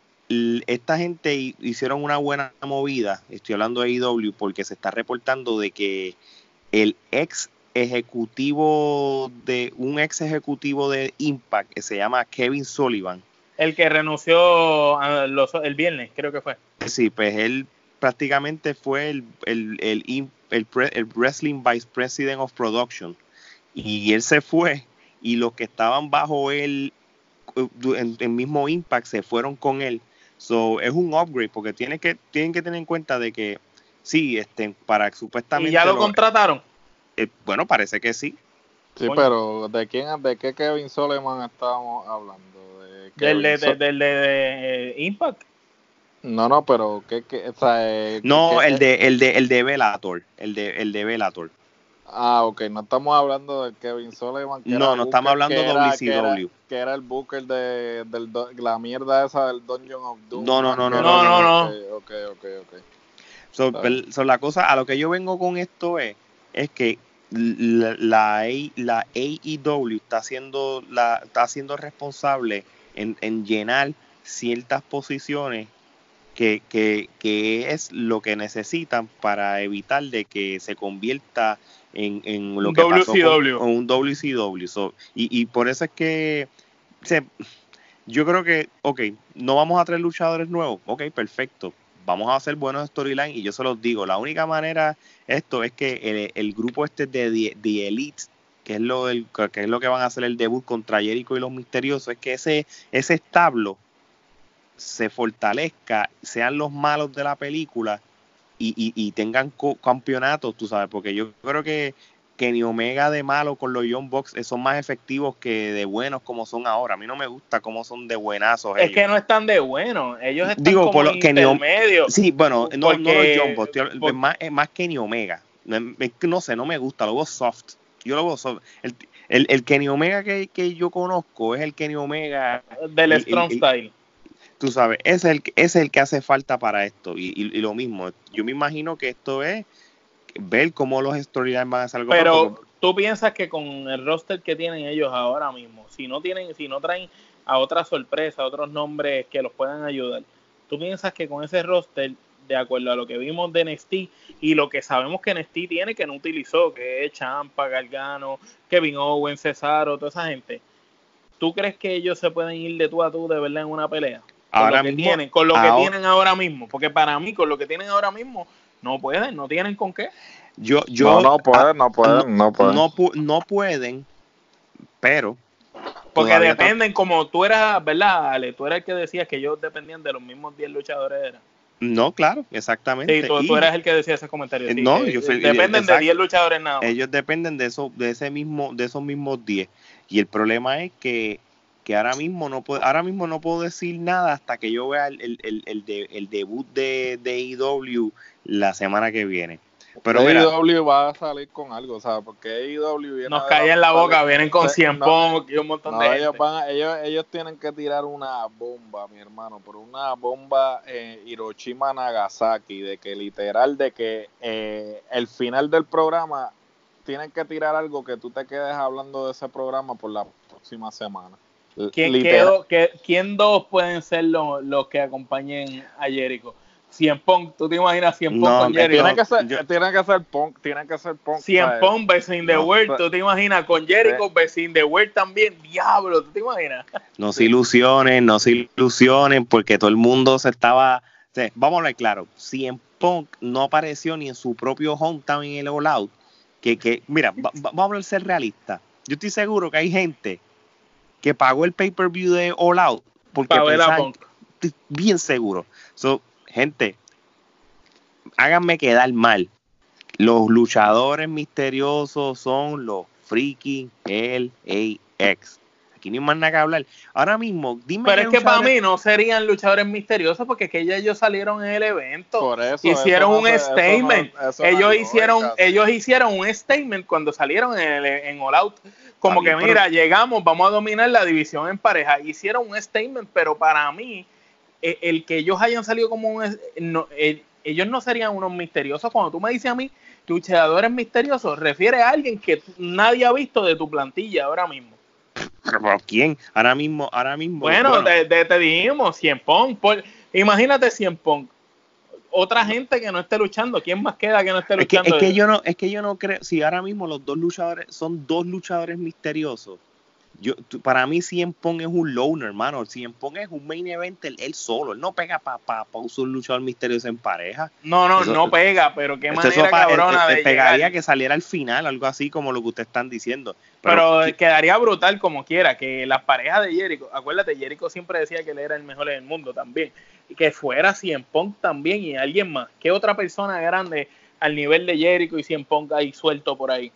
esta 0.67 0.97
gente 0.99 1.55
hicieron 1.59 2.03
una 2.03 2.17
buena 2.17 2.53
movida, 2.61 3.23
estoy 3.31 3.53
hablando 3.53 3.81
de 3.81 3.89
IW, 3.91 4.31
porque 4.31 4.63
se 4.63 4.75
está 4.75 4.91
reportando 4.91 5.59
de 5.59 5.71
que 5.71 6.15
el 6.71 6.95
ex 7.11 7.49
ejecutivo 7.73 9.31
de 9.43 9.73
un 9.75 9.99
ex 9.99 10.21
ejecutivo 10.21 10.89
de 10.89 11.15
Impact 11.17 11.73
que 11.73 11.81
se 11.81 11.97
llama 11.97 12.25
Kevin 12.25 12.63
Sullivan. 12.63 13.23
El 13.57 13.73
que 13.73 13.89
renunció 13.89 15.01
el 15.01 15.75
viernes, 15.75 16.11
creo 16.15 16.31
que 16.31 16.41
fue. 16.41 16.57
Sí, 16.85 17.09
pues 17.09 17.35
él 17.35 17.65
prácticamente 18.05 18.75
fue 18.75 19.09
el, 19.09 19.23
el, 19.47 19.79
el, 19.81 20.29
el, 20.51 21.05
Wrestling 21.15 21.63
Vice 21.63 21.87
President 21.91 22.39
of 22.39 22.51
Production. 22.51 23.17
Y 23.73 24.13
él 24.13 24.21
se 24.21 24.41
fue 24.41 24.85
y 25.23 25.37
los 25.37 25.53
que 25.53 25.63
estaban 25.63 26.11
bajo 26.11 26.51
él 26.51 26.93
en 27.55 28.15
el 28.19 28.29
mismo 28.29 28.69
Impact 28.69 29.07
se 29.07 29.23
fueron 29.23 29.55
con 29.55 29.81
él. 29.81 30.01
So, 30.37 30.79
es 30.81 30.91
un 30.91 31.15
upgrade 31.15 31.49
porque 31.49 31.73
tienen 31.73 31.97
que, 31.97 32.13
tienen 32.29 32.53
que 32.53 32.61
tener 32.61 32.77
en 32.77 32.85
cuenta 32.85 33.17
de 33.17 33.31
que 33.31 33.57
sí, 34.03 34.37
este, 34.37 34.75
para 34.85 35.11
supuestamente... 35.11 35.71
¿Y 35.71 35.73
ya 35.73 35.83
lo, 35.83 35.97
contrataron? 35.97 36.61
Eh, 37.17 37.27
bueno, 37.43 37.65
parece 37.65 37.99
que 37.99 38.13
sí. 38.13 38.37
Sí, 38.97 39.07
pero 39.15 39.67
¿de 39.67 39.87
quién, 39.87 40.21
de 40.21 40.37
qué 40.37 40.53
Kevin 40.53 40.91
Soleman 40.91 41.49
estábamos 41.49 42.07
hablando? 42.07 42.43
¿Del 43.15 43.41
de, 43.41 43.57
de, 43.57 43.97
eh, 43.99 44.95
Impact? 44.95 45.41
No, 46.25 46.49
no, 46.49 46.65
pero 46.65 47.03
¿qué, 47.07 47.23
qué, 47.23 47.49
o 47.49 47.53
sea, 47.53 47.77
eh, 47.87 48.21
No, 48.23 48.61
el 48.61 48.79
de, 48.79 48.95
el 49.07 49.19
de, 49.19 49.37
el 49.37 49.47
de 49.47 49.63
Velator, 49.63 50.23
el 50.37 50.55
de, 50.55 50.81
el 50.81 50.91
de 50.91 51.05
Velator. 51.05 51.51
Ah, 52.07 52.43
ok, 52.43 52.61
no 52.69 52.81
estamos 52.81 53.15
hablando 53.15 53.65
de 53.65 53.73
Kevin 53.73 54.11
Soleman. 54.11 54.61
no, 54.65 54.95
no 54.95 55.03
estamos 55.03 55.31
hablando 55.31 55.55
de 55.55 55.67
WCW. 55.67 56.49
Que 56.69 56.77
era, 56.77 56.93
el 56.95 57.01
booker 57.01 57.43
de, 57.43 58.03
del, 58.05 58.29
la 58.57 58.79
mierda 58.79 59.25
esa 59.25 59.47
del 59.47 59.65
Dungeon 59.65 60.03
of 60.03 60.17
Doom. 60.29 60.45
No, 60.45 60.61
no, 60.61 60.75
no, 60.75 60.89
no. 60.89 61.01
No, 61.01 61.23
no, 61.23 61.41
no. 61.41 61.95
Ok, 61.95 62.11
ok, 62.31 62.45
ok. 62.61 64.11
So, 64.11 64.23
la 64.23 64.37
cosa, 64.37 64.69
a 64.69 64.75
lo 64.75 64.85
que 64.85 64.97
yo 64.97 65.09
vengo 65.09 65.39
con 65.39 65.57
esto 65.57 65.99
es, 65.99 66.15
es 66.53 66.69
que 66.69 66.99
la, 67.31 67.95
la, 67.99 68.45
la 68.75 69.05
AEW 69.15 69.95
está 69.95 70.21
siendo, 70.23 70.83
la, 70.89 71.21
está 71.23 71.47
siendo 71.47 71.77
responsable 71.77 72.65
en, 72.95 73.15
en 73.21 73.45
llenar 73.45 73.93
ciertas 74.23 74.81
posiciones 74.81 75.67
que, 76.35 76.61
que, 76.69 77.09
que, 77.17 77.71
es 77.71 77.91
lo 77.91 78.21
que 78.21 78.35
necesitan 78.35 79.07
para 79.21 79.61
evitar 79.61 80.03
de 80.03 80.25
que 80.25 80.59
se 80.59 80.75
convierta 80.75 81.57
en, 81.93 82.21
en 82.25 82.61
lo 82.61 82.73
que 82.73 82.83
pasó 82.83 83.13
con, 83.13 83.53
un 83.53 83.87
WCW. 83.87 84.93
y, 85.15 85.41
y 85.41 85.45
por 85.47 85.69
eso 85.69 85.85
es 85.85 85.91
que 85.91 86.47
yo 88.05 88.25
creo 88.25 88.43
que, 88.43 88.69
ok, 88.81 89.01
no 89.33 89.55
vamos 89.55 89.81
a 89.81 89.85
traer 89.85 90.01
luchadores 90.01 90.49
nuevos, 90.49 90.79
ok, 90.85 91.03
perfecto, 91.13 91.73
vamos 92.05 92.29
a 92.29 92.35
hacer 92.35 92.55
buenos 92.55 92.87
storylines 92.89 93.35
y 93.35 93.41
yo 93.41 93.51
se 93.51 93.63
los 93.63 93.81
digo, 93.81 94.05
la 94.05 94.17
única 94.17 94.45
manera 94.45 94.97
esto 95.27 95.63
es 95.63 95.71
que 95.71 96.31
el, 96.35 96.53
grupo 96.53 96.85
este 96.85 97.07
de 97.07 97.55
The, 97.61 97.87
Elite, 97.87 98.23
que 98.63 98.75
es, 98.75 98.81
lo 98.81 99.07
del, 99.07 99.25
que 99.51 99.61
es 99.61 99.67
lo 99.67 99.79
que 99.79 99.87
van 99.87 100.01
a 100.01 100.05
hacer 100.05 100.23
el 100.23 100.37
debut 100.37 100.63
contra 100.63 101.01
Jericho 101.01 101.35
y 101.35 101.39
los 101.39 101.51
misteriosos, 101.51 102.09
es 102.09 102.17
que 102.17 102.33
ese, 102.33 102.67
ese 102.91 103.15
establo 103.15 103.77
se 104.77 105.09
fortalezca, 105.09 106.09
sean 106.21 106.57
los 106.57 106.71
malos 106.71 107.13
de 107.13 107.23
la 107.23 107.35
película 107.35 108.01
y, 108.57 108.69
y, 108.77 108.93
y 108.95 109.11
tengan 109.11 109.51
campeonatos, 109.81 110.55
tú 110.55 110.67
sabes, 110.67 110.89
porque 110.89 111.13
yo 111.13 111.31
creo 111.41 111.63
que 111.63 111.93
Kenny 112.37 112.63
Omega 112.63 113.09
de 113.11 113.23
malo 113.23 113.55
con 113.55 113.73
los 113.73 113.85
Young 113.85 114.09
Bucks 114.09 114.33
son 114.45 114.61
más 114.61 114.77
efectivos 114.77 115.35
que 115.37 115.71
de 115.71 115.85
buenos 115.85 116.21
como 116.21 116.45
son 116.45 116.67
ahora. 116.67 116.95
A 116.95 116.97
mí 116.97 117.07
no 117.07 117.15
me 117.15 117.27
gusta 117.27 117.61
cómo 117.61 117.83
son 117.83 118.07
de 118.07 118.15
buenazos. 118.15 118.77
Es 118.77 118.91
que 118.91 119.07
no 119.07 119.15
están 119.15 119.45
de 119.45 119.59
buenos, 119.59 120.17
ellos 120.21 120.49
están 120.49 120.63
Digo, 120.63 120.91
como 120.91 120.91
por 120.91 121.15
intermedio. 121.15 122.05
Sí, 122.09 122.31
bueno, 122.31 122.69
no, 122.77 122.93
no 122.93 123.13
los 123.13 123.35
Young 123.35 123.55
Bucks, 123.55 123.77
es 123.77 124.13
más, 124.13 124.35
más 124.51 124.69
Kenny 124.69 124.97
Omega. 124.97 125.41
No, 125.65 126.41
sé, 126.41 126.55
no 126.55 126.65
me 126.65 126.77
gusta, 126.77 127.05
lo 127.05 127.15
veo 127.15 127.25
soft. 127.25 127.75
Yo 128.03 128.15
lo 128.15 128.25
veo 128.25 128.37
soft. 128.37 128.61
El, 128.83 128.95
el, 129.29 129.45
el 129.49 129.63
Kenny 129.63 129.87
Omega 129.87 130.23
que, 130.23 130.47
que, 130.47 130.75
yo 130.75 130.91
conozco 130.91 131.55
es 131.55 131.61
el 131.61 131.73
Kenny 131.73 131.95
Omega 131.95 132.63
del 132.89 133.19
Strong 133.19 133.51
Style 133.53 133.91
tú 134.57 134.67
sabes, 134.67 134.99
es 135.03 135.25
el, 135.25 135.41
es 135.55 135.75
el 135.75 135.91
que 135.91 135.99
hace 135.99 136.21
falta 136.21 136.57
para 136.57 136.85
esto. 136.85 137.17
Y, 137.17 137.33
y, 137.35 137.61
lo 137.61 137.73
mismo, 137.73 138.09
yo 138.31 138.43
me 138.43 138.51
imagino 138.51 138.97
que 138.97 139.09
esto 139.09 139.43
es 139.43 139.65
ver 140.39 140.73
cómo 140.73 141.01
los 141.01 141.17
storylines 141.17 141.69
van 141.69 141.83
a 141.83 141.87
salir. 141.87 142.07
Pero 142.09 142.59
tú 142.79 142.95
piensas 142.95 143.33
que 143.33 143.49
con 143.49 143.63
el 143.89 144.05
roster 144.05 144.41
que 144.41 144.55
tienen 144.55 144.85
ellos 144.85 145.11
ahora 145.13 145.51
mismo, 145.51 145.85
si 145.89 146.07
no 146.07 146.21
tienen, 146.21 146.53
si 146.55 146.67
no 146.67 146.79
traen 146.81 147.09
a 147.45 147.57
otra 147.57 147.83
sorpresa, 147.83 148.41
a 148.41 148.45
otros 148.45 148.69
nombres 148.69 149.27
que 149.27 149.41
los 149.41 149.51
puedan 149.51 149.83
ayudar, 149.83 150.23
tú 150.69 150.79
piensas 150.79 151.13
que 151.13 151.27
con 151.27 151.43
ese 151.43 151.63
roster, 151.63 152.13
de 152.47 152.55
acuerdo 152.55 152.91
a 152.91 152.95
lo 152.95 153.07
que 153.07 153.17
vimos 153.17 153.51
de 153.53 153.65
NXT 153.65 153.93
y 154.39 154.53
lo 154.53 154.69
que 154.69 154.83
sabemos 154.83 155.19
que 155.19 155.33
NXT 155.33 155.67
tiene 155.67 155.95
que 155.95 156.05
no 156.05 156.13
utilizó, 156.13 156.75
que 156.75 157.05
es 157.05 157.11
Champa, 157.11 157.67
Gargano, 157.67 158.39
Kevin 158.69 158.97
Owens, 158.97 159.41
Cesaro, 159.41 159.97
toda 159.97 160.09
esa 160.09 160.27
gente, 160.27 160.61
¿tú 161.39 161.53
crees 161.53 161.75
que 161.75 161.95
ellos 161.95 162.19
se 162.19 162.29
pueden 162.29 162.55
ir 162.55 162.77
de 162.77 162.87
tú 162.87 163.01
a 163.01 163.11
tú 163.11 163.27
de 163.27 163.39
verdad 163.39 163.63
en 163.63 163.69
una 163.69 163.87
pelea? 163.87 164.21
Ahora 164.55 164.83
mismo, 164.83 164.97
tienen, 164.97 165.29
con 165.29 165.47
lo 165.47 165.55
que 165.55 165.71
tienen 165.77 166.05
ahora 166.05 166.35
mismo. 166.35 166.67
Porque 166.67 166.89
para 166.89 167.19
mí, 167.19 167.33
con 167.33 167.49
lo 167.49 167.57
que 167.57 167.65
tienen 167.65 167.89
ahora 167.89 168.11
mismo, 168.11 168.47
no 168.81 168.99
pueden, 168.99 169.35
no 169.35 169.47
tienen 169.47 169.75
con 169.75 169.93
qué. 169.93 170.09
Yo, 170.57 170.81
yo, 170.87 171.21
no, 171.21 171.21
no 171.21 171.37
pueden, 171.39 171.77
no 171.77 171.91
pueden, 171.91 172.37
no, 172.37 172.51
pueden. 172.53 173.25
No, 173.25 173.41
pueden, 173.41 174.05
pero. 174.99 175.37
Porque 176.13 176.39
dependen, 176.39 176.93
como 176.93 177.27
tú 177.27 177.43
eras, 177.43 177.83
¿verdad, 177.83 178.31
Ale? 178.31 178.53
Tú 178.53 178.65
eras 178.65 178.77
el 178.77 178.85
que 178.85 178.93
decías 178.93 179.27
que 179.27 179.35
ellos 179.35 179.59
dependían 179.59 180.01
de 180.01 180.13
los 180.13 180.21
mismos 180.21 180.55
10 180.55 180.69
luchadores. 180.69 181.33
No, 181.81 182.13
claro, 182.13 182.45
exactamente. 182.51 183.21
Sí, 183.21 183.27
tú, 183.27 183.57
eras 183.57 183.75
el 183.75 183.83
que 183.83 183.93
decía 183.93 184.15
ese 184.15 184.29
comentario. 184.29 184.73
no, 184.75 185.03
dependen 185.03 185.85
de 185.85 185.99
10 185.99 186.15
luchadores 186.15 186.61
nada 186.61 186.79
más. 186.79 186.89
Ellos 186.89 187.11
dependen 187.11 187.57
de, 187.57 187.65
eso, 187.65 187.91
de, 187.97 188.11
ese 188.11 188.29
mismo, 188.29 188.71
de 188.73 188.85
esos 188.85 189.03
mismos 189.03 189.45
10. 189.45 189.67
Y 190.07 190.19
el 190.19 190.27
problema 190.27 190.81
es 190.83 190.93
que 191.01 191.41
que 191.85 191.95
ahora 191.95 192.15
mismo 192.15 192.49
no 192.49 192.63
puedo, 192.63 192.83
ahora 192.83 193.03
mismo 193.03 193.27
no 193.27 193.39
puedo 193.39 193.61
decir 193.61 193.99
nada 193.99 194.33
hasta 194.33 194.57
que 194.57 194.71
yo 194.71 194.89
vea 194.89 195.07
el, 195.07 195.21
el, 195.21 195.63
el, 195.65 196.07
el 196.11 196.29
debut 196.29 196.65
de, 196.73 197.19
de 197.21 197.39
IW 197.39 198.11
la 198.43 198.73
semana 198.73 199.11
que 199.11 199.23
viene. 199.25 199.59
Pero 200.03 200.19
AEW 200.19 200.83
va 200.83 201.09
a 201.09 201.15
salir 201.15 201.47
con 201.49 201.71
algo, 201.71 202.01
¿sabes? 202.01 202.25
Porque 202.25 202.49
AEW 202.49 202.97
viene 202.97 203.29
Nos 203.29 203.43
cae 203.43 203.71
en 203.71 203.79
la 203.79 203.91
boca, 203.93 204.23
vienen 204.25 204.49
con 204.49 204.67
100 204.67 204.99
no, 204.99 205.45
y 205.47 205.57
un 205.57 205.67
montón 205.67 205.97
de 205.99 206.17
ellos, 206.17 206.35
Van 206.37 206.69
ellos, 206.69 206.97
ellos 207.03 207.25
tienen 207.29 207.57
que 207.57 207.71
tirar 207.71 208.03
una 208.03 208.45
bomba, 208.47 209.07
mi 209.07 209.19
hermano, 209.19 209.61
pero 209.65 209.79
una 209.79 210.13
bomba 210.15 210.81
en 210.85 211.25
Hiroshima 211.25 211.93
Nagasaki, 211.93 212.81
de 212.81 212.97
que 212.97 213.15
literal, 213.15 213.77
de 213.77 213.91
que 213.91 214.29
eh, 214.41 215.03
el 215.11 215.27
final 215.27 215.69
del 215.69 215.85
programa 215.85 216.51
tienen 217.05 217.31
que 217.31 217.45
tirar 217.45 217.75
algo 217.75 218.03
que 218.03 218.17
tú 218.17 218.31
te 218.31 218.45
quedes 218.45 218.73
hablando 218.73 219.27
de 219.27 219.31
ese 219.31 219.47
programa 219.47 219.95
por 219.95 220.11
la 220.11 220.25
próxima 220.49 220.91
semana. 220.91 221.37
¿Quién, 221.91 223.37
dos 223.37 223.65
pueden 223.65 224.01
ser 224.01 224.23
los, 224.25 224.63
los 224.63 224.87
que 224.87 225.01
acompañen 225.01 225.85
a 225.97 226.05
Jericho? 226.05 226.55
Cien 226.89 227.19
Pong, 227.19 227.51
¿tú 227.57 227.67
te 227.67 227.75
imaginas 227.75 228.17
Cien 228.17 228.39
Pong 228.39 228.59
con 228.59 228.73
Jericho? 228.73 229.03
Tiene 229.03 229.15
que 229.15 229.25
ser, 229.25 229.67
tiene 229.67 229.91
que 229.91 230.03
ser 230.05 230.21
Punk, 230.23 230.59
tiene 230.61 230.87
que 230.87 230.97
ser 230.97 231.15
Punk. 231.15 231.39
Cien 231.39 231.67
Pong 231.81 232.07
versus 232.07 232.37
The 232.45 232.57
World, 232.57 232.95
¿tú 232.95 233.11
te 233.11 233.17
imaginas? 233.17 233.65
Con 233.65 233.85
Jericho 233.85 234.29
versus 234.29 234.71
The 234.71 234.83
World 234.85 235.11
también, 235.13 235.61
diablo, 235.61 236.23
¿tú 236.23 236.31
te 236.31 236.39
imaginas? 236.39 236.85
No 237.17 237.33
se 237.33 237.43
ilusionen, 237.43 238.25
no 238.25 238.39
se 238.39 238.69
ilusionen, 238.77 239.45
porque 239.45 239.77
todo 239.77 239.89
el 239.89 239.97
mundo 239.97 240.39
se 240.39 240.47
estaba... 240.47 241.03
vamos 241.55 241.75
a 241.75 241.79
hablar 241.79 241.95
claro, 241.95 242.27
Cien 242.37 242.79
Punk 242.97 243.27
no 243.41 243.63
apareció 243.63 244.15
ni 244.15 244.29
en 244.29 244.35
su 244.35 244.55
propio 244.55 244.93
hometown 244.93 245.43
en 245.43 245.57
el 245.57 245.67
All 245.67 245.87
Out. 245.87 246.11
Que, 246.61 246.77
que 246.77 247.03
mira, 247.07 247.33
vamos 247.73 247.97
a 247.97 248.01
ser 248.03 248.23
realistas. 248.23 248.79
Yo 249.05 249.15
estoy 249.15 249.29
seguro 249.31 249.69
que 249.69 249.77
hay 249.77 249.91
gente 249.91 250.39
que 251.21 251.33
pagó 251.33 251.65
el 251.65 251.73
pay-per-view 251.73 252.33
de 252.33 252.53
All 252.57 252.79
Out. 252.79 253.03
Porque 253.33 253.59
bien 254.89 255.19
seguro. 255.19 255.65
So, 255.93 256.21
gente, 256.47 256.95
háganme 258.37 258.77
quedar 258.77 259.11
mal. 259.13 259.49
Los 260.17 260.47
luchadores 260.47 261.27
misteriosos 261.27 262.39
son 262.39 262.85
los 262.85 263.05
freaking 263.25 263.91
LAX. 264.05 265.59
Aquí 265.95 266.09
no 266.09 266.15
hay 266.15 266.19
más 266.19 266.37
nada 266.37 266.51
que 266.51 266.57
hablar. 266.57 266.85
Ahora 267.13 267.37
mismo, 267.37 267.81
dime. 267.85 268.05
Pero 268.05 268.21
es 268.21 268.29
que 268.29 268.41
para 268.41 268.61
mí 268.61 268.79
no 268.79 268.97
serían 268.97 269.47
luchadores 269.47 269.85
misteriosos 269.85 270.45
porque 270.45 270.69
que 270.69 270.79
ellos 270.79 271.17
salieron 271.17 271.65
en 271.65 271.71
el 271.71 271.83
evento. 271.83 272.55
hicieron 272.83 273.31
un 273.31 273.47
statement. 273.47 274.31
ellos, 274.59 274.95
hicieron, 274.95 275.51
ellos 275.57 275.89
hicieron 275.89 276.39
un 276.39 276.53
statement 276.53 277.05
cuando 277.05 277.33
salieron 277.33 277.77
en, 277.77 278.05
en 278.05 278.39
All 278.39 278.55
Out 278.55 278.75
como 279.19 279.41
que, 279.41 279.55
mira, 279.55 279.87
llegamos, 279.87 280.43
vamos 280.43 280.67
a 280.67 280.71
dominar 280.71 281.09
la 281.09 281.25
división 281.25 281.69
en 281.69 281.77
pareja. 281.77 282.19
Hicieron 282.19 282.69
un 282.69 282.81
statement, 282.81 283.29
pero 283.33 283.57
para 283.57 283.91
mí, 283.91 284.25
e, 284.81 284.99
el, 285.01 285.25
que 285.25 285.37
ellos 285.37 285.61
hayan 285.61 285.83
salido 285.83 286.09
como 286.09 286.29
un. 286.29 286.57
ellos 287.63 287.87
no 287.87 288.01
serían 288.01 288.35
unos 288.35 288.51
misteriosos. 288.51 289.11
Cuando 289.11 289.31
tú 289.31 289.39
me 289.39 289.49
dices 289.51 289.71
a 289.71 289.75
mí 289.75 289.89
luchadores 290.27 290.91
misteriosos, 290.91 291.57
refiere 291.57 292.01
a 292.01 292.09
alguien 292.09 292.39
que 292.39 292.61
nadie 292.77 293.25
ha 293.25 293.33
visto 293.33 293.63
de 293.63 293.75
tu 293.75 293.89
plantilla 293.89 294.45
ahora 294.45 294.67
mismo. 294.67 294.95
¿Pero 295.63 295.97
quién? 296.05 296.37
Ahora 296.53 296.75
mismo, 296.75 297.09
ahora 297.11 297.35
mismo. 297.35 297.59
Bueno, 297.59 298.03
Te, 298.03 298.59
dijimos, 298.59 299.17
Cien 299.17 299.39
Pong. 299.39 299.77
imagínate 300.33 300.91
Cien 300.91 301.17
Pong. 301.17 301.47
Otra 302.37 302.65
gente 302.65 302.99
que 302.99 303.09
no 303.13 303.19
esté 303.19 303.37
luchando. 303.37 303.81
¿Quién 303.81 304.03
más 304.03 304.17
queda 304.17 304.43
que 304.43 304.51
no 304.51 304.59
esté 304.59 304.75
luchando? 304.75 305.15
Es 305.15 305.21
que, 305.21 305.33
yo 305.33 305.47
no, 305.47 305.61
es 305.63 305.75
que 305.77 305.89
yo 305.89 306.01
no 306.01 306.17
creo. 306.17 306.43
Si 306.43 306.61
ahora 306.61 306.81
mismo 306.81 307.07
los 307.07 307.23
dos 307.23 307.37
luchadores 307.37 307.85
son 307.89 308.27
dos 308.27 308.45
luchadores 308.45 308.97
misteriosos, 308.97 309.79
yo, 310.41 310.53
para 310.81 311.05
mí 311.07 311.21
Cien 311.21 311.53
Pong 311.53 311.81
es 311.81 311.87
un 311.87 312.13
loner, 312.13 312.47
hermano. 312.47 312.85
Cien 312.85 313.13
Pong 313.13 313.37
es 313.37 313.47
un 313.49 313.65
main 313.65 313.87
event 313.87 314.23
él, 314.25 314.53
solo. 314.53 314.93
Él 314.93 314.99
no 314.99 315.13
pega 315.13 315.39
para 315.39 315.57
pa, 315.57 315.85
pa 315.85 315.99
usar 315.99 316.23
un 316.23 316.33
luchador 316.33 316.61
misterioso 316.61 317.07
en 317.07 317.17
pareja. 317.17 317.71
No, 317.83 318.07
no, 318.07 318.23
no 318.25 318.49
pega, 318.49 318.93
pero 318.93 319.19
qué 319.19 319.31
manera 319.31 319.69
cabrona 319.69 320.27
de 320.27 320.37
pegaría 320.37 320.91
que 320.91 321.01
saliera 321.01 321.33
al 321.33 321.41
final, 321.41 321.85
algo 321.85 322.05
así 322.05 322.29
como 322.29 322.51
lo 322.51 322.61
que 322.61 322.69
ustedes 322.69 322.87
están 322.87 323.09
diciendo. 323.09 323.55
Pero, 323.81 324.21
quedaría 324.37 324.77
brutal 324.77 325.19
como 325.19 325.45
quiera, 325.45 325.77
que 325.77 326.05
las 326.05 326.23
parejas 326.23 326.65
de 326.65 326.73
Jericho, 326.73 327.09
acuérdate, 327.13 327.55
Jericho 327.55 327.89
siempre 327.89 328.19
decía 328.19 328.43
que 328.43 328.51
él 328.51 328.59
era 328.59 328.75
el 328.75 328.83
mejor 328.83 329.09
en 329.09 329.17
el 329.17 329.23
mundo 329.23 329.53
también. 329.53 329.91
Y 330.27 330.35
que 330.35 330.51
fuera 330.51 330.93
Cien 330.93 331.23
Pong 331.23 331.53
también 331.61 332.03
y 332.03 332.17
alguien 332.17 332.51
más. 332.51 332.67
¿Qué 332.79 332.91
otra 332.91 333.15
persona 333.15 333.59
grande 333.61 334.07
al 334.39 334.55
nivel 334.55 334.85
de 334.85 334.97
Jericho 334.97 335.37
y 335.37 335.43
Cien 335.43 335.65
Pong 335.65 335.93
ahí 335.93 336.11
suelto 336.13 336.57
por 336.57 336.71
ahí? 336.71 336.91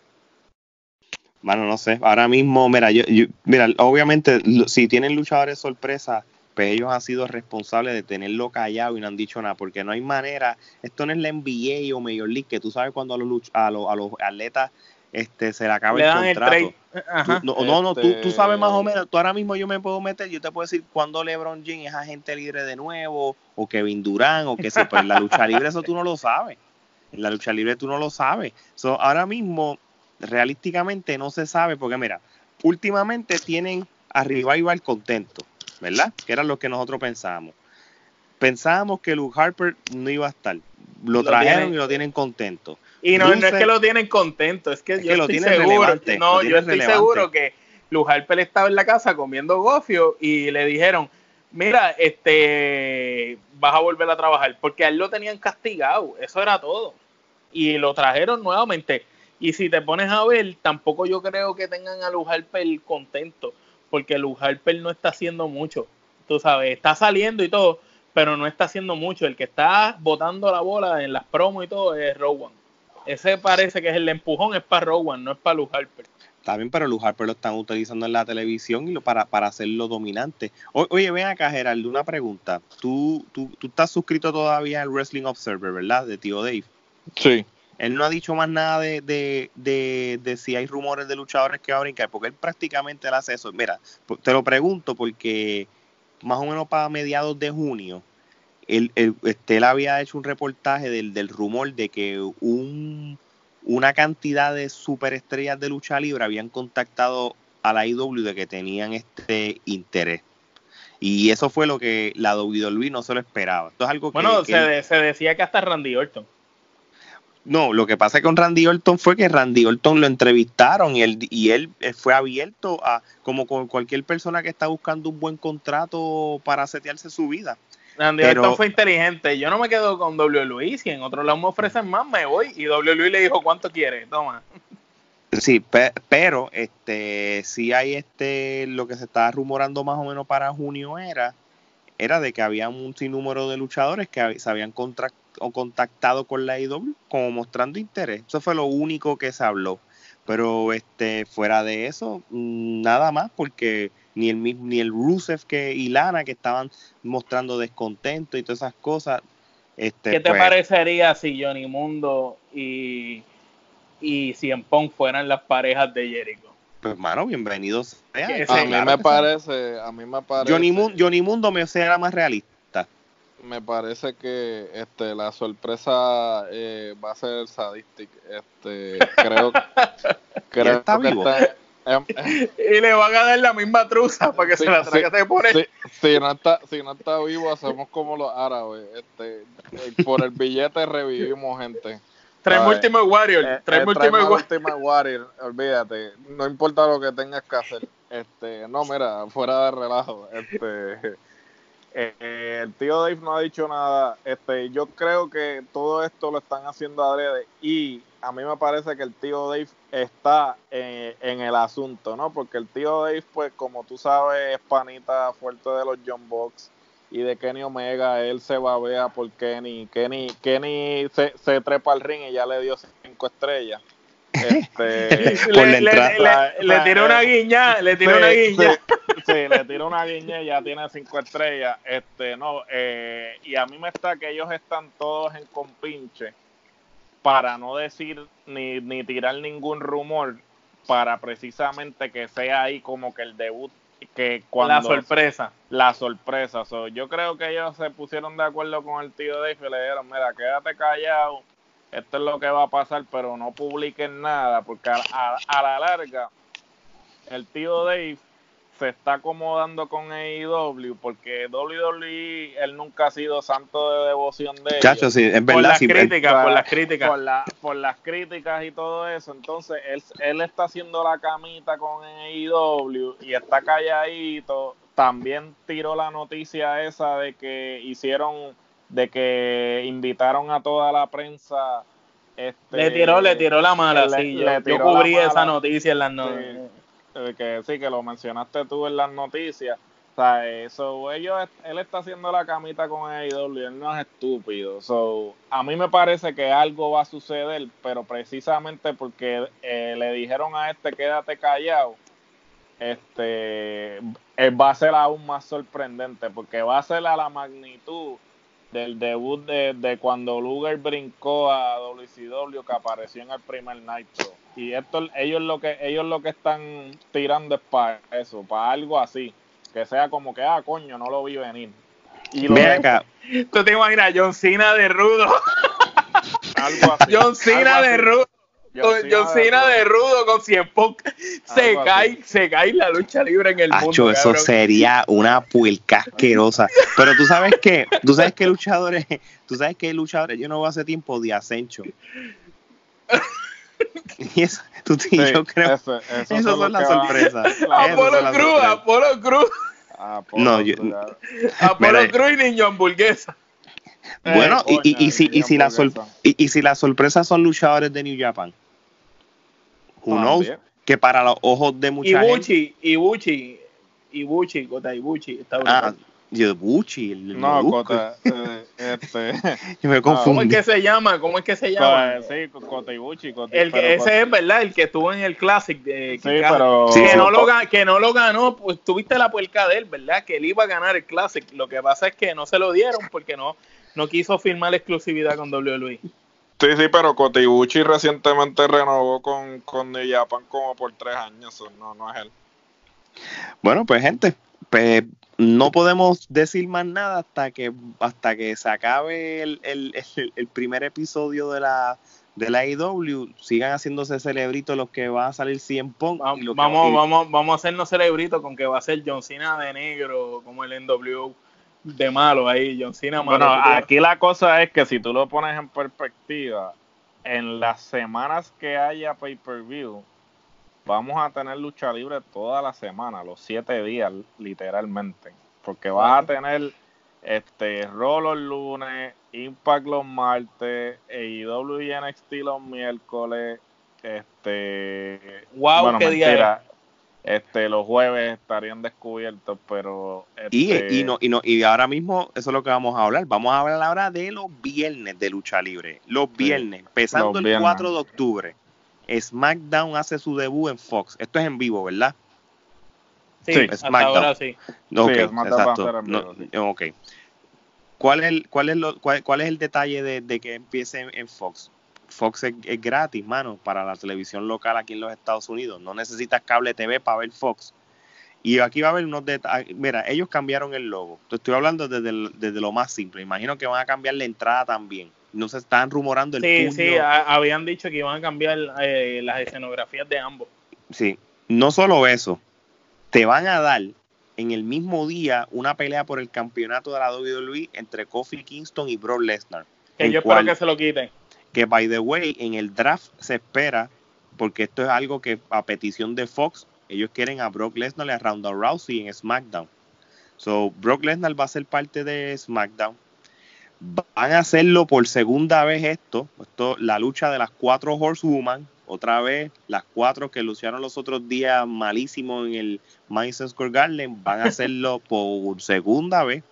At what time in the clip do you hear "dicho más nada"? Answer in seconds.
88.10-88.78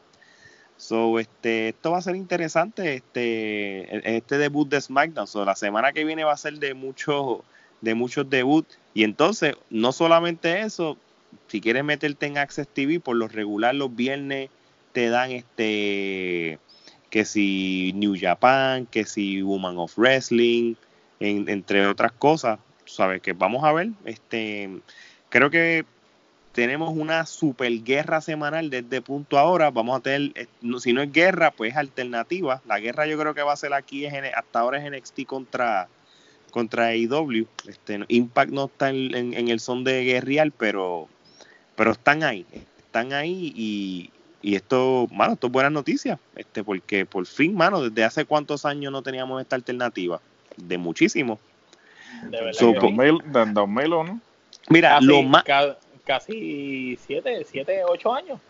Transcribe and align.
So, 0.79 1.19
este, 1.19 1.71
esto 1.71 1.91
va 1.91 1.99
a 1.99 2.03
ser 2.03 2.15
interesante, 2.15 2.95
este, 2.95 4.17
este 4.17 4.39
debut 4.39 4.69
de 4.69 4.81
SmackDown. 4.81 5.27
So, 5.27 5.45
la 5.45 5.57
semana 5.57 5.93
que 5.93 6.05
viene 6.05 6.23
va 6.23 6.33
a 6.33 6.37
ser 6.37 6.55
de 6.55 6.73
muchos, 6.73 7.41
de 7.81 7.95
muchos 7.95 8.31
debuts. 8.31 8.79
Y 8.95 9.03
entonces, 9.03 9.57
no 9.71 9.91
solamente 9.91 10.61
eso, 10.61 10.97
si 11.49 11.61
quieres 11.61 11.83
meterte 11.83 12.27
en 12.27 12.39
Access 12.39 12.69
TV, 12.69 13.01
por 13.01 13.17
lo 13.17 13.27
regular 13.27 13.75
los 13.75 13.95
viernes 13.95 14.51
te 14.93 15.11
dan 15.11 15.33
este 15.33 16.59
que 17.11 17.25
si 17.25 17.93
New 17.95 18.15
Japan, 18.21 18.87
que 18.87 19.05
si 19.05 19.43
Woman 19.43 19.79
of 19.79 19.97
Wrestling, 19.99 20.75
entre 21.21 21.87
otras 21.87 22.13
cosas, 22.13 22.61
sabes 22.85 23.21
que 23.23 23.33
vamos 23.33 23.65
a 23.65 23.73
ver, 23.73 23.91
este, 24.05 24.81
creo 25.29 25.51
que 25.51 25.85
tenemos 26.53 26.97
una 26.97 27.27
super 27.27 27.71
guerra 27.83 28.21
semanal 28.21 28.71
desde 28.71 29.01
punto 29.01 29.39
ahora. 29.39 29.71
Vamos 29.71 29.99
a 29.99 30.03
tener, 30.03 30.33
eh, 30.35 30.47
si 30.81 30.93
no 30.93 31.03
es 31.03 31.13
guerra, 31.13 31.51
pues 31.51 31.77
alternativa. 31.77 32.63
La 32.67 32.81
guerra 32.81 33.07
yo 33.07 33.19
creo 33.19 33.35
que 33.35 33.43
va 33.43 33.53
a 33.53 33.57
ser 33.57 33.73
aquí, 33.75 34.05
es, 34.05 34.15
hasta 34.35 34.61
ahora 34.61 34.79
es 34.79 34.91
NXT 34.91 35.25
contra, 35.27 35.89
contra 36.51 36.87
AEW. 36.87 37.47
Este, 37.67 38.01
Impact 38.09 38.53
no 38.53 38.67
está 38.67 38.91
en, 38.91 39.35
el 39.35 39.61
son 39.61 39.85
de 39.85 40.05
guerreal, 40.05 40.53
pero, 40.53 41.09
pero 41.77 41.93
están 41.93 42.23
ahí. 42.23 42.45
Están 42.79 43.13
ahí 43.13 43.53
y, 43.55 44.11
y 44.41 44.57
esto, 44.57 45.09
mano, 45.13 45.35
esto 45.35 45.49
es 45.49 45.53
buena 45.53 45.71
noticia, 45.71 46.19
este, 46.37 46.63
porque 46.65 47.05
por 47.05 47.27
fin, 47.27 47.55
mano, 47.55 47.83
desde 47.83 48.05
hace 48.05 48.25
cuántos 48.25 48.65
años 48.65 48.93
no 48.93 49.03
teníamos 49.03 49.41
esta 49.41 49.57
alternativa, 49.57 50.21
de 50.57 50.79
muchísimo. 50.79 51.39
De 52.31 52.43
verdad 52.43 53.47
2001. 53.53 54.21
Mira, 54.71 55.01
lo 55.01 55.23
más... 55.23 55.45
casi 56.09 56.99
7, 57.07 57.47
7, 57.49 57.83
8 57.87 58.15
años. 58.15 58.41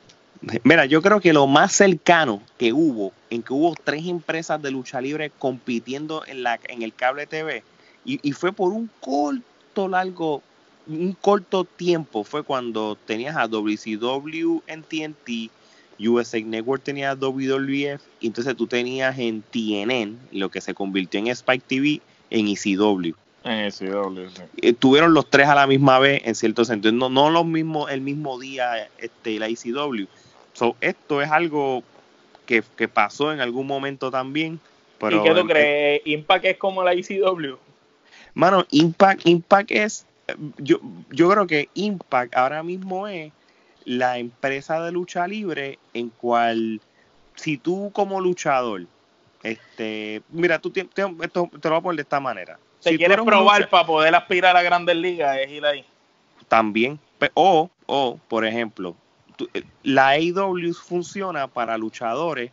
Mira, 0.62 0.86
yo 0.86 1.02
creo 1.02 1.20
que 1.20 1.32
lo 1.32 1.48
más 1.48 1.72
cercano 1.72 2.40
que 2.56 2.72
hubo, 2.72 3.12
en 3.30 3.42
que 3.42 3.52
hubo 3.52 3.74
tres 3.82 4.06
empresas 4.06 4.62
de 4.62 4.70
lucha 4.70 5.00
libre 5.00 5.32
compitiendo 5.36 6.24
en, 6.24 6.44
la, 6.44 6.60
en 6.68 6.82
el 6.82 6.94
cable 6.94 7.26
TV, 7.26 7.64
y, 8.04 8.20
y 8.22 8.32
fue 8.32 8.52
por 8.52 8.72
un 8.72 8.88
corto, 9.00 9.88
largo, 9.88 10.40
un 10.86 11.14
corto 11.20 11.64
tiempo, 11.64 12.22
fue 12.22 12.44
cuando 12.44 12.96
tenías 13.04 13.36
a 13.36 13.48
WCW 13.48 14.60
en 14.68 14.84
TNT, 14.84 15.50
USA 15.98 16.40
Network 16.40 16.84
tenía 16.84 17.16
WWF, 17.16 18.00
y 18.20 18.28
entonces 18.28 18.56
tú 18.56 18.68
tenías 18.68 19.18
en 19.18 19.42
TNN, 19.42 20.16
lo 20.30 20.48
que 20.48 20.60
se 20.60 20.74
convirtió 20.74 21.18
en 21.18 21.26
Spike 21.26 21.64
TV, 21.66 22.00
en 22.30 22.46
ECW. 22.46 23.16
En 23.44 23.66
ECW, 23.66 24.28
eh, 24.60 24.72
Tuvieron 24.72 25.14
los 25.14 25.30
tres 25.30 25.46
a 25.48 25.54
la 25.54 25.66
misma 25.66 25.98
vez, 25.98 26.22
en 26.24 26.34
cierto 26.34 26.64
sentido, 26.64 26.92
no, 26.92 27.08
no 27.08 27.30
los 27.30 27.46
mismos, 27.46 27.90
el 27.90 28.00
mismo 28.00 28.38
día 28.38 28.88
este, 28.98 29.38
la. 29.38 29.48
So, 30.52 30.76
esto 30.80 31.22
es 31.22 31.30
algo 31.30 31.84
que, 32.46 32.62
pasó 32.88 33.32
en 33.32 33.40
algún 33.40 33.66
momento 33.66 34.10
también. 34.10 34.58
Pero, 34.98 35.20
¿Y 35.20 35.22
qué 35.22 35.34
tú 35.34 35.46
crees? 35.46 36.02
¿Impact 36.04 36.44
es 36.46 36.56
como 36.56 36.82
la 36.82 36.92
ECW? 36.92 37.56
Mano, 38.34 38.66
Impact, 38.70 39.26
Impact 39.26 39.70
es, 39.70 40.06
yo, 40.58 40.80
yo 41.10 41.30
creo 41.30 41.46
que 41.46 41.68
Impact 41.74 42.36
ahora 42.36 42.62
mismo 42.62 43.06
es 43.06 43.32
la 43.84 44.18
empresa 44.18 44.82
de 44.82 44.92
lucha 44.92 45.26
libre 45.26 45.78
en 45.94 46.10
cual 46.10 46.80
si 47.36 47.56
tú 47.56 47.90
como 47.92 48.20
luchador, 48.20 48.82
este, 49.42 50.22
mira, 50.30 50.58
tú 50.58 50.70
te, 50.70 50.80
esto, 50.80 51.50
te 51.60 51.68
lo 51.68 51.74
voy 51.74 51.78
a 51.78 51.82
poner 51.82 51.96
de 51.96 52.02
esta 52.02 52.20
manera. 52.20 52.58
Si 52.80 52.96
quieres 52.96 53.20
probar 53.20 53.68
para 53.68 53.86
poder 53.86 54.14
aspirar 54.14 54.56
a 54.56 54.62
grandes 54.62 54.96
ligas, 54.96 55.36
es 55.38 55.50
ir 55.50 55.64
ahí. 55.64 55.84
También, 56.46 56.98
o, 57.34 57.70
o 57.86 58.18
por 58.28 58.44
ejemplo, 58.44 58.94
eh, 59.52 59.62
la 59.82 60.08
AEW 60.10 60.72
funciona 60.74 61.48
para 61.48 61.76
luchadores 61.76 62.52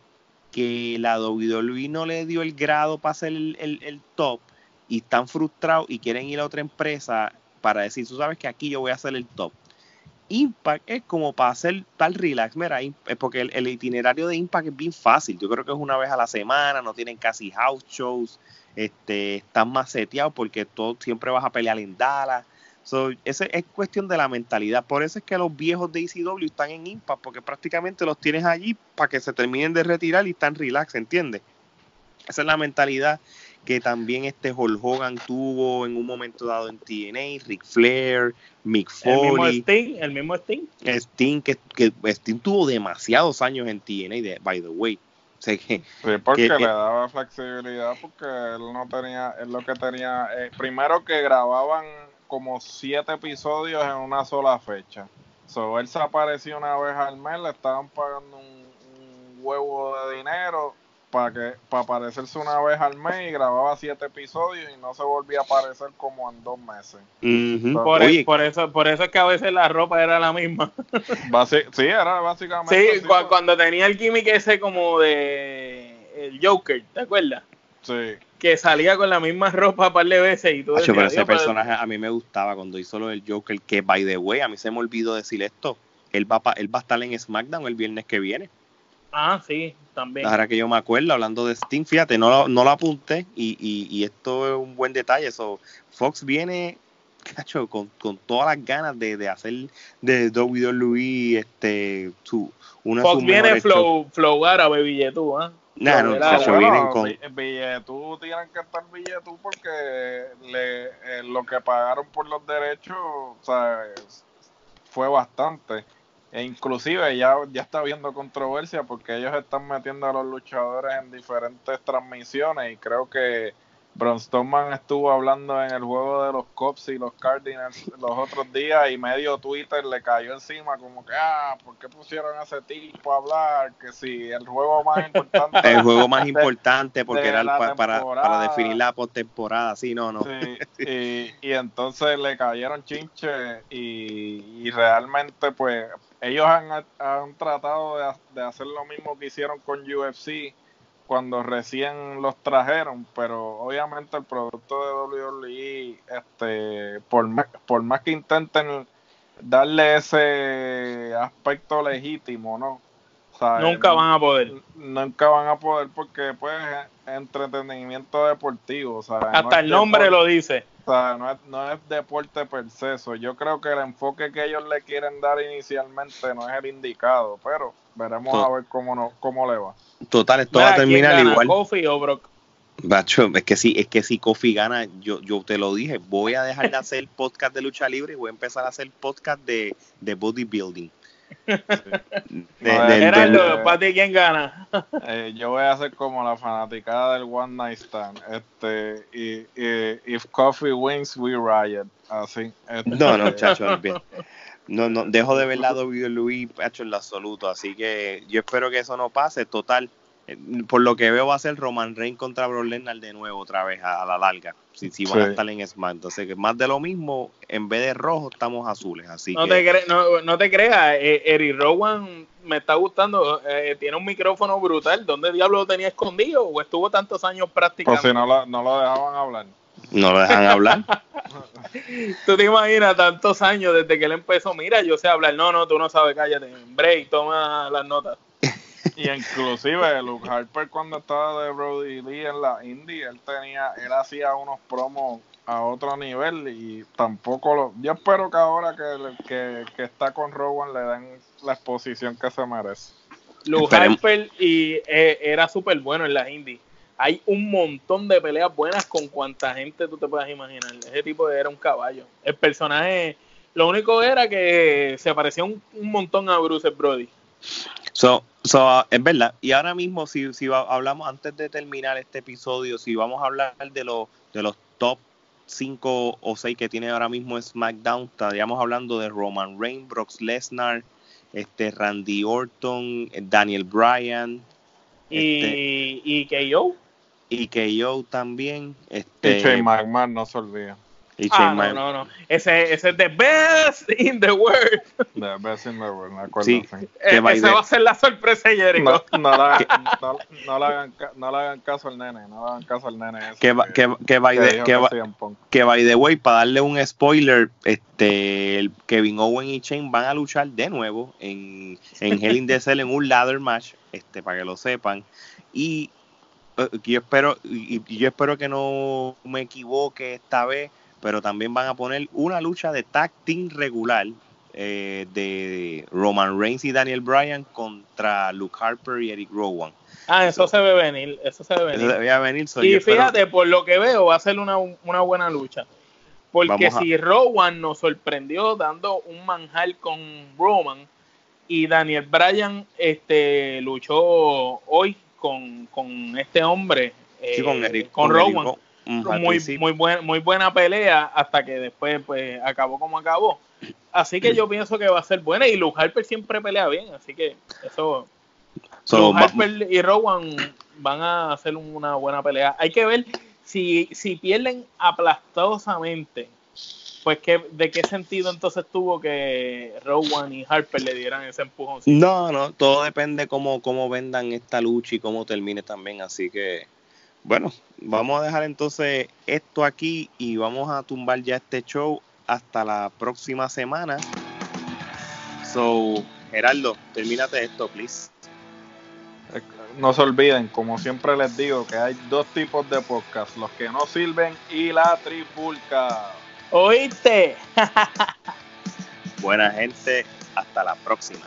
que 0.50 0.96
la 0.98 1.20
WWE 1.20 1.88
no 1.88 2.06
le 2.06 2.26
dio 2.26 2.42
el 2.42 2.54
grado 2.54 2.98
para 2.98 3.14
ser 3.14 3.32
el, 3.32 3.56
el 3.58 4.00
top 4.14 4.40
y 4.88 4.98
están 4.98 5.28
frustrados 5.28 5.86
y 5.88 5.98
quieren 5.98 6.26
ir 6.26 6.40
a 6.40 6.44
otra 6.44 6.60
empresa 6.60 7.32
para 7.60 7.82
decir, 7.82 8.06
tú 8.06 8.16
sabes 8.16 8.38
que 8.38 8.48
aquí 8.48 8.70
yo 8.70 8.80
voy 8.80 8.92
a 8.92 8.98
ser 8.98 9.14
el 9.16 9.26
top. 9.26 9.52
Impact 10.28 10.82
es 10.86 11.02
como 11.02 11.32
para 11.32 11.50
hacer 11.50 11.84
tal 11.96 12.14
relax. 12.14 12.56
Mira, 12.56 12.80
es 12.80 12.92
porque 13.18 13.42
el, 13.42 13.68
itinerario 13.68 14.26
de 14.26 14.36
Impact 14.36 14.68
es 14.68 14.76
bien 14.76 14.92
fácil. 14.92 15.38
Yo 15.38 15.48
creo 15.48 15.64
que 15.64 15.72
es 15.72 15.78
una 15.78 15.96
vez 15.96 16.10
a 16.10 16.16
la 16.16 16.26
semana, 16.26 16.82
no 16.82 16.94
tienen 16.94 17.16
casi 17.16 17.50
house 17.52 17.84
shows, 17.88 18.40
este, 18.76 19.36
están 19.36 19.70
más 19.70 19.90
seteados 19.90 20.32
porque 20.34 20.64
todo 20.64 20.96
siempre 21.00 21.30
vas 21.30 21.44
a 21.44 21.50
pelear 21.50 21.78
en 21.78 21.96
Dallas. 21.96 22.44
So, 22.84 23.10
ese 23.24 23.48
es 23.52 23.64
cuestión 23.74 24.06
de 24.06 24.16
la 24.16 24.28
mentalidad. 24.28 24.84
Por 24.84 25.02
eso 25.02 25.18
es 25.18 25.24
que 25.24 25.36
los 25.36 25.54
viejos 25.54 25.90
de 25.90 26.00
ECW 26.04 26.44
están 26.44 26.70
en 26.70 26.86
Impact, 26.86 27.20
porque 27.20 27.42
prácticamente 27.42 28.04
los 28.04 28.16
tienes 28.18 28.44
allí 28.44 28.76
para 28.94 29.08
que 29.08 29.18
se 29.18 29.32
terminen 29.32 29.72
de 29.72 29.82
retirar 29.82 30.24
y 30.26 30.30
están 30.30 30.54
relax, 30.54 30.94
¿entiendes? 30.94 31.42
Esa 32.28 32.42
es 32.42 32.46
la 32.46 32.56
mentalidad 32.56 33.18
que 33.64 33.80
también 33.80 34.24
este 34.24 34.52
Hulk 34.52 34.82
Hogan 34.82 35.18
tuvo 35.26 35.84
en 35.84 35.96
un 35.96 36.06
momento 36.06 36.46
dado 36.46 36.68
en 36.68 36.78
TNA, 36.78 37.44
Ric 37.44 37.64
Flair, 37.64 38.34
Mick 38.62 38.88
Foley. 38.90 39.64
El 40.00 40.12
mismo 40.12 40.36
Sting, 40.36 40.66
el 40.84 40.96
Sting. 40.96 41.42
que, 41.42 41.56
que 41.74 41.92
Sting 42.04 42.38
tuvo 42.38 42.66
demasiados 42.66 43.42
años 43.42 43.66
en 43.66 43.80
TNA, 43.80 44.38
by 44.42 44.62
the 44.62 44.68
way. 44.68 44.98
sí, 45.40 45.88
porque 46.24 46.48
le 46.48 46.66
daba 46.66 47.08
flexibilidad, 47.08 47.94
porque 48.00 48.24
él 48.24 48.72
no 48.72 48.86
tenía, 48.88 49.34
él 49.38 49.52
lo 49.52 49.64
que 49.64 49.74
tenía, 49.74 50.28
eh, 50.36 50.50
primero 50.56 51.04
que 51.04 51.22
grababan 51.22 51.84
como 52.26 52.60
siete 52.60 53.12
episodios 53.12 53.84
en 53.84 53.96
una 53.96 54.24
sola 54.24 54.58
fecha. 54.58 55.06
So, 55.46 55.78
él 55.78 55.86
se 55.86 55.98
apareció 55.98 56.58
una 56.58 56.76
vez 56.76 56.96
al 56.96 57.16
mes, 57.16 57.38
le 57.40 57.50
estaban 57.50 57.88
pagando 57.88 58.36
un 58.38 58.66
huevo 59.40 59.94
de 60.08 60.16
dinero 60.16 60.74
para 61.16 61.32
que 61.32 61.56
para 61.70 61.82
aparecerse 61.82 62.38
una 62.38 62.60
vez 62.60 62.78
al 62.78 62.98
mes 62.98 63.26
y 63.26 63.32
grababa 63.32 63.74
siete 63.78 64.04
episodios 64.04 64.70
y 64.76 64.78
no 64.82 64.92
se 64.92 65.02
volvía 65.02 65.40
a 65.40 65.44
aparecer 65.44 65.88
como 65.96 66.30
en 66.30 66.44
dos 66.44 66.58
meses. 66.58 67.00
por, 67.72 68.02
e, 68.02 68.22
por, 68.22 68.42
eso 68.42 68.70
por 68.70 68.86
eso 68.86 69.04
es 69.04 69.08
que 69.08 69.18
a 69.18 69.24
veces 69.24 69.50
la 69.50 69.66
ropa 69.66 70.02
era 70.02 70.18
la 70.18 70.34
misma. 70.34 70.70
sí, 71.72 71.86
era 71.86 72.20
básicamente. 72.20 73.00
Sí, 73.00 73.06
cuando 73.30 73.56
tenía 73.56 73.86
el 73.86 73.96
gimmick 73.96 74.26
ese 74.26 74.60
como 74.60 74.98
de 74.98 75.96
el 76.18 76.38
Joker, 76.46 76.84
¿te 76.92 77.00
acuerdas? 77.00 77.44
Sí. 77.80 78.16
Que 78.38 78.58
salía 78.58 78.98
con 78.98 79.08
la 79.08 79.18
misma 79.18 79.48
ropa 79.48 79.86
un 79.86 79.94
par 79.94 80.06
de 80.06 80.20
veces 80.20 80.54
y 80.54 80.64
todo. 80.64 80.76
pero 80.84 81.06
ese 81.06 81.24
personaje 81.24 81.72
a 81.72 81.86
mí 81.86 81.96
me 81.96 82.10
gustaba 82.10 82.54
cuando 82.54 82.78
hizo 82.78 82.98
lo 82.98 83.08
del 83.08 83.22
Joker, 83.26 83.58
que 83.62 83.80
by 83.80 84.04
the 84.04 84.18
way, 84.18 84.40
a 84.40 84.48
mí 84.48 84.58
se 84.58 84.70
me 84.70 84.80
olvidó 84.80 85.14
decir 85.14 85.42
esto. 85.42 85.78
Él 86.12 86.30
va, 86.30 86.42
él 86.56 86.74
va 86.74 86.80
a 86.80 86.82
estar 86.82 87.02
en 87.02 87.18
SmackDown 87.18 87.66
el 87.66 87.74
viernes 87.74 88.04
que 88.04 88.20
viene. 88.20 88.50
Ah, 89.18 89.40
sí, 89.46 89.74
también. 89.94 90.26
Ahora 90.26 90.46
que 90.46 90.58
yo 90.58 90.68
me 90.68 90.76
acuerdo, 90.76 91.14
hablando 91.14 91.46
de 91.46 91.56
Steam, 91.56 91.86
fíjate, 91.86 92.18
no, 92.18 92.48
no 92.48 92.64
lo 92.64 92.68
apunté 92.68 93.24
y, 93.34 93.56
y, 93.90 94.04
esto 94.04 94.46
es 94.46 94.62
un 94.62 94.76
buen 94.76 94.92
detalle. 94.92 95.32
So, 95.32 95.58
Fox 95.90 96.22
viene, 96.22 96.76
cacho, 97.34 97.66
con, 97.66 97.90
con 97.98 98.18
todas 98.18 98.54
las 98.54 98.62
ganas 98.62 98.98
de, 98.98 99.16
de 99.16 99.30
hacer 99.30 99.54
de 100.02 100.28
WWE 100.28 101.38
este, 101.38 102.12
su, 102.24 102.52
una 102.84 103.00
Fox 103.00 103.24
viene 103.24 103.58
flow, 103.58 104.06
flow 104.12 104.44
árabe, 104.44 104.82
billetú, 104.82 105.38
¿ah? 105.38 105.50
No, 105.76 106.02
no, 106.02 106.18
no, 106.18 106.58
vienen 106.58 106.86
con... 106.88 107.10
Billetú 107.34 108.18
tienen 108.18 108.50
que 108.52 108.60
estar 108.60 108.84
billetú 108.92 109.38
porque 109.42 110.26
le, 110.42 110.84
eh, 110.88 111.22
lo 111.24 111.42
que 111.46 111.58
pagaron 111.62 112.06
por 112.12 112.28
los 112.28 112.46
derechos, 112.46 112.96
o 112.98 113.38
sea, 113.40 113.82
fue 114.90 115.08
bastante. 115.08 115.86
E 116.36 116.42
inclusive 116.42 117.16
ya, 117.16 117.34
ya 117.50 117.62
está 117.62 117.78
habiendo 117.78 118.12
controversia 118.12 118.82
porque 118.82 119.16
ellos 119.16 119.34
están 119.34 119.66
metiendo 119.66 120.06
a 120.06 120.12
los 120.12 120.26
luchadores 120.26 120.92
en 121.00 121.10
diferentes 121.10 121.80
transmisiones 121.82 122.74
y 122.74 122.76
creo 122.76 123.08
que 123.08 123.54
Braun 123.94 124.20
Strowman 124.20 124.74
estuvo 124.74 125.10
hablando 125.10 125.64
en 125.64 125.70
el 125.70 125.82
juego 125.82 126.26
de 126.26 126.32
los 126.34 126.44
Cops 126.52 126.90
y 126.90 126.98
los 126.98 127.14
Cardinals 127.14 127.90
los 127.98 128.10
otros 128.10 128.52
días 128.52 128.90
y 128.90 128.98
medio 128.98 129.38
Twitter 129.38 129.82
le 129.86 130.02
cayó 130.02 130.34
encima 130.34 130.76
como 130.76 131.06
que, 131.06 131.14
ah, 131.18 131.56
¿por 131.64 131.78
qué 131.78 131.88
pusieron 131.88 132.38
a 132.38 132.42
ese 132.42 132.60
tipo 132.60 133.14
a 133.14 133.16
hablar? 133.16 133.72
Que 133.80 133.90
si 133.94 134.30
el 134.30 134.46
juego 134.46 134.84
más 134.84 135.06
importante... 135.06 135.60
el 135.72 135.80
juego 135.80 136.06
más 136.06 136.28
importante 136.28 137.06
porque 137.06 137.28
era 137.28 137.44
para, 137.44 137.74
para, 137.74 138.40
definir 138.40 138.76
la 138.76 138.92
postemporada, 138.92 139.74
sí, 139.74 139.94
no, 139.94 140.12
no. 140.12 140.20
y, 140.78 141.34
y, 141.40 141.52
entonces 141.52 142.18
le 142.18 142.36
cayeron 142.36 142.84
chinches 142.84 143.62
y, 143.70 144.66
y 144.66 144.70
realmente 144.70 145.50
pues 145.52 145.86
ellos 146.26 146.46
han, 146.46 146.84
han 146.98 147.34
tratado 147.34 147.98
de, 147.98 148.12
de 148.34 148.42
hacer 148.42 148.66
lo 148.66 148.84
mismo 148.84 149.18
que 149.18 149.26
hicieron 149.26 149.58
con 149.60 149.80
UFC 149.80 150.54
cuando 151.06 151.42
recién 151.42 152.20
los 152.20 152.36
trajeron, 152.36 153.06
pero 153.14 153.58
obviamente 153.60 154.16
el 154.16 154.24
producto 154.24 155.08
de 155.08 155.18
WWE, 155.18 155.98
este, 156.18 157.00
por 157.08 157.28
más, 157.28 157.46
por 157.66 157.82
más 157.82 158.00
que 158.00 158.10
intenten 158.10 158.86
darle 159.40 159.96
ese 159.96 161.14
aspecto 161.14 161.82
legítimo, 161.82 162.58
¿no? 162.58 162.80
nunca 163.60 163.92
van 163.92 164.12
a 164.12 164.18
poder. 164.18 164.52
Nunca 164.74 165.28
van 165.28 165.48
a 165.48 165.56
poder 165.56 165.88
porque 165.94 166.34
pues 166.38 166.54
entretenimiento 167.06 168.26
deportivo. 168.26 169.00
Hasta 169.00 169.60
el 169.60 169.68
nombre 169.68 170.10
lo 170.10 170.24
dice. 170.24 170.64
Sea, 170.86 171.16
no 171.18 171.30
es, 171.30 171.38
no 171.48 171.72
es 171.72 171.80
deporte 171.88 172.46
per 172.46 172.70
se. 172.70 172.96
yo 173.18 173.34
creo 173.34 173.60
que 173.60 173.72
el 173.72 173.80
enfoque 173.80 174.30
que 174.30 174.44
ellos 174.44 174.62
le 174.68 174.82
quieren 174.82 175.20
dar 175.20 175.42
inicialmente 175.42 176.32
no 176.32 176.48
es 176.48 176.56
el 176.62 176.66
indicado, 176.66 177.40
pero 177.42 177.74
veremos 177.96 178.32
a 178.32 178.48
ver 178.48 178.64
cómo, 178.68 178.94
no, 178.94 179.12
cómo 179.18 179.50
le 179.50 179.58
va. 179.58 179.74
Total, 180.08 180.40
esto 180.40 180.60
va 180.60 180.74
a 180.74 180.76
terminar 180.76 181.26
igual. 181.26 181.48
Kofi 181.48 181.84
o 181.86 181.98
Brock? 181.98 182.28
Bacho, 182.82 183.30
es 183.34 183.42
que 183.42 183.56
si, 183.56 183.72
es 183.76 183.88
que 183.88 184.02
si 184.02 184.18
Kofi 184.18 184.54
gana, 184.54 184.86
yo, 185.00 185.20
yo 185.22 185.42
te 185.42 185.58
lo 185.58 185.74
dije, 185.74 185.98
voy 185.98 186.34
a 186.34 186.42
dejar 186.42 186.70
de 186.70 186.76
hacer 186.76 187.08
podcast 187.08 187.54
de 187.54 187.62
lucha 187.62 187.88
libre 187.88 188.12
y 188.12 188.16
voy 188.16 188.28
a 188.28 188.32
empezar 188.32 188.64
a 188.64 188.68
hacer 188.68 188.90
podcast 188.90 189.40
de, 189.44 189.74
de 190.00 190.14
bodybuilding. 190.14 190.90
Gerardo, 192.60 193.62
¿para 193.62 193.78
ti 193.78 193.92
quién 193.92 194.12
gana? 194.12 194.68
Eh, 195.06 195.32
yo 195.36 195.50
voy 195.50 195.62
a 195.62 195.72
hacer 195.72 195.94
como 195.94 196.22
la 196.22 196.36
fanaticada 196.36 197.14
del 197.14 197.22
One 197.30 197.54
Night 197.54 197.78
Stand. 197.78 198.20
Este, 198.30 199.06
y, 199.12 199.46
if 200.04 200.26
coffee 200.30 200.72
wins, 200.72 201.16
we 201.16 201.32
riot. 201.32 201.86
Así. 202.08 202.52
Este, 202.68 202.90
no, 202.90 203.16
no, 203.16 203.30
chacho, 203.30 203.78
no, 204.68 204.88
no, 204.88 205.04
dejo 205.04 205.36
de 205.36 205.46
ver 205.46 205.58
la 205.58 205.72
WWE 205.72 206.48
hecho 206.64 206.82
en 206.82 206.90
lo 206.90 206.96
absoluto, 206.96 207.48
así 207.48 207.74
que 207.74 208.24
yo 208.28 208.40
espero 208.40 208.70
que 208.70 208.80
eso 208.80 208.96
no 208.96 209.10
pase. 209.10 209.46
Total, 209.46 209.88
por 210.66 210.80
lo 210.80 210.96
que 210.96 211.10
veo 211.10 211.26
va 211.26 211.36
a 211.36 211.38
ser 211.38 211.56
Roman 211.56 211.94
Reigns 211.94 212.18
contra 212.18 212.46
Brock 212.46 212.64
Lesnar 212.64 212.96
de 212.96 213.12
nuevo 213.12 213.38
otra 213.38 213.64
vez 213.64 213.82
a, 213.82 214.04
la 214.04 214.18
larga. 214.18 214.54
Si, 214.72 214.90
si 214.90 215.04
van 215.04 215.20
a 215.20 215.26
estar 215.28 215.48
en 215.48 215.66
Smack. 215.66 215.92
Entonces, 215.92 216.36
más 216.36 216.58
de 216.58 216.66
lo 216.66 216.80
mismo, 216.80 217.30
en 217.48 217.68
vez 217.68 217.82
de 217.82 217.94
rojo 217.94 218.30
estamos 218.32 218.68
azules. 218.68 219.08
Así 219.08 219.34
no, 219.34 219.46
Te 219.46 219.84
no, 219.86 220.20
no, 220.22 220.36
te 220.36 220.50
creas, 220.50 220.96
eh, 221.00 221.22
Eric 221.24 221.56
Rowan 221.58 222.26
me 222.44 222.56
está 222.56 222.74
gustando. 222.74 223.40
Eh, 223.48 223.76
tiene 223.78 223.96
un 223.96 224.04
micrófono 224.04 224.58
brutal. 224.60 225.06
¿Dónde 225.06 225.32
diablo 225.32 225.58
lo 225.58 225.66
tenía 225.66 225.88
escondido? 225.88 226.44
¿O 226.44 226.60
estuvo 226.60 226.90
tantos 226.90 227.22
años 227.24 227.48
practicando? 227.50 228.00
Pues 228.00 228.10
si 228.10 228.14
no 228.14 228.26
lo, 228.26 228.46
no 228.46 228.62
lo 228.62 228.80
dejaban 228.80 229.14
hablar. 229.14 229.46
No 229.92 230.12
lo 230.12 230.20
dejan 230.20 230.46
hablar. 230.46 230.84
tú 232.26 232.36
te 232.36 232.44
imaginas 232.44 232.96
tantos 232.96 233.42
años 233.42 233.74
desde 233.74 233.98
que 233.98 234.04
él 234.04 234.12
empezó. 234.12 234.54
Mira, 234.54 234.82
yo 234.82 234.98
sé 234.98 235.06
hablar. 235.06 235.34
No, 235.34 235.52
no, 235.52 235.68
tú 235.68 235.78
no 235.78 235.88
sabes, 235.88 236.16
cállate. 236.16 236.52
Break, 236.68 237.10
toma 237.10 237.70
las 237.70 237.86
notas. 237.86 238.18
Y 238.96 239.10
inclusive 239.10 240.02
Luke 240.02 240.28
Harper 240.28 240.68
cuando 240.70 240.98
estaba 240.98 241.44
de 241.44 241.52
Brody 241.52 242.00
Lee 242.00 242.26
en 242.26 242.40
la 242.40 242.64
indie, 242.64 243.04
él 243.04 243.20
tenía, 243.20 243.72
él 243.76 243.92
hacía 243.92 244.34
unos 244.34 244.58
promos 244.68 245.20
a 245.44 245.62
otro 245.62 245.96
nivel 245.96 246.48
y 246.48 246.84
tampoco 246.96 247.54
lo, 247.54 247.74
yo 247.80 247.92
espero 247.92 248.30
que 248.30 248.36
ahora 248.36 248.74
que, 248.74 249.64
que, 249.76 249.82
está 249.84 250.12
con 250.12 250.32
Rowan 250.32 250.72
le 250.72 250.80
den 250.80 251.20
la 251.44 251.52
exposición 251.52 252.16
que 252.16 252.30
se 252.30 252.44
merece. 252.46 252.94
Luke 253.44 253.76
Harper 253.76 254.28
y 254.40 254.80
eh, 254.86 255.18
era 255.20 255.46
súper 255.46 255.78
bueno 255.78 256.04
en 256.06 256.14
la 256.14 256.28
indie. 256.28 256.58
Hay 256.98 257.20
un 257.26 257.50
montón 257.50 258.08
de 258.08 258.20
peleas 258.20 258.54
buenas 258.56 258.86
con 258.86 259.06
cuanta 259.08 259.54
gente 259.54 259.86
tú 259.86 259.98
te 259.98 260.08
puedas 260.08 260.28
imaginar. 260.30 260.72
Ese 260.74 261.02
tipo 261.02 261.28
era 261.30 261.48
un 261.48 261.56
caballo. 261.56 262.06
El 262.24 262.34
personaje, 262.34 263.16
lo 263.54 263.68
único 263.68 264.02
era 264.02 264.28
que 264.28 264.96
se 264.98 265.14
parecía 265.14 265.44
un, 265.44 265.62
un 265.74 265.90
montón 265.92 266.28
a 266.30 266.38
Bruce 266.38 266.70
Brody. 266.70 267.08
So, 267.92 268.24
so, 268.44 268.84
es 268.90 269.02
verdad. 269.02 269.34
Y 269.40 269.52
ahora 269.52 269.74
mismo, 269.74 270.06
si, 270.06 270.32
si 270.34 270.48
hablamos 270.52 271.08
antes 271.08 271.36
de 271.36 271.48
terminar 271.48 271.96
este 271.96 272.18
episodio, 272.18 272.76
si 272.78 272.94
vamos 272.94 273.22
a 273.22 273.26
hablar 273.26 273.54
de 273.72 273.84
los, 273.84 274.08
de 274.34 274.42
los 274.42 274.56
top 274.78 274.98
5 275.46 276.18
o 276.20 276.36
6 276.36 276.56
que 276.56 276.68
tiene 276.68 276.90
ahora 276.90 277.08
mismo 277.08 277.40
SmackDown, 277.40 278.04
estaríamos 278.04 278.60
hablando 278.60 278.98
de 278.98 279.08
Roman 279.08 279.58
Reigns, 279.58 279.88
Brock 279.88 280.10
Lesnar, 280.20 280.82
este, 281.32 281.70
Randy 281.70 282.24
Orton, 282.24 283.10
Daniel 283.22 283.64
Bryan. 283.64 284.42
Y, 285.08 285.16
este, 285.16 286.00
y 286.04 286.26
KO. 286.26 286.76
Y 287.30 287.48
KO 287.48 288.04
también. 288.10 288.76
Este, 288.90 289.38
y 289.38 289.42
Shane 289.42 289.62
McMahon, 289.62 290.12
no 290.12 290.26
se 290.26 290.38
olvida. 290.38 290.76
Ah, 291.30 291.54
no, 291.54 291.72
no, 291.72 291.92
no. 291.92 292.08
Ese, 292.28 292.72
ese 292.72 292.90
es 292.90 292.96
the 292.96 293.08
best 293.08 293.90
in 293.98 294.20
the 294.20 294.32
world. 294.32 294.82
The 295.14 295.36
best 295.38 295.66
in 295.66 295.78
the 295.78 295.90
world, 295.90 296.12
me 296.12 296.22
acuerdo. 296.22 296.44
Sí, 296.44 296.62
eh, 297.00 297.20
esa 297.32 297.52
va 297.52 297.60
a 297.60 297.64
ser 297.64 297.80
la 297.80 297.94
sorpresa, 297.94 298.50
Jericho. 298.50 299.04
No, 299.12 299.18
no, 299.18 299.30
la, 299.30 299.66
no, 300.00 300.18
no, 300.46 300.58
le 300.58 300.64
hagan, 300.64 300.94
no 301.16 301.30
le 301.30 301.36
hagan 301.36 301.60
caso 301.60 301.88
al 301.88 301.98
nene, 301.98 302.28
no 302.28 302.44
le 302.44 302.50
hagan 302.50 302.62
caso 302.64 302.88
al 302.88 302.98
nene. 302.98 303.18
Ese 303.30 303.38
que, 303.38 303.56
que, 303.74 303.96
que, 304.06 304.18
by 304.18 304.38
the, 304.38 304.62
que, 304.64 304.78
que 305.50 305.64
by 305.64 305.84
the 305.84 305.94
way, 305.94 306.16
para 306.16 306.38
darle 306.38 306.60
un 306.60 306.84
spoiler, 306.86 307.50
este, 307.64 308.58
el 308.58 308.72
Kevin 308.86 309.18
Owen 309.18 309.48
y 309.48 309.60
Shane 309.60 309.90
van 309.90 310.04
a 310.04 310.14
luchar 310.14 310.48
de 310.48 310.68
nuevo 310.68 311.14
en, 311.20 311.78
en 312.00 312.22
Hell 312.22 312.36
in 312.36 312.46
the 312.46 312.60
Cell 312.60 312.80
en 312.80 312.94
un 312.94 313.08
ladder 313.08 313.40
match, 313.40 313.72
este, 313.92 314.22
para 314.22 314.38
que 314.38 314.44
lo 314.44 314.56
sepan. 314.56 315.04
Y 315.52 315.90
eh, 316.56 316.68
yo 316.84 317.00
espero, 317.00 317.38
y, 317.44 317.82
yo 317.96 318.08
espero 318.08 318.36
que 318.36 318.48
no 318.48 319.16
me 319.24 319.40
equivoque 319.40 320.14
esta 320.14 320.44
vez 320.46 320.70
pero 321.00 321.22
también 321.22 321.54
van 321.54 321.68
a 321.68 321.74
poner 321.74 322.08
una 322.12 322.40
lucha 322.40 322.72
de 322.72 322.82
tag 322.82 323.12
team 323.24 323.48
regular 323.50 324.06
eh, 324.58 325.06
de 325.12 325.84
Roman 325.90 326.40
Reigns 326.40 326.64
y 326.64 326.72
Daniel 326.72 327.02
Bryan 327.02 327.44
contra 327.52 328.32
Luke 328.32 328.56
Harper 328.58 329.02
y 329.02 329.10
Eric 329.10 329.28
Rowan. 329.30 329.70
Ah, 330.06 330.26
eso 330.26 330.48
se 330.48 330.58
ve 330.58 330.72
venir, 330.72 331.20
eso 331.24 331.44
se 331.44 331.54
ve 331.54 331.64
venir. 331.64 332.46
Y 332.62 332.80
fíjate, 332.80 333.26
por 333.26 333.46
lo 333.46 333.66
que 333.66 333.78
veo, 333.78 334.06
va 334.06 334.14
a 334.14 334.20
ser 334.20 334.38
una, 334.38 334.56
buena 334.56 335.28
lucha. 335.28 335.66
Porque 336.32 336.70
si 336.70 336.96
Rowan 336.96 337.60
nos 337.60 337.78
sorprendió 337.80 338.56
dando 338.56 339.00
un 339.00 339.26
manjar 339.26 339.76
con 339.76 340.00
Roman 340.38 340.86
y 341.48 341.66
Daniel 341.66 342.06
Bryan 342.06 342.66
este, 342.78 343.60
luchó 343.60 343.98
hoy 344.66 344.96
con, 345.18 346.18
este 346.18 346.42
hombre, 346.42 346.94
con, 347.44 347.62
eh, 347.62 347.66
Eric, 347.66 347.90
con, 347.90 348.10
Rowan 348.10 348.56
muy, 348.86 349.40
muy, 349.58 349.72
buena, 349.72 350.00
muy 350.00 350.20
buena 350.20 350.52
pelea 350.52 351.04
hasta 351.14 351.44
que 351.44 351.58
después 351.58 352.00
pues 352.06 352.40
acabó 352.42 352.78
como 352.78 352.98
acabó. 352.98 353.38
Así 353.92 354.20
que 354.20 354.34
yo 354.34 354.48
pienso 354.48 354.78
que 354.78 354.88
va 354.88 355.00
a 355.00 355.02
ser 355.02 355.20
buena 355.20 355.46
y 355.48 355.56
Luke 355.56 355.80
Harper 355.80 356.04
siempre 356.04 356.40
pelea 356.40 356.68
bien, 356.68 356.92
así 356.94 357.14
que 357.14 357.36
eso... 357.64 358.06
Luke 358.92 359.18
Harper 359.18 359.66
y 359.68 359.82
Rowan 359.82 360.36
van 360.78 361.02
a 361.02 361.32
hacer 361.32 361.56
una 361.56 361.96
buena 361.96 362.22
pelea. 362.22 362.54
Hay 362.58 362.70
que 362.70 362.86
ver 362.86 363.04
si, 363.44 363.88
si 363.92 364.16
pierden 364.16 364.64
aplastosamente, 364.78 366.28
pues 367.02 367.18
que, 367.18 367.42
de 367.50 367.70
qué 367.70 367.82
sentido 367.82 368.30
entonces 368.30 368.64
tuvo 368.70 369.00
que 369.00 369.72
Rowan 369.84 370.32
y 370.32 370.44
Harper 370.48 370.82
le 370.82 370.94
dieran 370.94 371.24
ese 371.24 371.42
empujón. 371.42 371.80
No, 371.86 372.30
no, 372.30 372.52
todo 372.52 372.84
depende 372.84 373.26
cómo, 373.26 373.60
cómo 373.60 373.88
vendan 373.88 374.32
esta 374.32 374.60
lucha 374.60 374.94
y 374.94 375.00
cómo 375.00 375.24
termine 375.24 375.62
también, 375.62 376.02
así 376.02 376.30
que 376.30 376.66
bueno, 377.26 377.52
vamos 377.78 378.20
a 378.20 378.24
dejar 378.24 378.44
entonces 378.44 379.08
esto 379.26 379.64
aquí 379.64 380.08
y 380.16 380.36
vamos 380.36 380.70
a 380.70 380.84
tumbar 380.84 381.20
ya 381.22 381.36
este 381.36 381.60
show 381.62 382.00
hasta 382.28 382.64
la 382.64 382.90
próxima 383.00 383.48
semana. 383.48 383.96
So, 385.52 386.04
Gerardo, 386.30 386.76
termínate 386.94 387.44
esto, 387.44 387.66
please. 387.68 388.10
No 389.78 389.92
se 389.92 390.02
olviden, 390.02 390.46
como 390.48 390.78
siempre 390.78 391.16
les 391.16 391.36
digo, 391.36 391.66
que 391.66 391.76
hay 391.76 391.94
dos 392.08 392.26
tipos 392.28 392.68
de 392.70 392.80
podcast, 392.80 393.36
los 393.36 393.50
que 393.52 393.68
no 393.68 393.80
sirven 393.86 394.32
y 394.48 394.72
la 394.72 394.96
tripulca. 395.02 396.12
¿Oíste? 396.52 397.36
Buena 399.20 399.50
gente, 399.50 400.06
hasta 400.36 400.62
la 400.62 400.76
próxima. 400.76 401.26